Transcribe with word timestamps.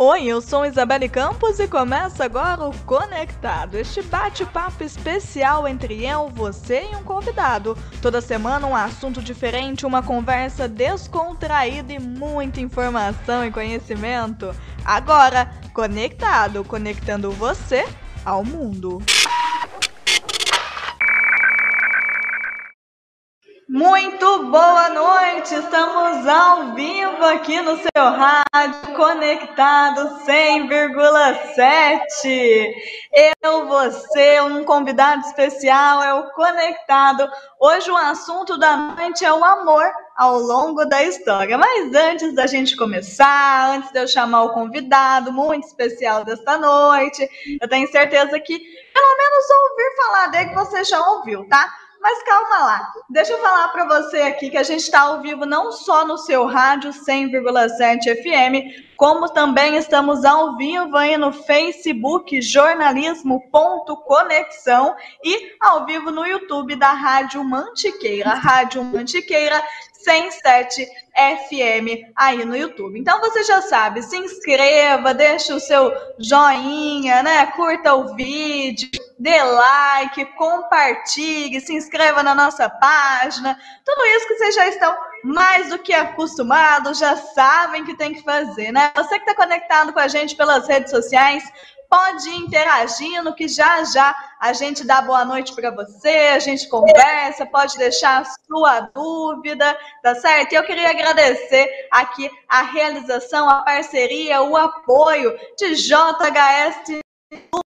Oi, 0.00 0.26
eu 0.26 0.40
sou 0.40 0.64
Isabelle 0.64 1.08
Campos 1.08 1.58
e 1.58 1.66
começa 1.66 2.24
agora 2.24 2.64
o 2.64 2.78
Conectado, 2.84 3.74
este 3.74 4.00
bate-papo 4.00 4.84
especial 4.84 5.66
entre 5.66 6.06
eu, 6.06 6.28
você 6.28 6.86
e 6.92 6.94
um 6.94 7.02
convidado. 7.02 7.76
Toda 8.00 8.20
semana 8.20 8.64
um 8.64 8.76
assunto 8.76 9.20
diferente, 9.20 9.84
uma 9.84 10.00
conversa 10.00 10.68
descontraída 10.68 11.92
e 11.92 11.98
muita 11.98 12.60
informação 12.60 13.44
e 13.44 13.50
conhecimento. 13.50 14.54
Agora, 14.84 15.50
Conectado, 15.74 16.62
conectando 16.62 17.32
você 17.32 17.84
ao 18.24 18.44
mundo. 18.44 19.02
Muito 23.68 24.44
boa 24.44 24.88
noite! 24.88 25.54
Estamos 25.54 26.26
ao 26.26 26.74
vivo 26.74 27.22
aqui 27.22 27.60
no 27.60 27.76
seu 27.76 28.02
rádio 28.02 28.94
conectado 28.96 30.24
100,7. 30.24 32.72
Eu, 33.42 33.68
você, 33.68 34.40
um 34.40 34.64
convidado 34.64 35.20
especial 35.26 36.02
é 36.02 36.14
o 36.14 36.30
Conectado. 36.30 37.30
Hoje 37.60 37.90
o 37.90 37.96
assunto 37.98 38.56
da 38.56 38.74
noite 38.74 39.22
é 39.22 39.34
o 39.34 39.44
amor 39.44 39.84
ao 40.16 40.38
longo 40.38 40.86
da 40.86 41.02
história. 41.02 41.58
Mas 41.58 41.94
antes 41.94 42.34
da 42.34 42.46
gente 42.46 42.74
começar, 42.74 43.76
antes 43.76 43.92
de 43.92 44.00
eu 44.00 44.08
chamar 44.08 44.44
o 44.44 44.54
convidado 44.54 45.30
muito 45.30 45.66
especial 45.66 46.24
desta 46.24 46.56
noite, 46.56 47.28
eu 47.60 47.68
tenho 47.68 47.86
certeza 47.88 48.40
que 48.40 48.58
pelo 48.58 49.16
menos 49.18 49.44
ouvir 49.50 49.94
falar 49.94 50.28
dele 50.28 50.54
você 50.54 50.82
já 50.84 51.06
ouviu, 51.06 51.46
tá? 51.50 51.70
Mas 52.00 52.22
calma 52.22 52.58
lá, 52.58 52.92
deixa 53.10 53.32
eu 53.32 53.40
falar 53.40 53.66
para 53.68 53.84
você 53.84 54.18
aqui 54.18 54.50
que 54.50 54.56
a 54.56 54.62
gente 54.62 54.82
está 54.82 55.00
ao 55.00 55.20
vivo 55.20 55.44
não 55.44 55.72
só 55.72 56.06
no 56.06 56.16
seu 56.16 56.46
rádio 56.46 56.90
100,7 56.90 58.22
FM, 58.22 58.86
como 58.96 59.28
também 59.28 59.74
estamos 59.76 60.24
ao 60.24 60.56
vivo 60.56 60.96
aí 60.96 61.16
no 61.16 61.32
Facebook 61.32 62.40
jornalismo.conexão 62.40 64.94
e 65.24 65.56
ao 65.60 65.84
vivo 65.86 66.12
no 66.12 66.24
YouTube 66.24 66.76
da 66.76 66.92
Rádio 66.92 67.42
Mantiqueira, 67.42 68.30
Rádio 68.30 68.84
Mantiqueira 68.84 69.60
107 70.08 70.86
FM 71.14 72.14
aí 72.16 72.42
no 72.44 72.56
YouTube. 72.56 72.98
Então 72.98 73.20
você 73.20 73.42
já 73.42 73.60
sabe, 73.60 74.02
se 74.02 74.16
inscreva, 74.16 75.12
deixa 75.12 75.54
o 75.54 75.60
seu 75.60 75.92
joinha, 76.18 77.22
né? 77.22 77.44
Curta 77.48 77.94
o 77.94 78.14
vídeo, 78.14 78.88
dê 79.18 79.42
like, 79.42 80.24
compartilhe, 80.36 81.60
se 81.60 81.74
inscreva 81.74 82.22
na 82.22 82.34
nossa 82.34 82.70
página. 82.70 83.58
Tudo 83.84 84.06
isso 84.06 84.28
que 84.28 84.36
vocês 84.36 84.54
já 84.54 84.68
estão 84.68 84.96
mais 85.24 85.68
do 85.68 85.78
que 85.78 85.92
acostumados, 85.92 86.98
já 86.98 87.14
sabem 87.16 87.84
que 87.84 87.96
tem 87.96 88.14
que 88.14 88.22
fazer, 88.22 88.72
né? 88.72 88.90
Você 88.96 89.18
que 89.18 89.28
está 89.28 89.34
conectado 89.34 89.92
com 89.92 90.00
a 90.00 90.08
gente 90.08 90.34
pelas 90.36 90.66
redes 90.66 90.90
sociais, 90.90 91.44
pode 91.88 92.28
ir 92.28 92.36
interagindo, 92.36 93.34
que 93.34 93.48
já 93.48 93.82
já 93.84 94.14
a 94.38 94.52
gente 94.52 94.86
dá 94.86 95.02
boa 95.02 95.24
noite 95.24 95.54
para 95.54 95.70
você, 95.70 96.32
a 96.34 96.38
gente 96.38 96.68
conversa, 96.68 97.46
pode 97.46 97.76
deixar 97.76 98.22
a 98.22 98.24
sua 98.24 98.80
dúvida, 98.94 99.76
tá 100.02 100.14
certo? 100.14 100.52
E 100.52 100.56
eu 100.56 100.64
queria 100.64 100.90
agradecer 100.90 101.88
aqui 101.90 102.30
a 102.48 102.62
realização, 102.62 103.48
a 103.48 103.62
parceria, 103.62 104.42
o 104.42 104.56
apoio 104.56 105.36
de 105.56 105.74
JHS 105.74 107.00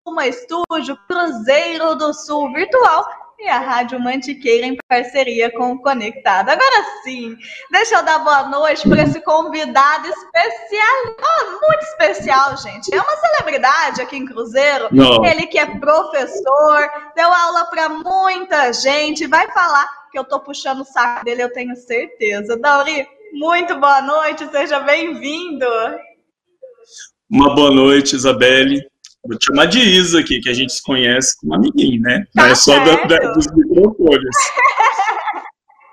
uma 0.06 0.28
Estúdio 0.28 0.98
Cruzeiro 1.08 1.96
do 1.96 2.14
Sul 2.14 2.54
Virtual 2.54 3.27
e 3.40 3.48
a 3.48 3.60
Rádio 3.60 4.00
Mantiqueira 4.00 4.66
em 4.66 4.78
parceria 4.88 5.52
com 5.52 5.74
o 5.74 5.82
Conectado. 5.82 6.50
Agora 6.50 6.86
sim, 7.04 7.38
deixa 7.72 7.96
eu 7.96 8.04
dar 8.04 8.20
boa 8.20 8.50
noite 8.50 8.88
para 8.90 9.04
esse 9.04 9.22
convidado 9.22 10.08
especial, 10.08 11.16
oh, 11.20 11.68
muito 11.68 11.84
especial, 11.84 12.58
gente. 12.58 12.94
É 12.94 13.00
uma 13.00 13.16
celebridade 13.18 14.02
aqui 14.02 14.18
em 14.18 14.26
Cruzeiro. 14.26 14.88
Não. 14.92 15.24
Ele 15.24 15.46
que 15.46 15.60
é 15.60 15.66
professor, 15.80 16.90
deu 17.16 17.32
aula 17.32 17.66
para 17.66 17.90
muita 17.90 18.74
gente, 18.74 19.28
vai 19.28 19.48
falar 19.52 19.88
que 20.12 20.18
eu 20.18 20.24
tô 20.24 20.40
puxando 20.40 20.82
o 20.82 20.86
saco 20.86 21.24
dele, 21.24 21.44
eu 21.44 21.54
tenho 21.54 21.76
certeza. 21.76 22.58
Dauri, 22.58 23.08
muito 23.34 23.80
boa 23.80 24.02
noite, 24.02 24.50
seja 24.50 24.80
bem-vindo. 24.80 25.68
Uma 27.30 27.54
boa 27.54 27.70
noite, 27.70 28.16
Isabelle. 28.16 28.82
Vou 29.28 29.38
te 29.38 29.48
chamar 29.48 29.66
de 29.66 29.80
Isa 29.80 30.20
aqui, 30.22 30.40
que 30.40 30.50
a 30.50 30.54
gente 30.54 30.72
se 30.72 30.82
conhece 30.82 31.36
como 31.38 31.54
amiguinho, 31.54 32.02
né? 32.02 32.26
Não 32.34 32.46
é 32.46 32.56
só 32.56 32.80
da, 32.80 33.04
da, 33.04 33.32
dos 33.34 33.46
microfones. 33.54 34.36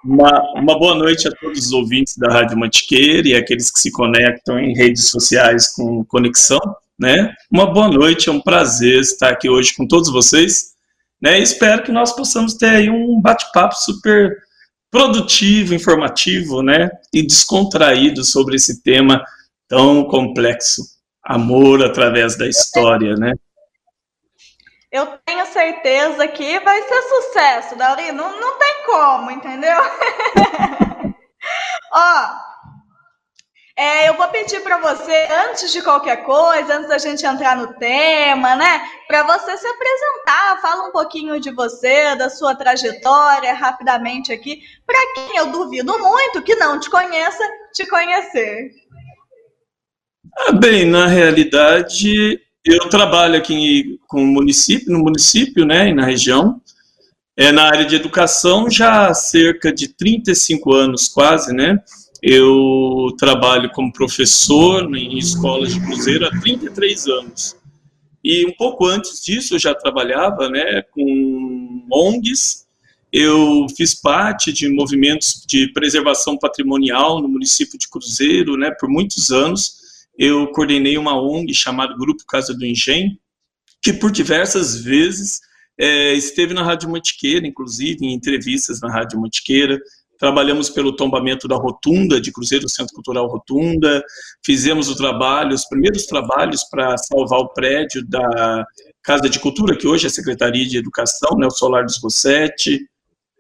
Uma, 0.06 0.38
uma, 0.52 0.78
boa 0.78 0.94
noite 0.94 1.26
a 1.26 1.32
todos 1.32 1.58
os 1.64 1.72
ouvintes 1.72 2.18
da 2.18 2.30
Rádio 2.30 2.58
Mantiqueira 2.58 3.26
e 3.26 3.34
aqueles 3.34 3.70
que 3.70 3.80
se 3.80 3.90
conectam 3.90 4.58
em 4.58 4.74
redes 4.74 5.08
sociais 5.08 5.72
com 5.72 6.04
conexão, 6.04 6.60
né? 7.00 7.32
Uma 7.50 7.72
boa 7.72 7.88
noite, 7.88 8.28
é 8.28 8.32
um 8.32 8.38
prazer 8.38 9.00
estar 9.00 9.30
aqui 9.30 9.48
hoje 9.48 9.74
com 9.74 9.88
todos 9.88 10.12
vocês, 10.12 10.74
né? 11.22 11.38
espero 11.38 11.82
que 11.82 11.90
nós 11.90 12.14
possamos 12.14 12.52
ter 12.52 12.68
aí 12.68 12.90
um 12.90 13.18
bate-papo 13.18 13.74
super 13.76 14.36
produtivo, 14.90 15.72
informativo, 15.72 16.62
né? 16.62 16.90
E 17.10 17.26
descontraído 17.26 18.22
sobre 18.24 18.56
esse 18.56 18.82
tema 18.82 19.24
tão 19.66 20.04
complexo 20.04 20.82
amor 21.24 21.84
através 21.84 22.36
da 22.36 22.46
história, 22.46 23.16
né? 23.16 23.32
Eu 24.92 25.06
tenho 25.24 25.44
certeza 25.46 26.28
que 26.28 26.60
vai 26.60 26.82
ser 26.82 27.02
sucesso, 27.02 27.76
Dauri. 27.76 28.12
Não, 28.12 28.40
não 28.40 28.58
tem 28.58 28.84
como, 28.86 29.30
entendeu? 29.30 29.76
Ó, 31.92 32.44
é, 33.76 34.08
eu 34.08 34.14
vou 34.14 34.28
pedir 34.28 34.60
para 34.60 34.78
você, 34.78 35.26
antes 35.48 35.72
de 35.72 35.82
qualquer 35.82 36.18
coisa, 36.18 36.76
antes 36.76 36.88
da 36.88 36.98
gente 36.98 37.26
entrar 37.26 37.56
no 37.56 37.74
tema, 37.74 38.54
né? 38.54 38.80
Para 39.08 39.24
você 39.24 39.56
se 39.56 39.66
apresentar, 39.66 40.60
fala 40.62 40.88
um 40.88 40.92
pouquinho 40.92 41.40
de 41.40 41.50
você, 41.50 42.14
da 42.14 42.30
sua 42.30 42.54
trajetória, 42.54 43.52
rapidamente 43.52 44.32
aqui, 44.32 44.62
para 44.86 45.14
quem 45.14 45.38
eu 45.38 45.46
duvido 45.46 45.98
muito 45.98 46.42
que 46.42 46.54
não 46.54 46.78
te 46.78 46.88
conheça, 46.88 47.42
te 47.72 47.84
conhecer. 47.88 48.70
Ah, 50.36 50.52
bem, 50.52 50.84
na 50.84 51.06
realidade, 51.06 52.40
eu 52.64 52.88
trabalho 52.88 53.36
aqui 53.36 54.00
com 54.08 54.22
o 54.22 54.26
município, 54.26 54.92
no 54.92 54.98
município, 54.98 55.64
né, 55.64 55.90
e 55.90 55.94
na 55.94 56.04
região, 56.04 56.60
é 57.36 57.52
na 57.52 57.64
área 57.64 57.84
de 57.84 57.94
educação 57.94 58.68
já 58.68 59.08
há 59.08 59.14
cerca 59.14 59.72
de 59.72 59.88
35 59.88 60.72
anos 60.72 61.08
quase, 61.08 61.52
né? 61.52 61.78
Eu 62.22 63.08
trabalho 63.18 63.70
como 63.70 63.92
professor 63.92 64.82
em 64.96 65.18
escolas 65.18 65.72
de 65.72 65.80
cruzeiro 65.80 66.26
há 66.26 66.30
33 66.40 67.06
anos. 67.06 67.56
E 68.22 68.46
um 68.46 68.52
pouco 68.52 68.86
antes 68.86 69.22
disso 69.22 69.54
eu 69.54 69.58
já 69.58 69.74
trabalhava, 69.74 70.48
né, 70.48 70.82
com 70.90 71.86
ONGs. 71.92 72.64
Eu 73.12 73.66
fiz 73.76 73.94
parte 73.94 74.52
de 74.52 74.68
movimentos 74.68 75.44
de 75.46 75.72
preservação 75.72 76.36
patrimonial 76.36 77.20
no 77.20 77.28
município 77.28 77.78
de 77.78 77.88
Cruzeiro, 77.88 78.56
né, 78.56 78.72
por 78.72 78.88
muitos 78.88 79.30
anos 79.30 79.83
eu 80.18 80.46
coordenei 80.52 80.96
uma 80.96 81.20
ONG 81.20 81.52
chamada 81.54 81.96
Grupo 81.96 82.24
Casa 82.26 82.54
do 82.54 82.64
Engenho, 82.64 83.16
que 83.82 83.92
por 83.92 84.10
diversas 84.10 84.76
vezes 84.76 85.40
é, 85.78 86.14
esteve 86.14 86.54
na 86.54 86.62
Rádio 86.62 86.88
Mantiqueira, 86.88 87.46
inclusive 87.46 88.04
em 88.06 88.12
entrevistas 88.12 88.80
na 88.80 88.90
Rádio 88.90 89.20
Mantiqueira. 89.20 89.78
Trabalhamos 90.18 90.70
pelo 90.70 90.94
tombamento 90.94 91.48
da 91.48 91.56
Rotunda, 91.56 92.20
de 92.20 92.32
Cruzeiro 92.32 92.68
Centro 92.68 92.94
Cultural 92.94 93.26
Rotunda, 93.26 94.02
fizemos 94.44 94.88
o 94.88 94.96
trabalho, 94.96 95.54
os 95.54 95.66
primeiros 95.66 96.06
trabalhos 96.06 96.62
para 96.64 96.96
salvar 96.96 97.40
o 97.40 97.48
prédio 97.48 98.06
da 98.06 98.64
Casa 99.02 99.28
de 99.28 99.40
Cultura, 99.40 99.76
que 99.76 99.86
hoje 99.86 100.06
é 100.06 100.08
a 100.08 100.10
Secretaria 100.10 100.66
de 100.66 100.78
Educação, 100.78 101.36
né, 101.36 101.46
o 101.46 101.50
Solar 101.50 101.84
dos 101.84 102.00
Rossetti. 102.00 102.80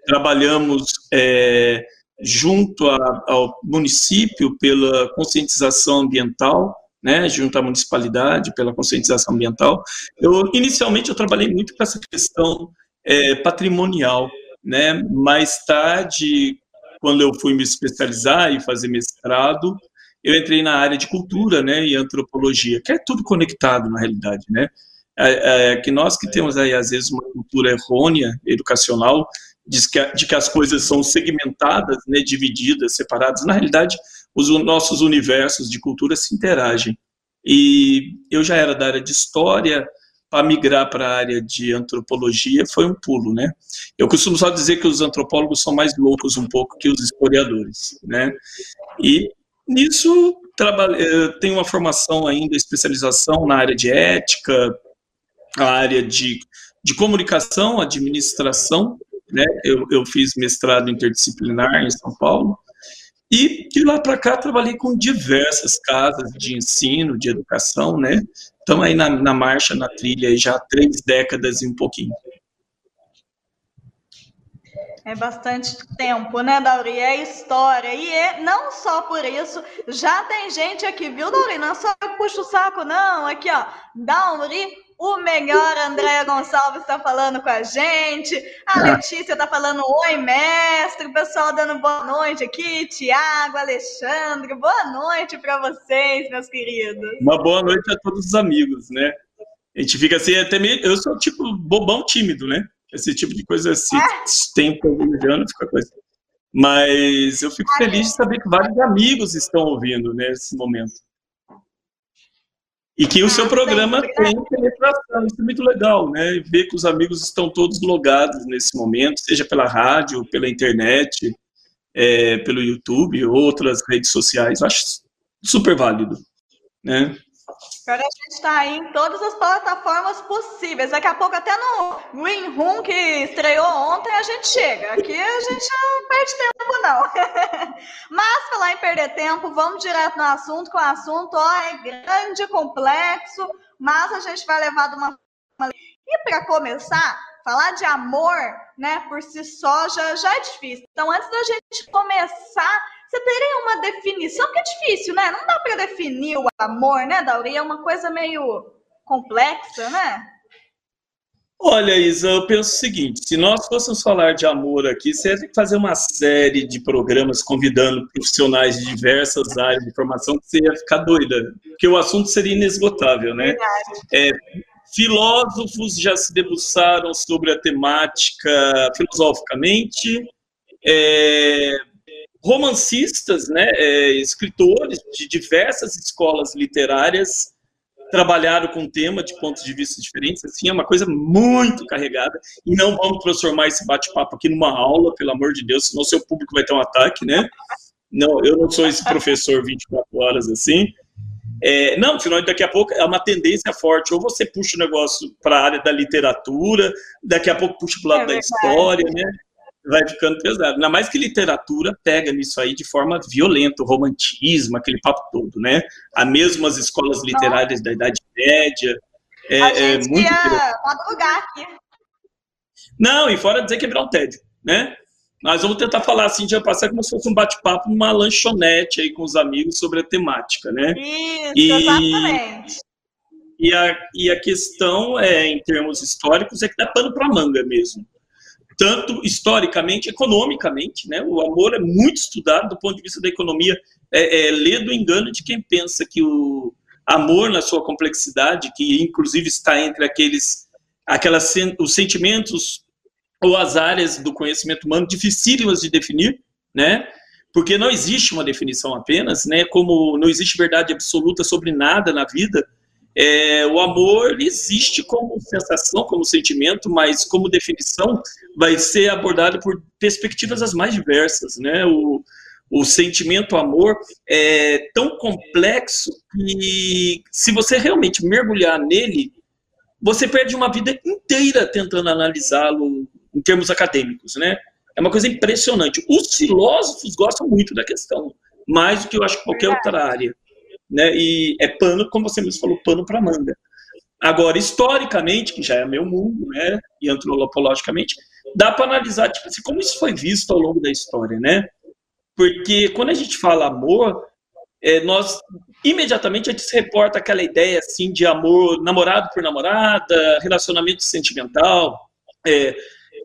Trabalhamos 0.04 0.84
é, 1.12 1.86
junto 2.20 2.88
a, 2.88 3.24
ao 3.28 3.58
município 3.62 4.56
pela 4.58 5.12
conscientização 5.14 6.00
ambiental, 6.00 6.74
né, 7.02 7.28
junto 7.28 7.58
à 7.58 7.62
municipalidade 7.62 8.54
pela 8.54 8.74
conscientização 8.74 9.34
ambiental. 9.34 9.82
Eu 10.18 10.50
inicialmente 10.54 11.10
eu 11.10 11.14
trabalhei 11.14 11.48
muito 11.52 11.76
com 11.76 11.82
essa 11.82 12.00
questão 12.10 12.70
é, 13.04 13.34
patrimonial, 13.34 14.30
né. 14.62 15.02
Mais 15.10 15.64
tarde, 15.66 16.58
quando 17.00 17.20
eu 17.20 17.32
fui 17.40 17.52
me 17.52 17.62
especializar 17.62 18.52
e 18.52 18.60
fazer 18.60 18.88
mestrado, 18.88 19.76
eu 20.22 20.34
entrei 20.34 20.62
na 20.62 20.76
área 20.76 20.96
de 20.96 21.06
cultura, 21.06 21.62
né, 21.62 21.84
e 21.86 21.94
antropologia, 21.94 22.80
que 22.82 22.92
é 22.92 22.98
tudo 22.98 23.22
conectado 23.22 23.90
na 23.90 24.00
realidade, 24.00 24.46
né. 24.48 24.68
É, 25.16 25.72
é, 25.72 25.76
que 25.76 25.92
nós 25.92 26.16
que 26.16 26.28
temos 26.28 26.56
aí 26.56 26.74
às 26.74 26.90
vezes 26.90 27.12
uma 27.12 27.22
cultura 27.22 27.70
errônea 27.70 28.32
educacional 28.44 29.28
de 29.66 29.88
que, 29.88 30.12
de 30.14 30.26
que 30.26 30.34
as 30.34 30.48
coisas 30.48 30.82
são 30.84 31.02
segmentadas, 31.02 31.98
né, 32.06 32.20
divididas, 32.20 32.94
separadas. 32.94 33.44
Na 33.44 33.52
realidade, 33.52 33.96
os 34.34 34.48
nossos 34.64 35.00
universos 35.00 35.70
de 35.70 35.80
cultura 35.80 36.16
se 36.16 36.34
interagem. 36.34 36.98
E 37.44 38.14
eu 38.30 38.42
já 38.42 38.56
era 38.56 38.74
da 38.74 38.86
área 38.86 39.00
de 39.00 39.12
história, 39.12 39.86
para 40.34 40.42
migrar 40.42 40.90
para 40.90 41.06
a 41.06 41.16
área 41.16 41.40
de 41.40 41.72
antropologia 41.72 42.64
foi 42.66 42.84
um 42.84 42.94
pulo, 42.94 43.32
né? 43.32 43.52
Eu 43.96 44.08
costumo 44.08 44.36
só 44.36 44.50
dizer 44.50 44.78
que 44.78 44.86
os 44.88 45.00
antropólogos 45.00 45.62
são 45.62 45.72
mais 45.72 45.96
loucos 45.96 46.36
um 46.36 46.48
pouco 46.48 46.76
que 46.76 46.88
os 46.88 47.00
historiadores, 47.00 47.96
né? 48.02 48.32
E 49.00 49.28
nisso 49.68 50.34
trabalho, 50.56 51.38
tenho 51.38 51.54
uma 51.54 51.64
formação 51.64 52.26
ainda, 52.26 52.56
especialização 52.56 53.46
na 53.46 53.54
área 53.54 53.76
de 53.76 53.88
ética, 53.88 54.76
a 55.56 55.66
área 55.66 56.02
de, 56.02 56.40
de 56.82 56.96
comunicação, 56.96 57.80
administração, 57.80 58.98
né? 59.30 59.44
Eu, 59.64 59.86
eu 59.90 60.06
fiz 60.06 60.32
mestrado 60.36 60.90
interdisciplinar 60.90 61.82
em 61.82 61.90
São 61.90 62.14
Paulo, 62.16 62.58
e 63.30 63.68
de 63.68 63.84
lá 63.84 63.98
para 63.98 64.16
cá 64.16 64.36
trabalhei 64.36 64.76
com 64.76 64.96
diversas 64.96 65.78
casas 65.80 66.30
de 66.32 66.56
ensino, 66.56 67.18
de 67.18 67.30
educação, 67.30 67.96
né? 67.96 68.20
Estamos 68.58 68.84
aí 68.84 68.94
na, 68.94 69.08
na 69.08 69.34
marcha, 69.34 69.74
na 69.74 69.88
trilha, 69.88 70.36
já 70.36 70.54
há 70.54 70.60
três 70.60 71.02
décadas 71.04 71.60
e 71.60 71.66
um 71.66 71.74
pouquinho. 71.74 72.12
É 75.04 75.14
bastante 75.14 75.76
tempo, 75.96 76.40
né, 76.40 76.60
Dauri? 76.60 76.98
É 76.98 77.22
história. 77.22 77.92
E 77.92 78.08
é, 78.08 78.40
não 78.40 78.70
só 78.70 79.02
por 79.02 79.22
isso, 79.24 79.62
já 79.88 80.22
tem 80.24 80.48
gente 80.50 80.86
aqui, 80.86 81.10
viu, 81.10 81.30
Dauri? 81.30 81.58
Não 81.58 81.72
é 81.72 81.74
só 81.74 81.92
eu 82.00 82.16
puxo 82.16 82.40
o 82.40 82.44
saco, 82.44 82.84
não. 82.84 83.26
Aqui, 83.26 83.50
ó. 83.50 83.66
Dauri, 83.94 84.83
o 84.98 85.16
melhor 85.18 85.76
Andréa 85.78 86.24
Gonçalves 86.24 86.82
está 86.82 86.98
falando 86.98 87.42
com 87.42 87.48
a 87.48 87.62
gente. 87.62 88.42
A 88.66 88.80
Letícia 88.80 89.32
está 89.32 89.46
falando 89.46 89.82
oi, 90.06 90.16
mestre. 90.16 91.06
O 91.06 91.12
pessoal 91.12 91.54
dando 91.54 91.80
boa 91.80 92.04
noite 92.04 92.44
aqui. 92.44 92.86
Tiago, 92.86 93.56
Alexandre, 93.56 94.54
boa 94.54 94.92
noite 94.92 95.38
para 95.38 95.60
vocês, 95.60 96.30
meus 96.30 96.48
queridos. 96.48 97.10
Uma 97.20 97.42
boa 97.42 97.62
noite 97.62 97.90
a 97.92 97.96
todos 98.02 98.26
os 98.26 98.34
amigos, 98.34 98.88
né? 98.90 99.12
A 99.76 99.80
gente 99.80 99.98
fica 99.98 100.16
assim, 100.16 100.36
até 100.36 100.58
meio. 100.58 100.80
Eu 100.84 100.96
sou 100.96 101.18
tipo 101.18 101.56
bobão 101.56 102.04
tímido, 102.04 102.46
né? 102.46 102.64
esse 102.94 103.14
tipo 103.14 103.34
de 103.34 103.44
coisa 103.44 103.74
se 103.74 103.96
assim, 103.96 104.04
é. 104.06 104.54
tem 104.54 104.78
boliviano, 104.80 105.44
fica 105.48 105.66
coisa. 105.66 105.90
Mas 106.52 107.42
eu 107.42 107.50
fico 107.50 107.70
feliz 107.76 108.06
de 108.08 108.14
saber 108.14 108.40
que 108.40 108.48
vários 108.48 108.78
amigos 108.78 109.34
estão 109.34 109.62
ouvindo 109.62 110.14
nesse 110.14 110.56
momento. 110.56 110.92
E 112.96 113.06
que 113.06 113.24
o 113.24 113.28
seu 113.28 113.46
ah, 113.46 113.48
programa 113.48 114.00
tem 114.00 114.44
penetração, 114.44 115.26
isso 115.26 115.40
é 115.40 115.42
muito 115.42 115.62
legal, 115.64 116.10
né? 116.10 116.40
Ver 116.46 116.66
que 116.66 116.76
os 116.76 116.84
amigos 116.84 117.24
estão 117.24 117.50
todos 117.50 117.82
logados 117.82 118.46
nesse 118.46 118.76
momento, 118.76 119.20
seja 119.20 119.44
pela 119.44 119.66
rádio, 119.66 120.24
pela 120.30 120.48
internet, 120.48 121.34
é, 121.92 122.38
pelo 122.38 122.62
YouTube, 122.62 123.24
outras 123.24 123.82
redes 123.88 124.10
sociais, 124.10 124.62
acho 124.62 124.84
super 125.42 125.76
válido, 125.76 126.16
né? 126.84 127.16
Agora 127.86 128.02
a 128.02 128.22
gente 128.22 128.34
está 128.34 128.66
em 128.66 128.92
todas 128.92 129.20
as 129.20 129.34
plataformas 129.34 130.20
possíveis. 130.22 130.90
Daqui 130.90 131.06
a 131.06 131.14
pouco, 131.14 131.36
até 131.36 131.54
no 131.56 132.22
Green 132.22 132.56
Room, 132.56 132.82
que 132.82 132.92
estreou 132.92 133.66
ontem, 133.66 134.10
a 134.10 134.22
gente 134.22 134.48
chega. 134.48 134.94
Aqui 134.94 135.20
a 135.20 135.40
gente 135.40 135.68
não 135.82 136.08
perde 136.08 136.34
tempo, 136.34 136.82
não. 136.82 137.74
Mas, 138.10 138.48
falar 138.50 138.72
em 138.72 138.76
perder 138.78 139.14
tempo, 139.14 139.52
vamos 139.52 139.82
direto 139.82 140.16
no 140.16 140.24
assunto, 140.24 140.70
que 140.70 140.76
o 140.76 140.80
assunto 140.80 141.34
ó, 141.34 141.56
é 141.56 141.76
grande, 141.78 142.46
complexo, 142.48 143.48
mas 143.78 144.12
a 144.12 144.20
gente 144.20 144.46
vai 144.46 144.60
levar 144.60 144.88
de 144.88 144.96
uma. 144.96 145.18
E 146.06 146.18
para 146.24 146.46
começar, 146.46 147.20
falar 147.44 147.72
de 147.72 147.84
amor, 147.84 148.36
né, 148.78 149.04
por 149.08 149.22
si 149.22 149.44
só 149.44 149.88
já, 149.88 150.16
já 150.16 150.36
é 150.36 150.40
difícil. 150.40 150.86
Então, 150.92 151.10
antes 151.10 151.30
da 151.30 151.42
gente 151.44 151.90
começar 151.90 152.93
você 153.14 153.20
teria 153.20 153.62
uma 153.62 153.80
definição, 153.80 154.52
que 154.52 154.58
é 154.58 154.62
difícil, 154.62 155.14
né? 155.14 155.30
Não 155.30 155.46
dá 155.46 155.58
para 155.60 155.86
definir 155.86 156.36
o 156.36 156.46
amor, 156.58 157.06
né, 157.06 157.22
Dauri? 157.22 157.56
É 157.56 157.62
uma 157.62 157.82
coisa 157.82 158.10
meio 158.10 158.72
complexa, 159.04 159.88
né? 159.90 160.26
Olha, 161.60 161.96
Isa, 161.96 162.28
eu 162.28 162.46
penso 162.46 162.74
o 162.74 162.78
seguinte: 162.78 163.20
se 163.26 163.36
nós 163.36 163.66
fôssemos 163.68 164.02
falar 164.02 164.32
de 164.32 164.44
amor 164.44 164.86
aqui, 164.86 165.14
você 165.14 165.30
ia 165.30 165.50
fazer 165.54 165.76
uma 165.76 165.94
série 165.94 166.66
de 166.66 166.80
programas 166.80 167.42
convidando 167.42 168.08
profissionais 168.12 168.78
de 168.78 168.86
diversas 168.86 169.56
áreas 169.56 169.84
de 169.84 169.94
formação, 169.94 170.38
que 170.38 170.46
você 170.46 170.58
ia 170.58 170.74
ficar 170.76 170.98
doida, 170.98 171.54
porque 171.68 171.86
o 171.86 171.96
assunto 171.96 172.28
seria 172.28 172.54
inesgotável, 172.54 173.34
né? 173.34 173.54
É, 174.12 174.30
filósofos 174.94 175.96
já 175.96 176.16
se 176.16 176.34
debruçaram 176.34 177.14
sobre 177.14 177.52
a 177.52 177.60
temática 177.60 178.90
filosoficamente, 178.96 180.28
é, 180.84 181.78
romancistas, 182.44 183.48
né, 183.48 183.70
é, 183.74 184.10
escritores 184.12 184.98
de 185.16 185.26
diversas 185.26 185.96
escolas 185.96 186.54
literárias 186.54 187.54
trabalharam 188.10 188.68
com 188.68 188.84
o 188.84 188.90
tema 188.90 189.24
de 189.24 189.34
pontos 189.40 189.64
de 189.64 189.72
vista 189.72 190.00
diferentes, 190.00 190.44
assim, 190.44 190.68
é 190.68 190.72
uma 190.72 190.84
coisa 190.84 191.06
muito 191.08 191.86
carregada, 191.86 192.38
e 192.64 192.76
não 192.76 192.96
vamos 192.96 193.24
transformar 193.24 193.66
esse 193.66 193.84
bate-papo 193.86 194.36
aqui 194.36 194.48
numa 194.48 194.70
aula, 194.70 195.14
pelo 195.14 195.32
amor 195.32 195.52
de 195.52 195.64
Deus, 195.64 195.86
senão 195.86 196.04
seu 196.04 196.24
público 196.24 196.54
vai 196.54 196.64
ter 196.64 196.74
um 196.74 196.80
ataque, 196.80 197.24
né? 197.24 197.48
Não, 198.12 198.44
eu 198.44 198.58
não 198.58 198.70
sou 198.70 198.86
esse 198.86 199.02
professor 199.02 199.64
24 199.64 200.06
horas 200.12 200.48
assim. 200.48 200.86
É, 201.62 201.98
não, 201.98 202.20
senão 202.20 202.44
daqui 202.44 202.62
a 202.62 202.68
pouco 202.68 202.92
é 202.92 203.04
uma 203.04 203.18
tendência 203.18 203.72
forte, 203.72 204.12
ou 204.12 204.20
você 204.20 204.44
puxa 204.44 204.76
o 204.76 204.78
negócio 204.78 205.34
para 205.42 205.58
a 205.58 205.64
área 205.64 205.82
da 205.82 205.90
literatura, 205.90 206.92
daqui 207.22 207.48
a 207.48 207.54
pouco 207.54 207.78
puxa 207.78 207.98
para 208.02 208.06
o 208.06 208.10
lado 208.10 208.30
é 208.30 208.34
da 208.34 208.38
história, 208.38 209.10
né? 209.10 209.24
Vai 209.86 210.06
ficando 210.08 210.38
pesado. 210.38 210.74
Ainda 210.74 210.88
mais 210.88 211.08
que 211.08 211.18
literatura 211.18 211.96
pega 212.02 212.32
nisso 212.32 212.60
aí 212.60 212.74
de 212.74 212.84
forma 212.84 213.20
violenta, 213.30 213.82
o 213.82 213.86
romantismo, 213.86 214.76
aquele 214.76 214.98
papo 215.00 215.22
todo, 215.32 215.60
né? 215.60 215.82
Há 216.14 216.24
mesmo 216.24 216.66
as 216.66 216.76
escolas 216.76 217.22
literárias 217.22 217.82
da 217.82 217.92
Idade 217.92 218.20
Média. 218.36 218.98
É, 219.50 219.62
a 219.62 219.70
é 219.70 219.74
gente 219.74 220.06
é 220.06 220.08
muito 220.08 220.26
ia 220.26 220.80
madrugar 220.84 221.38
aqui. 221.38 221.66
Não, 222.98 223.28
e 223.28 223.36
fora 223.36 223.60
dizer 223.60 223.76
quebrar 223.76 224.02
um 224.02 224.08
tédio, 224.08 224.40
né? 224.64 224.96
Nós 225.42 225.60
vamos 225.60 225.76
tentar 225.76 226.00
falar 226.00 226.24
assim, 226.24 226.46
de 226.46 226.58
passar 226.62 226.88
como 226.88 227.02
se 227.02 227.10
fosse 227.10 227.28
um 227.28 227.34
bate-papo 227.34 227.90
numa 227.90 228.10
lanchonete 228.12 229.02
aí 229.02 229.12
com 229.12 229.22
os 229.22 229.36
amigos 229.36 229.78
sobre 229.78 230.00
a 230.00 230.04
temática, 230.04 230.72
né? 230.72 230.94
Isso, 230.96 231.52
e, 231.54 231.70
exatamente. 231.70 232.78
E 233.58 233.74
a, 233.74 233.98
e 234.14 234.30
a 234.30 234.40
questão, 234.40 235.18
é, 235.18 235.46
em 235.46 235.60
termos 235.62 236.02
históricos, 236.02 236.62
é 236.62 236.68
que 236.68 236.74
dá 236.78 236.86
pano 236.86 237.12
para 237.12 237.28
manga 237.28 237.62
mesmo 237.62 238.06
tanto 238.76 239.20
historicamente, 239.24 240.08
economicamente, 240.08 241.08
né? 241.08 241.22
O 241.22 241.40
amor 241.40 241.74
é 241.74 241.78
muito 241.78 242.16
estudado 242.16 242.68
do 242.68 242.78
ponto 242.78 242.96
de 242.96 243.02
vista 243.02 243.20
da 243.20 243.28
economia. 243.28 243.76
É, 244.12 244.48
é 244.48 244.50
lê 244.50 244.78
do 244.78 244.92
engano 244.92 245.30
de 245.30 245.42
quem 245.42 245.60
pensa 245.60 246.06
que 246.08 246.22
o 246.22 246.74
amor 247.06 247.50
na 247.50 247.60
sua 247.60 247.84
complexidade, 247.84 248.72
que 248.74 249.02
inclusive 249.02 249.48
está 249.48 249.78
entre 249.78 250.04
aqueles, 250.04 250.68
aquelas, 251.06 251.54
os 251.78 251.94
sentimentos 251.94 252.84
ou 253.42 253.56
as 253.56 253.76
áreas 253.76 254.18
do 254.18 254.32
conhecimento 254.32 254.84
humano 254.84 255.06
dificílimas 255.06 255.80
de 255.80 255.90
definir, 255.90 256.40
né? 256.74 257.06
Porque 257.52 257.78
não 257.78 257.90
existe 257.90 258.32
uma 258.32 258.42
definição 258.42 258.94
apenas, 258.94 259.44
né? 259.44 259.64
Como 259.66 260.18
não 260.18 260.28
existe 260.28 260.56
verdade 260.56 260.92
absoluta 260.92 261.44
sobre 261.44 261.70
nada 261.70 262.12
na 262.12 262.24
vida, 262.24 262.66
é, 263.16 263.64
o 263.66 263.78
amor 263.78 264.40
existe 264.40 265.02
como 265.04 265.40
sensação, 265.40 266.04
como 266.04 266.24
sentimento, 266.24 266.90
mas 266.90 267.24
como 267.24 267.48
definição 267.48 268.20
vai 268.56 268.76
ser 268.78 269.08
abordado 269.08 269.60
por 269.60 269.82
perspectivas 269.98 270.62
as 270.62 270.74
mais 270.74 270.94
diversas, 270.94 271.56
né? 271.58 271.86
O, 271.86 272.24
o 272.70 272.84
sentimento 272.84 273.56
amor 273.56 273.96
é 274.28 274.90
tão 274.92 275.16
complexo 275.16 276.10
que 276.32 277.22
se 277.30 277.52
você 277.52 277.78
realmente 277.78 278.24
mergulhar 278.24 278.80
nele, 278.80 279.32
você 280.02 280.26
perde 280.26 280.56
uma 280.56 280.70
vida 280.70 280.98
inteira 281.06 281.66
tentando 281.66 282.08
analisá-lo 282.08 283.08
em 283.32 283.40
termos 283.42 283.70
acadêmicos, 283.70 284.34
né? 284.34 284.56
É 284.96 285.00
uma 285.00 285.10
coisa 285.10 285.28
impressionante. 285.28 286.04
Os 286.08 286.34
filósofos 286.34 287.14
gostam 287.14 287.46
muito 287.48 287.74
da 287.74 287.84
questão, 287.84 288.34
mais 288.66 289.04
do 289.04 289.08
que 289.08 289.16
eu 289.16 289.22
acho 289.22 289.38
que 289.38 289.44
qualquer 289.44 289.68
outra 289.68 290.04
área 290.04 290.34
né? 290.94 291.12
E 291.14 291.56
é 291.60 291.68
pano, 291.68 292.08
como 292.08 292.28
você 292.28 292.40
mesmo 292.40 292.60
falou, 292.60 292.80
pano 292.84 293.04
para 293.04 293.20
manga. 293.20 293.56
Agora, 294.22 294.56
historicamente, 294.56 295.52
que 295.52 295.62
já 295.62 295.74
é 295.74 295.84
meu 295.84 296.06
mundo, 296.06 296.46
né? 296.48 296.78
E 297.02 297.10
antropologicamente, 297.10 298.14
dá 298.54 298.72
para 298.72 298.86
analisar 298.86 299.30
tipo 299.30 299.48
assim, 299.48 299.60
como 299.62 299.80
isso 299.80 299.98
foi 299.98 300.14
visto 300.14 300.50
ao 300.52 300.58
longo 300.58 300.80
da 300.80 300.90
história, 300.90 301.38
né? 301.38 301.66
Porque 302.36 302.88
quando 302.90 303.10
a 303.10 303.14
gente 303.14 303.36
fala 303.36 303.66
amor, 303.66 304.24
é, 304.82 305.00
nós 305.00 305.40
imediatamente 305.84 306.48
a 306.48 306.52
gente 306.52 306.62
se 306.62 306.74
reporta 306.74 307.18
aquela 307.18 307.42
ideia 307.42 307.78
assim 307.78 308.12
de 308.12 308.24
amor 308.24 308.82
namorado 308.82 309.28
por 309.34 309.42
namorada, 309.42 310.38
relacionamento 310.40 311.02
sentimental, 311.02 311.98
é, 312.46 312.74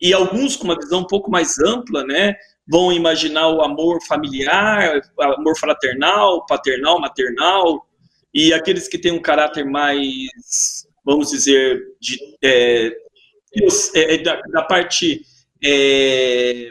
e 0.01 0.13
alguns 0.13 0.55
com 0.55 0.65
uma 0.65 0.77
visão 0.77 1.01
um 1.01 1.07
pouco 1.07 1.31
mais 1.31 1.59
ampla, 1.59 2.03
né? 2.03 2.35
Vão 2.69 2.91
imaginar 2.91 3.49
o 3.49 3.63
amor 3.63 3.99
familiar, 4.05 5.01
amor 5.19 5.57
fraternal, 5.57 6.45
paternal, 6.45 7.01
maternal, 7.01 7.87
e 8.31 8.53
aqueles 8.53 8.87
que 8.87 8.99
têm 8.99 9.11
um 9.11 9.21
caráter 9.21 9.65
mais, 9.65 10.85
vamos 11.03 11.31
dizer, 11.31 11.81
de, 11.99 12.19
é, 12.43 12.87
é, 13.95 14.13
é 14.13 14.17
da, 14.19 14.39
da, 14.41 14.61
parte 14.61 15.21
é, 15.65 16.69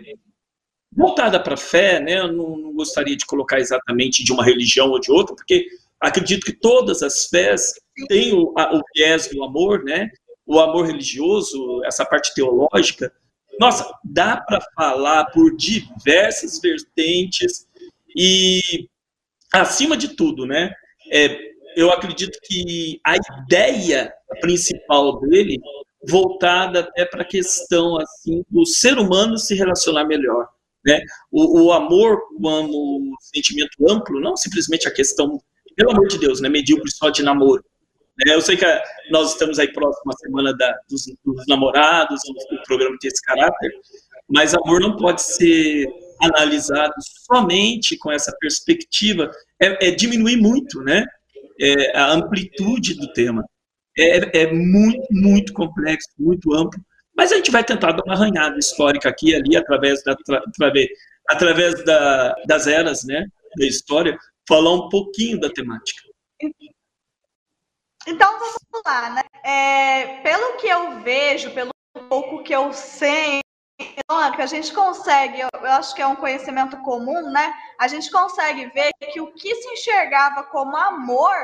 voltada 0.96 1.40
para 1.40 1.54
a 1.54 1.56
fé, 1.56 1.98
né? 1.98 2.20
Eu 2.20 2.32
não, 2.32 2.56
não, 2.56 2.72
gostaria 2.74 3.16
de 3.16 3.26
colocar 3.26 3.58
exatamente 3.58 4.22
de 4.22 4.32
uma 4.32 4.44
religião 4.44 4.88
ou 4.90 5.00
de 5.00 5.10
outra, 5.10 5.34
porque 5.34 5.66
acredito 6.00 6.46
que 6.46 6.52
todas 6.52 7.02
as 7.02 7.26
fés 7.26 7.72
têm 8.06 8.32
o, 8.32 8.54
a, 8.56 8.76
o 8.76 8.80
viés 8.94 9.26
do 9.26 9.42
amor, 9.42 9.82
né? 9.82 10.08
O 10.46 10.60
amor 10.60 10.86
religioso, 10.86 11.82
essa 11.84 12.06
parte 12.06 12.32
teológica, 12.34 13.12
nossa, 13.58 13.90
dá 14.04 14.36
para 14.36 14.60
falar 14.74 15.26
por 15.26 15.56
diversas 15.56 16.60
vertentes 16.60 17.66
e 18.16 18.88
acima 19.52 19.96
de 19.96 20.08
tudo, 20.14 20.46
né? 20.46 20.72
É, 21.10 21.38
eu 21.76 21.90
acredito 21.90 22.38
que 22.44 23.00
a 23.04 23.14
ideia 23.44 24.12
principal 24.40 25.20
dele 25.20 25.58
voltada 26.06 26.80
até 26.80 27.04
para 27.04 27.22
a 27.22 27.26
questão 27.26 27.98
assim 27.98 28.44
do 28.48 28.64
ser 28.64 28.98
humano 28.98 29.36
se 29.36 29.54
relacionar 29.54 30.04
melhor, 30.04 30.48
né? 30.84 31.00
O, 31.30 31.64
o, 31.64 31.72
amor 31.72 32.20
como 32.40 33.16
sentimento 33.20 33.90
amplo, 33.90 34.20
não 34.20 34.36
simplesmente 34.36 34.86
a 34.86 34.92
questão, 34.92 35.40
pelo 35.74 35.90
amor 35.90 36.06
de 36.08 36.18
Deus, 36.18 36.40
né? 36.40 36.48
Medíocre 36.48 36.90
só 36.90 37.10
de 37.10 37.22
namoro. 37.22 37.64
Né? 38.24 38.34
Eu 38.34 38.40
sei 38.40 38.56
que 38.56 38.64
nós 39.10 39.32
estamos 39.32 39.58
aí 39.58 39.72
próximo 39.72 40.12
à 40.12 40.16
semana 40.16 40.56
da, 40.56 40.78
dos, 40.88 41.06
dos 41.24 41.46
namorados, 41.46 42.20
o 42.28 42.62
programa 42.66 42.96
tem 43.00 43.08
esse 43.08 43.22
caráter, 43.22 43.70
mas 44.28 44.54
amor 44.54 44.80
não 44.80 44.96
pode 44.96 45.22
ser 45.22 45.86
analisado 46.20 46.94
somente 47.30 47.96
com 47.96 48.10
essa 48.10 48.34
perspectiva, 48.40 49.30
é, 49.60 49.88
é 49.88 49.90
diminuir 49.92 50.36
muito, 50.36 50.82
né? 50.82 51.04
É, 51.60 51.96
a 51.96 52.12
amplitude 52.12 52.94
do 52.94 53.12
tema. 53.12 53.44
É, 53.96 54.42
é, 54.42 54.52
muito, 54.52 55.06
muito 55.10 55.52
complexo, 55.52 56.08
muito 56.18 56.54
amplo, 56.54 56.80
mas 57.16 57.32
a 57.32 57.36
gente 57.36 57.50
vai 57.50 57.64
tentar 57.64 57.92
dar 57.92 58.04
uma 58.04 58.14
arranhada 58.14 58.56
histórica 58.56 59.08
aqui 59.08 59.30
e 59.30 59.34
ali, 59.34 59.56
através, 59.56 60.04
da, 60.04 60.12
através, 60.12 60.88
através 61.28 61.84
da, 61.84 62.32
das 62.46 62.68
eras 62.68 63.02
né, 63.04 63.26
da 63.56 63.66
história, 63.66 64.16
falar 64.46 64.72
um 64.72 64.88
pouquinho 64.88 65.40
da 65.40 65.50
temática. 65.50 66.00
Então 68.08 68.38
vamos 68.38 68.82
lá, 68.86 69.10
né? 69.10 69.22
É, 69.44 70.22
pelo 70.22 70.56
que 70.56 70.66
eu 70.66 71.00
vejo, 71.00 71.52
pelo 71.52 71.70
pouco 72.08 72.42
que 72.42 72.54
eu 72.54 72.72
sei, 72.72 73.40
que 73.78 74.42
a 74.42 74.46
gente 74.46 74.72
consegue, 74.72 75.40
eu, 75.40 75.48
eu 75.52 75.72
acho 75.72 75.94
que 75.94 76.00
é 76.00 76.06
um 76.06 76.16
conhecimento 76.16 76.78
comum, 76.78 77.30
né? 77.30 77.52
A 77.78 77.86
gente 77.86 78.10
consegue 78.10 78.66
ver 78.66 78.90
que 79.12 79.20
o 79.20 79.32
que 79.34 79.54
se 79.54 79.68
enxergava 79.68 80.42
como 80.44 80.74
amor 80.74 81.36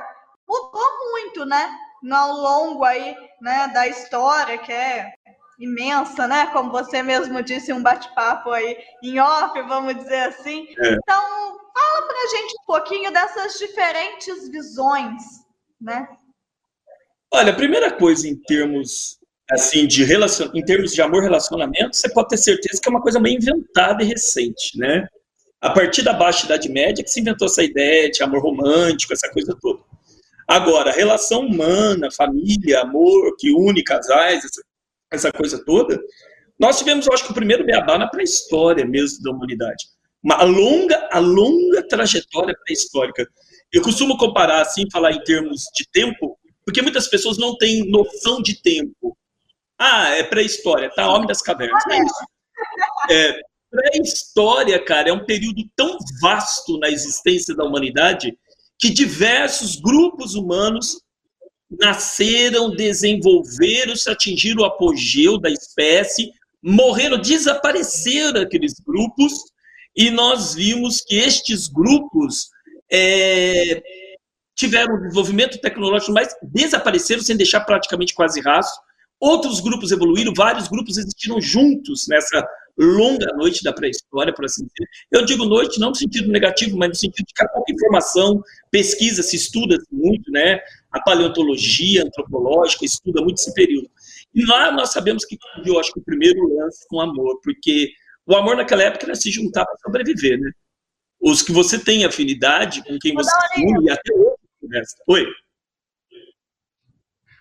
mudou 0.49 1.11
muito, 1.11 1.45
né? 1.45 1.79
Ao 2.11 2.33
longo 2.33 2.83
aí, 2.83 3.15
né, 3.41 3.69
da 3.69 3.87
história, 3.87 4.57
que 4.59 4.73
é 4.73 5.13
imensa, 5.59 6.27
né? 6.27 6.47
Como 6.47 6.71
você 6.71 7.03
mesmo 7.03 7.43
disse, 7.43 7.75
um 7.75 7.83
bate-papo 7.83 8.51
aí 8.51 8.79
em 9.03 9.21
off, 9.21 9.61
vamos 9.63 9.97
dizer 9.97 10.29
assim. 10.29 10.67
É. 10.79 10.93
Então, 10.95 11.61
fala 11.75 12.07
pra 12.07 12.29
gente 12.31 12.55
um 12.63 12.67
pouquinho 12.67 13.13
dessas 13.13 13.59
diferentes 13.59 14.49
visões, 14.49 15.23
né? 15.81 16.09
Olha, 17.33 17.53
a 17.53 17.57
primeira 17.57 17.91
coisa 17.91 18.29
em 18.29 18.37
termos 18.37 19.19
assim 19.51 19.87
de 19.87 20.05
relacion... 20.05 20.51
em 20.55 20.65
termos 20.65 20.93
de 20.93 21.03
amor 21.03 21.23
relacionamento, 21.23 21.97
você 21.97 22.09
pode 22.09 22.29
ter 22.29 22.39
certeza 22.39 22.81
que 22.81 22.89
é 22.89 22.91
uma 22.91 23.03
coisa 23.03 23.21
meio 23.21 23.37
inventada 23.37 24.03
e 24.03 24.07
recente, 24.07 24.79
né? 24.79 25.07
A 25.61 25.71
partir 25.71 26.03
da 26.03 26.13
baixa 26.13 26.47
idade 26.47 26.69
média 26.69 27.03
que 27.03 27.11
se 27.11 27.21
inventou 27.21 27.47
essa 27.47 27.63
ideia 27.63 28.11
de 28.11 28.23
amor 28.23 28.43
romântico, 28.43 29.13
essa 29.13 29.31
coisa 29.31 29.57
toda. 29.61 29.81
Agora, 30.47 30.93
relação 30.93 31.47
humana, 31.47 32.11
família, 32.11 32.83
amor 32.83 33.35
que 33.39 33.51
une 33.51 33.83
casais, 33.83 34.45
essa, 34.45 34.63
essa 35.11 35.33
coisa 35.33 35.63
toda, 35.65 35.99
nós 36.59 36.79
tivemos, 36.79 37.07
eu 37.07 37.13
acho 37.13 37.25
que 37.25 37.33
o 37.33 37.35
primeiro 37.35 37.65
beabá 37.65 37.99
na 37.99 38.07
pré-história 38.07 38.85
mesmo 38.85 39.23
da 39.23 39.31
humanidade. 39.31 39.87
Uma 40.23 40.43
longa, 40.43 41.09
a 41.11 41.19
longa 41.19 41.87
trajetória 41.89 42.55
pré-histórica. 42.65 43.27
Eu 43.73 43.83
costumo 43.83 44.17
comparar 44.17 44.61
assim, 44.63 44.89
falar 44.91 45.13
em 45.13 45.23
termos 45.25 45.65
de 45.75 45.89
tempo, 45.91 46.39
porque 46.65 46.83
muitas 46.83 47.09
pessoas 47.09 47.39
não 47.39 47.57
têm 47.57 47.89
noção 47.91 48.41
de 48.43 48.61
tempo. 48.61 49.17
Ah, 49.79 50.11
é 50.11 50.23
pré-história, 50.23 50.91
tá? 50.91 51.09
Homem 51.09 51.27
das 51.27 51.43
cavernas. 51.43 51.83
É 51.91 51.99
isso. 51.99 52.25
É, 53.11 53.41
pré-história, 53.71 54.83
cara, 54.83 55.11
é 55.11 55.13
um 55.13 55.25
período 55.25 55.63
tão 55.77 55.99
vasto 56.21 56.79
na 56.79 56.89
existência 56.89 57.55
da 57.55 57.65
humanidade 57.65 58.37
que 58.79 58.91
diversos 58.91 59.77
grupos 59.77 60.35
humanos 60.35 61.01
nasceram, 61.81 62.71
desenvolveram, 62.71 63.97
se 63.97 64.11
atingiram 64.11 64.63
o 64.63 64.67
apogeu 64.67 65.39
da 65.39 65.51
espécie, 65.51 66.33
morreram, 66.63 67.19
desapareceram 67.19 68.41
aqueles 68.41 68.75
grupos, 68.81 69.33
e 69.97 70.11
nós 70.11 70.55
vimos 70.55 71.01
que 71.01 71.17
estes 71.17 71.69
grupos 71.69 72.49
é, 72.91 73.83
tiveram 74.55 74.95
um 74.95 75.01
desenvolvimento 75.01 75.61
tecnológico, 75.61 76.13
mas 76.13 76.35
desapareceram 76.43 77.23
sem 77.23 77.37
deixar 77.37 77.61
praticamente 77.61 78.15
quase 78.15 78.41
rastro. 78.41 78.83
Outros 79.21 79.61
grupos 79.61 79.91
evoluíram, 79.91 80.33
vários 80.35 80.69
grupos 80.69 80.99
existiram 80.99 81.41
juntos 81.41 82.07
nessa 82.09 82.47
longa 82.77 83.27
noite 83.37 83.63
da 83.63 83.73
pré-história, 83.73 84.35
por 84.35 84.45
assim 84.45 84.67
dizer. 84.67 84.89
Eu 85.11 85.25
digo 85.25 85.45
noite 85.45 85.79
não 85.79 85.91
no 85.91 85.95
sentido 85.95 86.31
negativo, 86.31 86.77
mas 86.77 86.89
no 86.89 86.95
sentido 86.95 87.25
de 87.27 87.33
que 87.33 87.45
há 87.45 87.49
pouca 87.49 87.73
informação, 87.73 88.43
pesquisa, 88.71 89.23
se 89.23 89.37
estuda 89.37 89.79
muito, 89.91 90.31
né? 90.31 90.61
A 90.91 91.01
paleontologia 91.01 92.03
antropológica 92.03 92.85
estuda 92.85 93.23
muito 93.23 93.39
esse 93.39 93.55
período. 93.55 93.89
E 94.35 94.45
lá 94.45 94.73
nós 94.73 94.93
sabemos 94.93 95.25
que 95.25 95.39
eu 95.65 95.79
acho 95.79 95.93
que 95.93 96.01
o 96.01 96.05
primeiro 96.05 96.41
lance 96.57 96.85
com 96.89 97.01
amor, 97.01 97.41
porque 97.43 97.93
o 98.27 98.35
amor 98.35 98.57
naquela 98.57 98.83
época 98.83 99.07
era 99.07 99.15
se 99.15 99.31
juntar 99.31 99.65
para 99.65 99.79
sobreviver, 99.79 100.41
né? 100.41 100.51
Os 101.21 101.41
que 101.41 101.53
você 101.53 101.79
tem 101.79 102.05
afinidade, 102.05 102.83
com 102.85 102.99
quem 102.99 103.15
você 103.15 103.31
une, 103.57 103.91
até 103.91 104.13
hoje 104.13 104.34
Oi. 105.09 105.27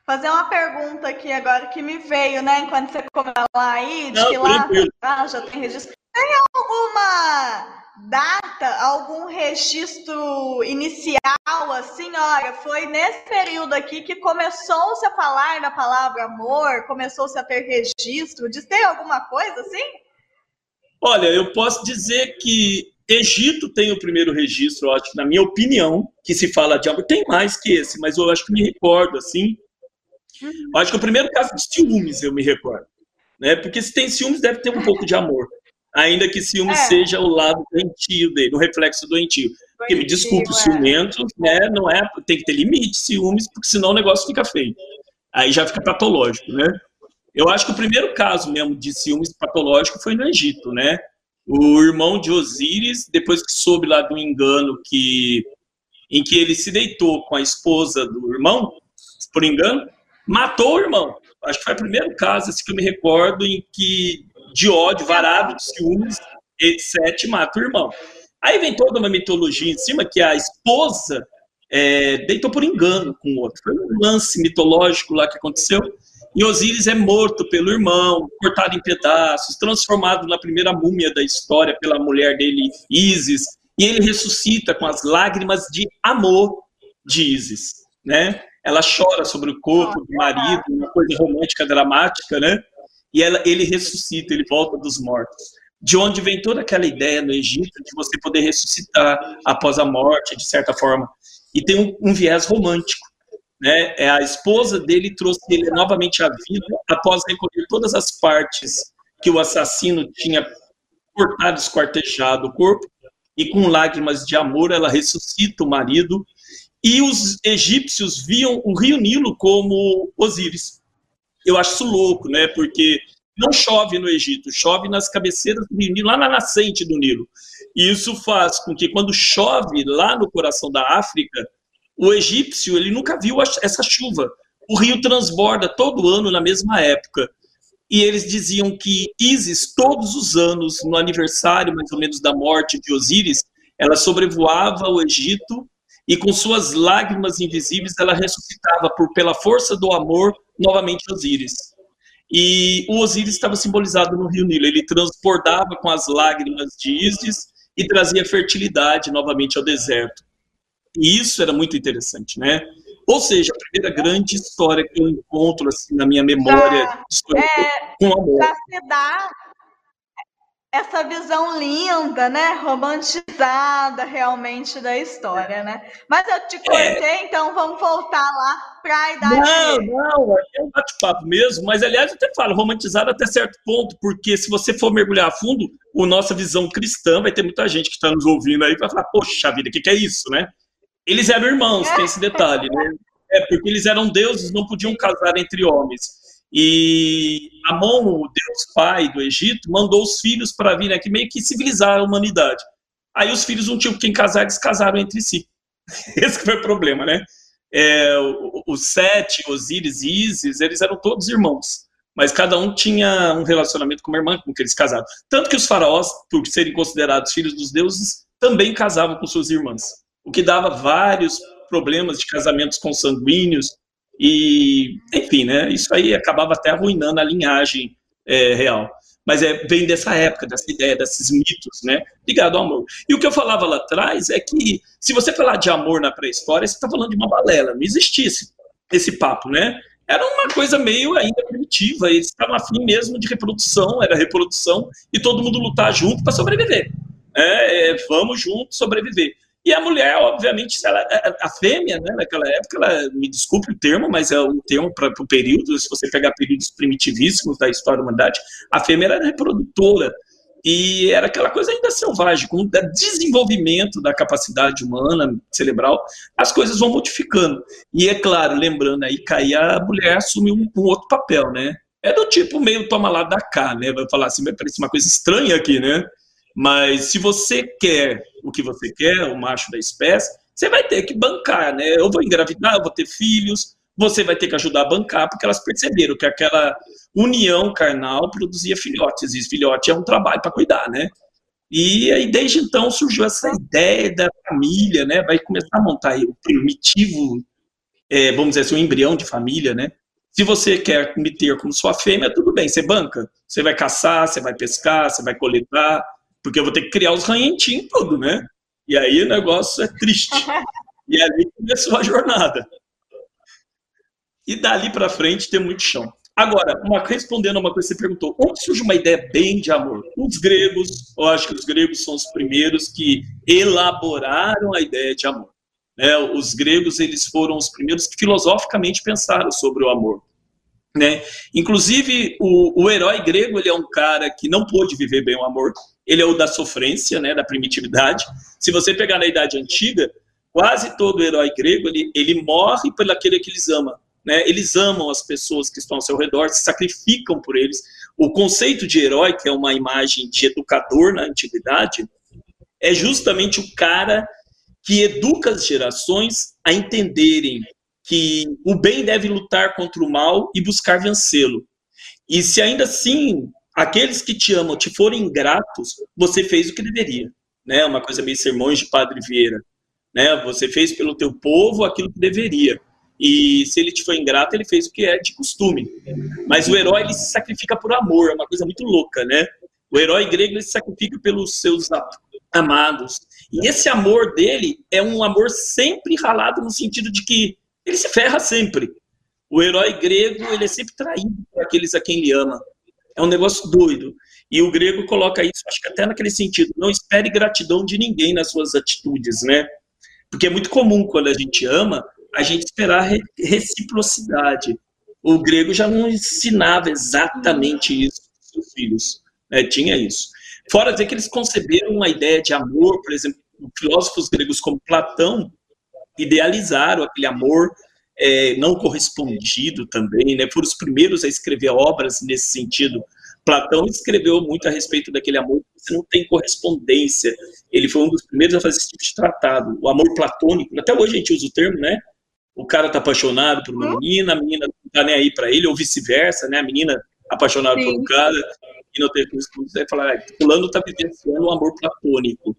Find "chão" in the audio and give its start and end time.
315.83-316.11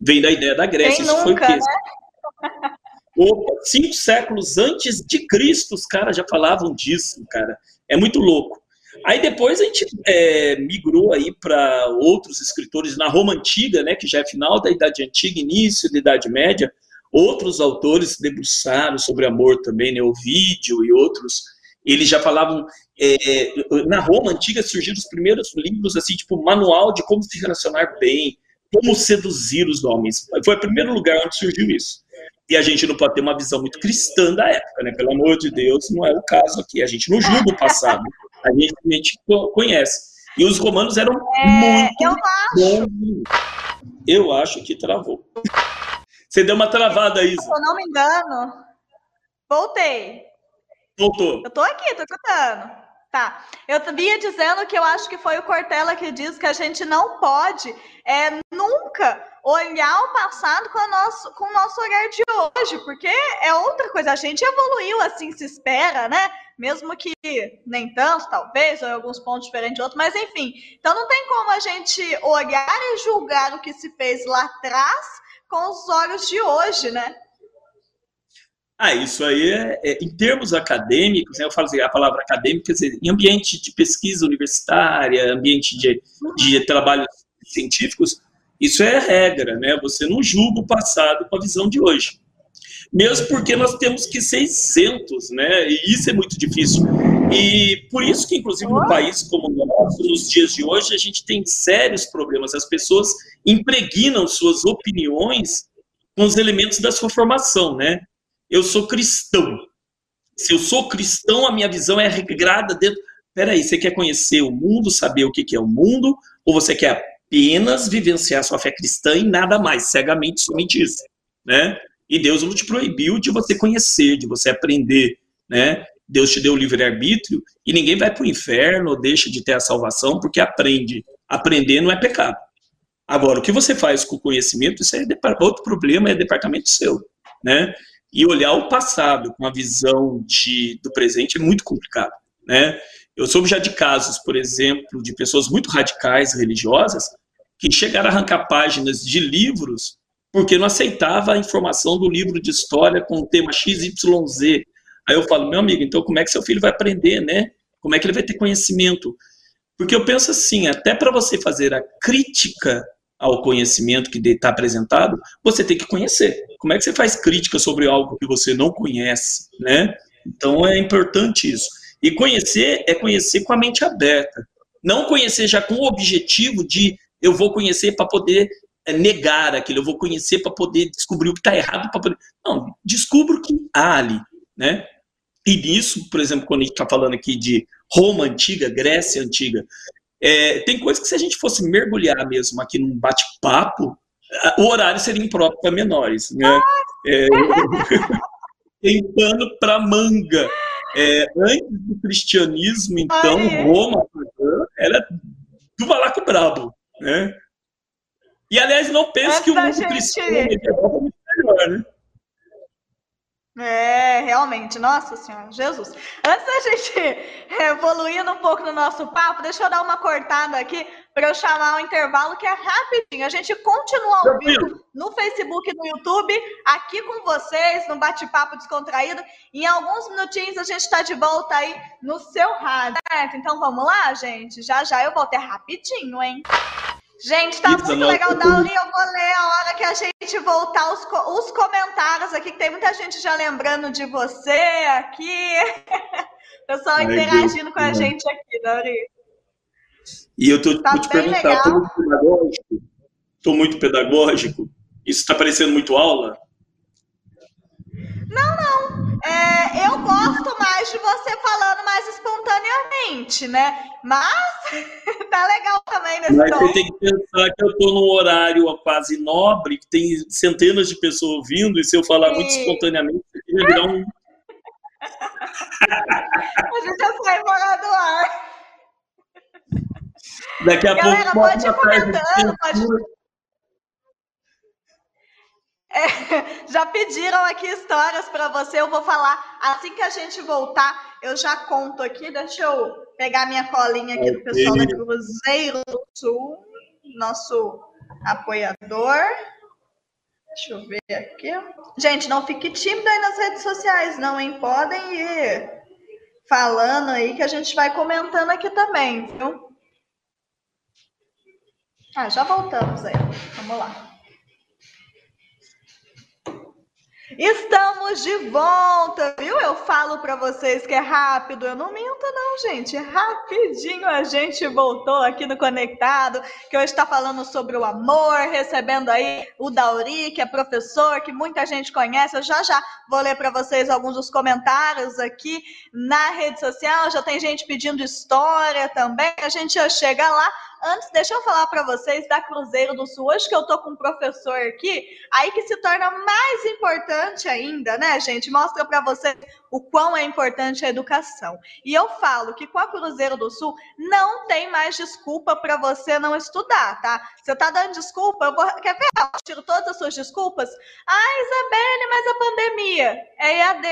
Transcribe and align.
Vem 0.00 0.20
da 0.20 0.30
ideia 0.30 0.54
da 0.54 0.66
Grécia. 0.66 1.02
Isso 1.02 1.10
nunca, 1.10 1.22
foi 1.24 1.32
o 1.32 1.36
quê? 1.36 1.56
Né? 1.56 2.70
Opa, 3.18 3.52
cinco 3.64 3.92
séculos 3.92 4.56
antes 4.58 5.04
de 5.04 5.26
Cristo, 5.26 5.74
os 5.74 5.84
caras 5.84 6.16
já 6.16 6.24
falavam 6.30 6.72
disso, 6.72 7.24
cara. 7.28 7.58
É 7.88 7.96
muito 7.96 8.20
louco. 8.20 8.62
Aí 9.04 9.20
depois 9.20 9.60
a 9.60 9.64
gente 9.64 9.86
é, 10.06 10.56
migrou 10.60 11.12
aí 11.12 11.34
para 11.40 11.88
outros 12.00 12.40
escritores 12.40 12.96
na 12.96 13.08
Roma 13.08 13.32
Antiga, 13.32 13.82
né, 13.82 13.96
que 13.96 14.06
já 14.06 14.20
é 14.20 14.26
final 14.26 14.60
da 14.60 14.70
Idade 14.70 15.02
Antiga, 15.02 15.40
início 15.40 15.90
da 15.90 15.98
Idade 15.98 16.28
Média. 16.28 16.72
Outros 17.10 17.60
autores 17.60 18.18
debruçaram 18.20 18.98
sobre 18.98 19.26
amor 19.26 19.62
também, 19.62 19.92
né, 19.92 20.00
Ovídio 20.00 20.84
e 20.84 20.92
outros. 20.92 21.42
Eles 21.84 22.08
já 22.08 22.20
falavam. 22.20 22.66
É, 23.00 23.52
na 23.86 24.00
Roma 24.00 24.30
Antiga 24.30 24.62
surgiram 24.62 24.96
os 24.96 25.08
primeiros 25.08 25.52
livros, 25.56 25.96
assim, 25.96 26.14
tipo, 26.14 26.40
manual 26.42 26.94
de 26.94 27.04
como 27.04 27.22
se 27.22 27.40
relacionar 27.40 27.96
bem, 27.98 28.38
como 28.72 28.94
seduzir 28.94 29.68
os 29.68 29.84
homens. 29.84 30.26
Foi 30.44 30.54
o 30.54 30.60
primeiro 30.60 30.92
lugar 30.92 31.16
onde 31.24 31.36
surgiu 31.36 31.68
isso. 31.70 32.06
E 32.48 32.56
a 32.56 32.62
gente 32.62 32.86
não 32.86 32.96
pode 32.96 33.14
ter 33.14 33.20
uma 33.20 33.36
visão 33.36 33.60
muito 33.60 33.78
cristã 33.78 34.34
da 34.34 34.48
época, 34.48 34.82
né? 34.82 34.92
Pelo 34.96 35.12
amor 35.12 35.36
de 35.36 35.50
Deus, 35.50 35.90
não 35.90 36.06
é 36.06 36.12
o 36.12 36.22
caso 36.22 36.60
aqui. 36.60 36.82
A 36.82 36.86
gente 36.86 37.10
não 37.10 37.20
julga 37.20 37.52
o 37.52 37.56
passado. 37.56 38.02
A 38.44 38.52
gente, 38.52 38.72
a 38.86 38.94
gente 38.94 39.18
conhece. 39.52 40.08
E 40.38 40.44
os 40.44 40.58
romanos 40.58 40.96
eram 40.96 41.12
é, 41.34 41.44
muito 41.44 41.94
eu 42.00 42.12
acho. 42.12 42.86
Eu 44.06 44.32
acho 44.32 44.62
que 44.62 44.78
travou. 44.78 45.28
Você 46.30 46.44
deu 46.44 46.54
uma 46.54 46.70
travada, 46.70 47.24
Isa. 47.24 47.42
Se 47.42 47.50
eu 47.50 47.60
não 47.60 47.74
me 47.74 47.82
engano. 47.82 48.64
Voltei. 49.50 50.22
Voltou. 50.96 51.42
Eu 51.44 51.50
tô 51.50 51.60
aqui, 51.62 51.96
tô 51.96 52.04
escutando. 52.04 52.70
Tá. 53.10 53.44
Eu 53.66 53.80
vinha 53.94 54.18
dizendo 54.18 54.66
que 54.66 54.78
eu 54.78 54.84
acho 54.84 55.08
que 55.08 55.18
foi 55.18 55.38
o 55.38 55.42
Cortella 55.42 55.96
que 55.96 56.12
disse 56.12 56.38
que 56.38 56.46
a 56.46 56.52
gente 56.52 56.84
não 56.84 57.18
pode 57.18 57.74
é, 58.06 58.38
nunca 58.52 59.24
olhar 59.50 60.02
o 60.02 60.12
passado 60.12 60.68
com, 60.68 60.90
nosso, 60.90 61.32
com 61.32 61.44
o 61.44 61.52
nosso 61.54 61.80
olhar 61.80 62.08
de 62.10 62.22
hoje, 62.28 62.78
porque 62.84 63.08
é 63.40 63.54
outra 63.54 63.88
coisa. 63.90 64.12
A 64.12 64.16
gente 64.16 64.44
evoluiu 64.44 65.00
assim, 65.00 65.32
se 65.32 65.46
espera, 65.46 66.06
né? 66.06 66.30
Mesmo 66.58 66.94
que 66.96 67.12
nem 67.66 67.94
tanto, 67.94 68.28
talvez, 68.28 68.82
ou 68.82 68.88
em 68.88 68.92
alguns 68.92 69.18
pontos 69.20 69.46
diferentes 69.46 69.76
de 69.76 69.82
outros, 69.82 69.96
mas 69.96 70.14
enfim. 70.14 70.52
Então 70.78 70.94
não 70.94 71.08
tem 71.08 71.26
como 71.28 71.50
a 71.52 71.60
gente 71.60 72.02
olhar 72.22 72.78
e 72.92 72.98
julgar 72.98 73.54
o 73.54 73.60
que 73.62 73.72
se 73.72 73.90
fez 73.96 74.26
lá 74.26 74.44
atrás 74.44 75.06
com 75.48 75.70
os 75.70 75.88
olhos 75.88 76.28
de 76.28 76.40
hoje, 76.40 76.90
né? 76.90 77.16
Ah, 78.76 78.94
isso 78.94 79.24
aí 79.24 79.50
é, 79.50 79.80
é, 79.82 79.98
em 80.04 80.14
termos 80.14 80.52
acadêmicos, 80.52 81.38
né, 81.38 81.46
eu 81.46 81.50
falo 81.50 81.66
assim, 81.66 81.80
a 81.80 81.88
palavra 81.88 82.20
acadêmica, 82.20 82.66
quer 82.66 82.72
dizer, 82.74 82.98
em 83.02 83.10
ambiente 83.10 83.60
de 83.60 83.72
pesquisa 83.72 84.24
universitária, 84.24 85.32
ambiente 85.32 85.76
de, 85.76 86.00
de 86.36 86.64
trabalhos 86.64 87.08
científicos, 87.44 88.20
isso 88.60 88.82
é 88.82 88.98
regra, 88.98 89.56
né? 89.56 89.78
Você 89.82 90.06
não 90.06 90.22
julga 90.22 90.60
o 90.60 90.66
passado 90.66 91.26
com 91.28 91.36
a 91.36 91.40
visão 91.40 91.68
de 91.68 91.80
hoje. 91.80 92.20
Mesmo 92.92 93.26
porque 93.26 93.54
nós 93.54 93.76
temos 93.76 94.06
que 94.06 94.20
ser 94.20 94.40
isentos, 94.40 95.30
né? 95.30 95.68
E 95.68 95.92
isso 95.92 96.08
é 96.08 96.12
muito 96.12 96.38
difícil. 96.38 96.84
E 97.30 97.88
por 97.90 98.02
isso 98.02 98.26
que, 98.26 98.36
inclusive, 98.36 98.72
no 98.72 98.86
país 98.88 99.22
como 99.22 99.48
o 99.48 99.66
nosso, 99.66 100.02
nos 100.02 100.30
dias 100.30 100.54
de 100.54 100.64
hoje, 100.64 100.94
a 100.94 100.98
gente 100.98 101.24
tem 101.24 101.44
sérios 101.44 102.06
problemas. 102.06 102.54
As 102.54 102.64
pessoas 102.64 103.08
impregnam 103.44 104.26
suas 104.26 104.64
opiniões 104.64 105.66
com 106.16 106.24
os 106.24 106.36
elementos 106.36 106.80
da 106.80 106.90
sua 106.90 107.10
formação, 107.10 107.76
né? 107.76 108.00
eu 108.50 108.62
sou 108.62 108.86
cristão. 108.86 109.58
Se 110.36 110.54
eu 110.54 110.58
sou 110.58 110.88
cristão, 110.88 111.46
a 111.46 111.52
minha 111.52 111.68
visão 111.68 112.00
é 112.00 112.08
regrada 112.08 112.74
dentro. 112.74 113.00
Peraí, 113.34 113.62
você 113.62 113.76
quer 113.76 113.92
conhecer 113.92 114.40
o 114.40 114.50
mundo, 114.50 114.90
saber 114.90 115.24
o 115.24 115.32
que 115.32 115.54
é 115.54 115.60
o 115.60 115.66
mundo, 115.66 116.16
ou 116.44 116.54
você 116.54 116.74
quer 116.74 117.17
apenas 117.28 117.88
vivenciar 117.88 118.42
sua 118.42 118.58
fé 118.58 118.72
cristã 118.72 119.14
e 119.14 119.22
nada 119.22 119.58
mais, 119.58 119.84
cegamente, 119.84 120.40
somente 120.40 120.82
isso, 120.82 121.04
né? 121.44 121.78
E 122.08 122.18
Deus 122.18 122.42
não 122.42 122.54
te 122.54 122.64
proibiu 122.64 123.20
de 123.20 123.30
você 123.30 123.54
conhecer, 123.54 124.16
de 124.16 124.26
você 124.26 124.48
aprender, 124.48 125.18
né? 125.48 125.84
Deus 126.08 126.32
te 126.32 126.40
deu 126.40 126.54
o 126.54 126.56
livre-arbítrio 126.56 127.42
e 127.66 127.72
ninguém 127.72 127.96
vai 127.96 128.12
para 128.12 128.22
o 128.22 128.26
inferno 128.26 128.90
ou 128.90 129.00
deixa 129.00 129.30
de 129.30 129.44
ter 129.44 129.52
a 129.52 129.60
salvação 129.60 130.18
porque 130.18 130.40
aprende. 130.40 131.04
Aprender 131.28 131.82
não 131.82 131.90
é 131.90 132.00
pecado. 132.00 132.36
Agora, 133.06 133.38
o 133.38 133.42
que 133.42 133.52
você 133.52 133.74
faz 133.74 134.04
com 134.04 134.16
o 134.16 134.20
conhecimento, 134.20 134.82
isso 134.82 134.96
é 134.96 135.04
outro 135.40 135.62
problema, 135.62 136.08
é 136.08 136.14
departamento 136.14 136.70
seu, 136.70 136.98
né? 137.44 137.74
E 138.10 138.24
olhar 138.24 138.52
o 138.52 138.70
passado 138.70 139.34
com 139.34 139.46
a 139.46 139.52
visão 139.52 140.22
de, 140.24 140.80
do 140.82 140.90
presente 140.92 141.36
é 141.36 141.40
muito 141.40 141.62
complicado, 141.62 142.12
né? 142.46 142.80
Eu 143.18 143.26
soube 143.26 143.48
já 143.48 143.58
de 143.58 143.70
casos, 143.70 144.18
por 144.20 144.36
exemplo, 144.36 145.02
de 145.02 145.12
pessoas 145.12 145.48
muito 145.48 145.68
radicais 145.68 146.34
religiosas 146.34 147.10
que 147.58 147.68
chegaram 147.70 148.08
a 148.08 148.12
arrancar 148.12 148.46
páginas 148.46 149.04
de 149.04 149.18
livros 149.18 149.98
porque 150.32 150.56
não 150.56 150.66
aceitava 150.66 151.32
a 151.32 151.36
informação 151.36 151.98
do 151.98 152.08
livro 152.08 152.40
de 152.40 152.50
história 152.50 153.04
com 153.04 153.18
o 153.18 153.26
tema 153.26 153.52
XYZ. 153.52 154.62
Aí 155.08 155.16
eu 155.16 155.26
falo, 155.26 155.50
meu 155.50 155.58
amigo, 155.58 155.82
então 155.82 156.00
como 156.02 156.20
é 156.20 156.24
que 156.24 156.30
seu 156.30 156.42
filho 156.42 156.60
vai 156.60 156.70
aprender, 156.70 157.20
né? 157.20 157.50
Como 157.80 157.96
é 157.96 157.98
que 157.98 158.06
ele 158.06 158.12
vai 158.12 158.22
ter 158.22 158.34
conhecimento? 158.34 159.16
Porque 159.76 159.96
eu 159.96 160.04
penso 160.04 160.30
assim, 160.30 160.68
até 160.68 160.94
para 160.94 161.10
você 161.10 161.40
fazer 161.40 161.74
a 161.74 161.82
crítica 162.00 162.84
ao 163.18 163.42
conhecimento 163.42 164.10
que 164.10 164.20
está 164.28 164.50
apresentado, 164.50 165.18
você 165.42 165.64
tem 165.64 165.76
que 165.76 165.88
conhecer. 165.88 166.40
Como 166.60 166.72
é 166.72 166.78
que 166.78 166.84
você 166.84 166.92
faz 166.92 167.16
crítica 167.16 167.58
sobre 167.58 167.88
algo 167.88 168.16
que 168.16 168.26
você 168.28 168.54
não 168.54 168.70
conhece, 168.70 169.48
né? 169.58 169.92
Então 170.24 170.64
é 170.64 170.78
importante 170.78 171.50
isso. 171.50 171.68
E 172.02 172.10
conhecer 172.12 172.84
é 172.86 172.94
conhecer 172.94 173.42
com 173.42 173.52
a 173.52 173.56
mente 173.56 173.84
aberta. 173.84 174.46
Não 174.82 175.06
conhecer 175.06 175.46
já 175.46 175.60
com 175.60 175.74
o 175.74 175.86
objetivo 175.86 176.66
de 176.66 176.98
eu 177.20 177.34
vou 177.34 177.52
conhecer 177.52 177.92
para 177.92 178.06
poder 178.06 178.48
é, 178.86 178.92
negar 178.92 179.54
aquilo, 179.54 179.80
eu 179.80 179.84
vou 179.84 179.98
conhecer 179.98 180.38
para 180.38 180.52
poder 180.52 180.90
descobrir 180.90 181.30
o 181.30 181.34
que 181.34 181.40
está 181.40 181.56
errado. 181.56 181.90
Poder... 181.90 182.16
Não, 182.44 182.74
descubro 182.84 183.38
o 183.38 183.42
que 183.42 183.54
há 183.74 183.96
ali, 183.96 184.20
né? 184.56 184.86
E 185.46 185.56
nisso, 185.56 186.08
por 186.10 186.20
exemplo, 186.20 186.46
quando 186.46 186.60
a 186.60 186.64
gente 186.64 186.72
está 186.72 186.86
falando 186.88 187.14
aqui 187.14 187.36
de 187.36 187.66
Roma 187.92 188.24
antiga, 188.24 188.68
Grécia 188.68 189.22
antiga, 189.22 189.64
é, 190.20 190.60
tem 190.60 190.78
coisas 190.78 191.02
que 191.02 191.08
se 191.08 191.14
a 191.14 191.18
gente 191.18 191.36
fosse 191.36 191.62
mergulhar 191.62 192.28
mesmo 192.28 192.60
aqui 192.60 192.78
num 192.78 192.96
bate-papo, 192.98 193.96
o 194.58 194.66
horário 194.66 195.00
seria 195.00 195.24
impróprio 195.24 195.60
para 195.60 195.70
menores, 195.70 196.30
né? 196.30 196.60
É, 197.06 197.26
tem 198.82 199.02
pano 199.14 199.50
para 199.58 199.80
manga. 199.80 200.48
É, 200.96 201.26
antes 201.36 201.66
do 201.70 202.00
cristianismo, 202.00 202.98
então, 202.98 203.38
Ai. 203.38 203.64
Roma 203.64 204.06
era 204.78 205.06
do 205.78 205.86
balaco 205.86 206.24
brabo, 206.24 206.74
né? 207.00 207.34
E, 208.50 208.58
aliás, 208.58 208.90
não 208.90 209.12
pense 209.12 209.42
que 209.42 209.50
o 209.50 209.54
mundo 209.54 209.74
gente... 209.74 209.88
cristão 209.88 210.24
é 210.24 210.46
muito 210.46 211.14
melhor, 211.36 211.68
né? 211.68 211.84
É, 213.58 214.20
realmente, 214.20 214.78
nossa 214.78 215.16
senhora, 215.16 215.50
Jesus. 215.50 215.92
Antes 216.24 216.46
da 216.46 216.60
gente 216.70 217.18
evoluir 217.60 218.30
um 218.30 218.36
pouco 218.36 218.62
no 218.62 218.72
nosso 218.72 219.06
papo, 219.08 219.42
deixa 219.42 219.64
eu 219.64 219.70
dar 219.70 219.82
uma 219.82 219.96
cortada 219.96 220.56
aqui 220.56 220.86
para 221.12 221.28
eu 221.28 221.34
chamar 221.34 221.76
o 221.76 221.80
intervalo 221.80 222.36
que 222.36 222.46
é 222.46 222.54
rapidinho. 222.54 223.26
A 223.26 223.28
gente 223.28 223.52
continua 223.56 224.18
ao 224.18 224.38
vivo 224.38 224.84
no 224.94 225.10
Facebook 225.10 225.68
e 225.68 225.74
no 225.74 225.86
YouTube, 225.86 226.32
aqui 226.66 227.02
com 227.02 227.24
vocês, 227.24 227.88
no 227.88 227.96
bate-papo 227.96 228.56
descontraído. 228.56 229.22
Em 229.52 229.66
alguns 229.66 230.08
minutinhos 230.10 230.56
a 230.56 230.62
gente 230.62 230.80
está 230.80 231.02
de 231.02 231.14
volta 231.14 231.56
aí 231.56 231.74
no 232.00 232.20
seu 232.20 232.52
rádio, 232.54 232.98
certo? 233.10 233.36
Então 233.36 233.58
vamos 233.58 233.84
lá, 233.84 234.14
gente? 234.14 234.62
Já 234.62 234.84
já 234.84 235.02
eu 235.02 235.12
volto, 235.12 235.34
é 235.34 235.38
rapidinho, 235.38 236.22
hein? 236.22 236.42
Gente, 237.20 237.60
tá 237.60 237.70
muito 237.70 237.92
legal, 237.92 238.34
Dauri. 238.34 238.70
Eu 238.72 238.92
vou 238.92 239.12
ler 239.12 239.32
a 239.36 239.46
hora 239.48 239.74
que 239.76 239.84
a 239.84 239.94
gente 239.94 240.38
voltar 240.38 240.92
os, 240.92 241.00
os 241.00 241.50
comentários 241.50 242.32
aqui, 242.32 242.52
que 242.52 242.58
tem 242.58 242.70
muita 242.70 242.94
gente 242.94 243.20
já 243.20 243.34
lembrando 243.34 243.90
de 243.90 244.06
você 244.06 244.50
aqui. 244.98 245.54
Pessoal 246.68 246.96
Ai, 246.96 247.04
interagindo 247.04 247.72
com 247.72 247.80
a 247.80 247.92
gente 247.92 248.28
aqui, 248.30 248.60
Dauri. 248.62 249.10
E 250.38 250.48
eu 250.48 250.62
tô, 250.62 250.80
tá 250.80 250.92
vou 250.92 251.00
te 251.00 251.08
perguntar, 251.08 251.54
estou 251.56 251.72
muito 251.72 251.94
pedagógico? 251.96 252.82
Estou 253.36 253.56
muito 253.56 253.78
pedagógico? 253.78 254.70
Isso 255.04 255.20
está 255.20 255.34
parecendo 255.34 255.72
muito 255.72 255.96
aula? 255.96 256.38
Não, 258.28 258.56
não. 258.56 259.18
É, 259.24 259.88
eu 259.88 259.98
gosto 259.98 260.17
mais 260.78 260.92
de 260.92 260.98
você 260.98 261.36
falando 261.38 261.84
mais 261.84 262.08
espontaneamente, 262.08 263.48
né? 263.48 263.90
Mas 264.04 264.32
tá 265.28 265.46
legal 265.46 265.80
também 265.86 266.20
nesse 266.20 266.34
Mas 266.34 266.50
tom. 266.50 266.58
você 266.60 266.72
tem 266.72 266.86
que 266.86 266.98
pensar 266.98 267.52
que 267.52 267.64
eu 267.64 267.70
estou 267.70 267.94
num 267.94 268.08
horário 268.12 268.78
quase 268.78 269.18
nobre, 269.18 269.78
que 269.78 269.88
tem 269.88 270.30
centenas 270.30 270.88
de 270.88 271.00
pessoas 271.00 271.38
ouvindo, 271.38 271.80
e 271.80 271.84
se 271.84 271.96
eu 271.96 272.04
falar 272.04 272.28
Sim. 272.28 272.34
muito 272.36 272.50
espontaneamente, 272.50 273.24
vai 273.52 273.66
virar 273.66 273.86
um. 273.86 274.04
A 275.88 276.80
gente 276.80 276.98
já 276.98 277.12
sai 277.24 277.40
fora 277.40 277.76
do 277.76 277.86
ar. 277.86 278.48
Daqui 280.64 280.88
a 280.88 280.94
Galera, 280.94 281.32
pouco. 281.32 281.48
pode 281.48 281.66
ir 281.66 281.72
comentando, 281.74 282.56
pode. 282.60 283.17
É, 285.98 286.06
já 286.70 286.86
pediram 286.86 287.44
aqui 287.44 287.66
histórias 287.66 288.28
para 288.28 288.48
você, 288.48 288.80
eu 288.80 288.88
vou 288.88 289.02
falar 289.02 289.58
assim 289.60 289.94
que 289.94 290.02
a 290.02 290.10
gente 290.10 290.40
voltar, 290.42 291.18
eu 291.22 291.36
já 291.36 291.56
conto 291.56 292.02
aqui. 292.02 292.30
Deixa 292.30 292.62
eu 292.62 293.06
pegar 293.16 293.46
minha 293.46 293.64
colinha 293.64 294.14
aqui 294.14 294.30
do 294.30 294.44
pessoal 294.44 294.76
da 294.76 294.86
Cruzeiro 294.86 295.82
do 295.88 296.02
Sul, 296.14 296.64
nosso 297.16 297.80
apoiador. 298.24 299.18
Deixa 300.48 300.72
eu 300.72 300.86
ver 300.86 301.14
aqui. 301.14 301.50
Gente, 301.98 302.28
não 302.28 302.46
fique 302.46 302.70
tímido 302.70 303.08
aí 303.08 303.18
nas 303.18 303.38
redes 303.38 303.62
sociais, 303.62 304.18
não, 304.18 304.40
hein? 304.40 304.58
Podem 304.60 305.14
ir 305.14 305.78
falando 306.48 307.10
aí 307.10 307.34
que 307.34 307.42
a 307.42 307.48
gente 307.48 307.74
vai 307.74 307.94
comentando 307.94 308.50
aqui 308.50 308.70
também, 308.70 309.26
viu? 309.26 309.68
Ah, 312.16 312.28
já 312.28 312.42
voltamos 312.42 313.04
aí. 313.04 313.14
Vamos 313.56 313.78
lá. 313.78 314.07
Estamos 317.38 318.24
de 318.24 318.36
volta, 318.48 319.32
viu? 319.38 319.60
Eu 319.60 319.76
falo 319.76 320.18
para 320.18 320.34
vocês 320.34 320.84
que 320.84 320.92
é 320.92 320.98
rápido, 320.98 321.66
eu 321.66 321.76
não 321.76 321.92
minto 321.92 322.26
não, 322.34 322.58
gente. 322.68 322.96
Rapidinho 322.96 324.08
a 324.08 324.24
gente 324.24 324.66
voltou 324.66 325.22
aqui 325.22 325.46
no 325.46 325.56
Conectado, 325.56 326.42
que 326.68 326.76
hoje 326.76 326.86
está 326.86 327.06
falando 327.06 327.44
sobre 327.44 327.76
o 327.76 327.84
amor, 327.84 328.36
recebendo 328.50 329.08
aí 329.08 329.46
o 329.56 329.70
Dauri, 329.70 330.32
que 330.32 330.40
é 330.40 330.46
professor, 330.46 331.20
que 331.20 331.30
muita 331.30 331.64
gente 331.64 331.92
conhece. 331.92 332.36
Eu 332.36 332.42
já 332.42 332.60
já 332.64 332.82
vou 333.08 333.20
ler 333.20 333.36
para 333.36 333.50
vocês 333.50 333.88
alguns 333.88 334.16
dos 334.16 334.30
comentários 334.30 335.20
aqui 335.20 335.62
na 335.94 336.30
rede 336.30 336.58
social. 336.58 337.08
Já 337.12 337.22
tem 337.22 337.38
gente 337.38 337.64
pedindo 337.66 338.02
história 338.02 338.88
também. 338.88 339.32
A 339.40 339.48
gente 339.48 339.74
já 339.74 339.88
chega 339.88 340.28
lá 340.28 340.52
Antes, 340.82 341.10
deixa 341.10 341.34
eu 341.34 341.42
falar 341.42 341.66
para 341.66 341.82
vocês 341.82 342.28
da 342.28 342.40
Cruzeiro 342.40 342.94
do 342.94 343.04
Sul. 343.04 343.26
Hoje 343.26 343.48
que 343.48 343.54
eu 343.54 343.66
tô 343.66 343.78
com 343.78 343.90
um 343.90 343.96
professor 343.96 344.56
aqui, 344.56 345.08
aí 345.32 345.50
que 345.50 345.62
se 345.62 345.76
torna 345.78 346.08
mais 346.10 346.64
importante 346.66 347.48
ainda, 347.48 347.98
né, 347.98 348.20
gente? 348.20 348.48
Mostra 348.50 348.84
para 348.84 349.00
vocês 349.00 349.36
o 349.72 349.80
quão 349.80 350.16
é 350.16 350.22
importante 350.22 350.86
a 350.86 350.88
educação. 350.88 351.58
E 351.84 351.92
eu 351.92 352.08
falo 352.20 352.54
que 352.54 352.66
com 352.66 352.78
a 352.78 352.86
Cruzeiro 352.86 353.36
do 353.36 353.50
Sul 353.50 353.74
não 353.98 354.46
tem 354.46 354.70
mais 354.70 354.96
desculpa 354.96 355.56
para 355.56 355.76
você 355.76 356.16
não 356.18 356.36
estudar, 356.36 357.00
tá? 357.02 357.28
Você 357.42 357.56
tá 357.56 357.70
dando 357.70 357.94
desculpa, 357.94 358.44
eu 358.46 358.54
vou, 358.54 358.66
quer 358.80 358.96
ver? 358.96 359.08
Eu 359.18 359.40
tiro 359.44 359.62
todas 359.62 359.88
as 359.88 359.98
suas 359.98 360.14
desculpas. 360.14 360.70
Ah, 361.08 361.42
Isabelle, 361.42 362.08
mas 362.10 362.26
a 362.26 362.38
pandemia 362.38 363.26
é 363.38 363.58
EAD. 363.58 363.86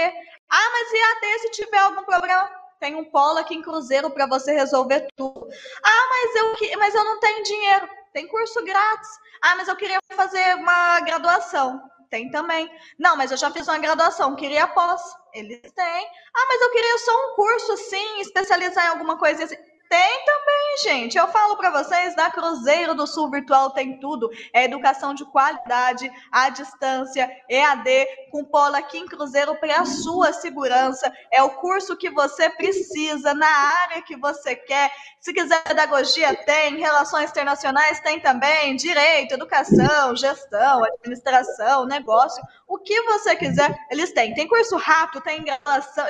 Ah, 0.49 0.71
mas 0.71 0.93
EAD 0.93 1.39
se 1.41 1.51
tiver 1.51 1.79
algum 1.79 2.05
problema 2.05 2.66
tem 2.81 2.95
um 2.95 3.05
polo 3.05 3.39
aqui 3.39 3.55
em 3.55 3.63
Cruzeiro 3.63 4.11
para 4.11 4.27
você 4.27 4.53
resolver 4.53 5.07
tudo. 5.17 5.49
Ah, 5.83 6.09
mas 6.11 6.37
eu, 6.37 6.79
mas 6.79 6.95
eu 6.95 7.05
não 7.05 7.21
tenho 7.21 7.43
dinheiro. 7.43 7.89
Tem 8.13 8.27
curso 8.27 8.65
grátis. 8.65 9.11
Ah, 9.43 9.57
mas 9.57 9.69
eu 9.69 9.77
queria 9.77 9.99
fazer 10.15 10.57
uma 10.57 11.01
graduação. 11.01 11.83
Tem 12.11 12.31
também. 12.31 12.71
Não, 12.99 13.17
mas 13.17 13.31
eu 13.31 13.37
já 13.37 13.51
fiz 13.51 13.67
uma 13.67 13.79
graduação, 13.79 14.37
queria 14.37 14.67
pós. 14.69 15.03
Eles 15.35 15.61
têm. 15.73 16.07
Ah, 16.35 16.47
mas 16.49 16.61
eu 16.63 16.71
queria 16.71 16.99
só 16.99 17.13
um 17.13 17.35
curso 17.35 17.73
assim, 17.73 18.21
especializar 18.21 18.87
em 18.87 18.91
alguma 18.91 19.19
coisa 19.19 19.45
assim. 19.45 19.57
Tem 19.89 20.25
também, 20.25 20.77
gente. 20.83 21.17
Eu 21.17 21.29
falo 21.29 21.57
para 21.57 21.71
vocês, 21.71 22.17
na 22.17 22.31
Cruzeiro 22.31 22.95
do 22.95 23.07
Sul 23.07 23.31
Virtual 23.31 23.71
tem 23.71 24.01
tudo. 24.01 24.29
É 24.53 24.65
educação 24.65 25.15
de 25.15 25.25
qualidade, 25.27 26.11
à 26.33 26.49
distância, 26.49 27.31
EAD, 27.49 28.07
com 28.33 28.45
polo 28.45 28.75
aqui 28.75 28.99
em 28.99 29.07
Cruzeiro 29.07 29.55
para 29.57 29.81
a 29.81 29.87
sua 29.87 30.33
segurança. 30.33 31.13
É 31.33 31.43
o 31.43 31.51
curso 31.51 31.97
que 31.97 32.11
você 32.11 32.51
precisa, 32.51 33.33
na 33.33 33.47
área 33.47 34.03
que 34.03 34.17
você 34.17 34.57
quer. 34.57 34.91
Se 35.21 35.33
quiser 35.33 35.63
pedagogia, 35.63 36.35
tem. 36.45 36.79
Relações 36.79 37.31
internacionais, 37.31 38.01
tem 38.01 38.19
também. 38.19 38.75
Direito, 38.75 39.35
educação, 39.35 40.17
gestão, 40.17 40.83
administração, 40.85 41.87
negócio. 41.87 42.43
O 42.67 42.79
que 42.79 43.01
você 43.03 43.37
quiser, 43.37 43.77
eles 43.91 44.13
têm. 44.13 44.35
Tem 44.35 44.49
curso 44.49 44.77
rápido, 44.77 45.23
tem 45.23 45.45
graduação. 45.45 46.07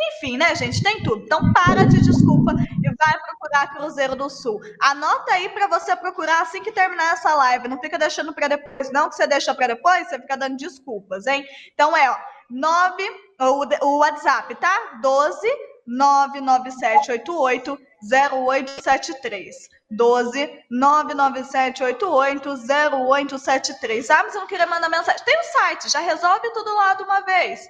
Enfim, 0.00 0.36
né, 0.36 0.54
gente? 0.54 0.82
Tem 0.82 1.02
tudo. 1.02 1.22
Então, 1.24 1.52
para 1.52 1.84
de 1.84 2.00
desculpa 2.00 2.52
vai 3.00 3.18
procurar 3.18 3.74
Cruzeiro 3.74 4.14
do 4.14 4.28
Sul. 4.28 4.60
Anota 4.80 5.32
aí 5.32 5.48
para 5.48 5.66
você 5.66 5.96
procurar 5.96 6.42
assim 6.42 6.62
que 6.62 6.70
terminar 6.70 7.14
essa 7.14 7.34
live. 7.34 7.66
Não 7.66 7.80
fica 7.80 7.98
deixando 7.98 8.34
para 8.34 8.48
depois, 8.48 8.92
não, 8.92 9.08
que 9.08 9.16
você 9.16 9.26
deixa 9.26 9.54
para 9.54 9.68
depois, 9.68 10.08
você 10.08 10.20
fica 10.20 10.36
dando 10.36 10.56
desculpas, 10.56 11.26
hein? 11.26 11.46
Então, 11.72 11.96
é, 11.96 12.10
ó, 12.10 12.16
9, 12.50 13.10
o, 13.40 13.86
o 13.86 13.98
WhatsApp, 13.98 14.54
tá? 14.56 14.98
12 15.00 15.48
99788 15.86 17.78
0873. 18.02 19.68
12 19.90 20.64
99788 20.70 22.48
0873. 22.48 24.10
Ah, 24.10 24.22
mas 24.24 24.34
eu 24.34 24.40
não 24.40 24.46
queria 24.46 24.66
mandar 24.66 24.88
mensagem. 24.88 25.24
Tem 25.24 25.36
o 25.36 25.40
um 25.40 25.42
site, 25.42 25.90
já 25.90 26.00
resolve 26.00 26.50
tudo 26.52 26.74
lá 26.74 26.94
de 26.94 27.02
uma 27.02 27.20
vez. 27.20 27.66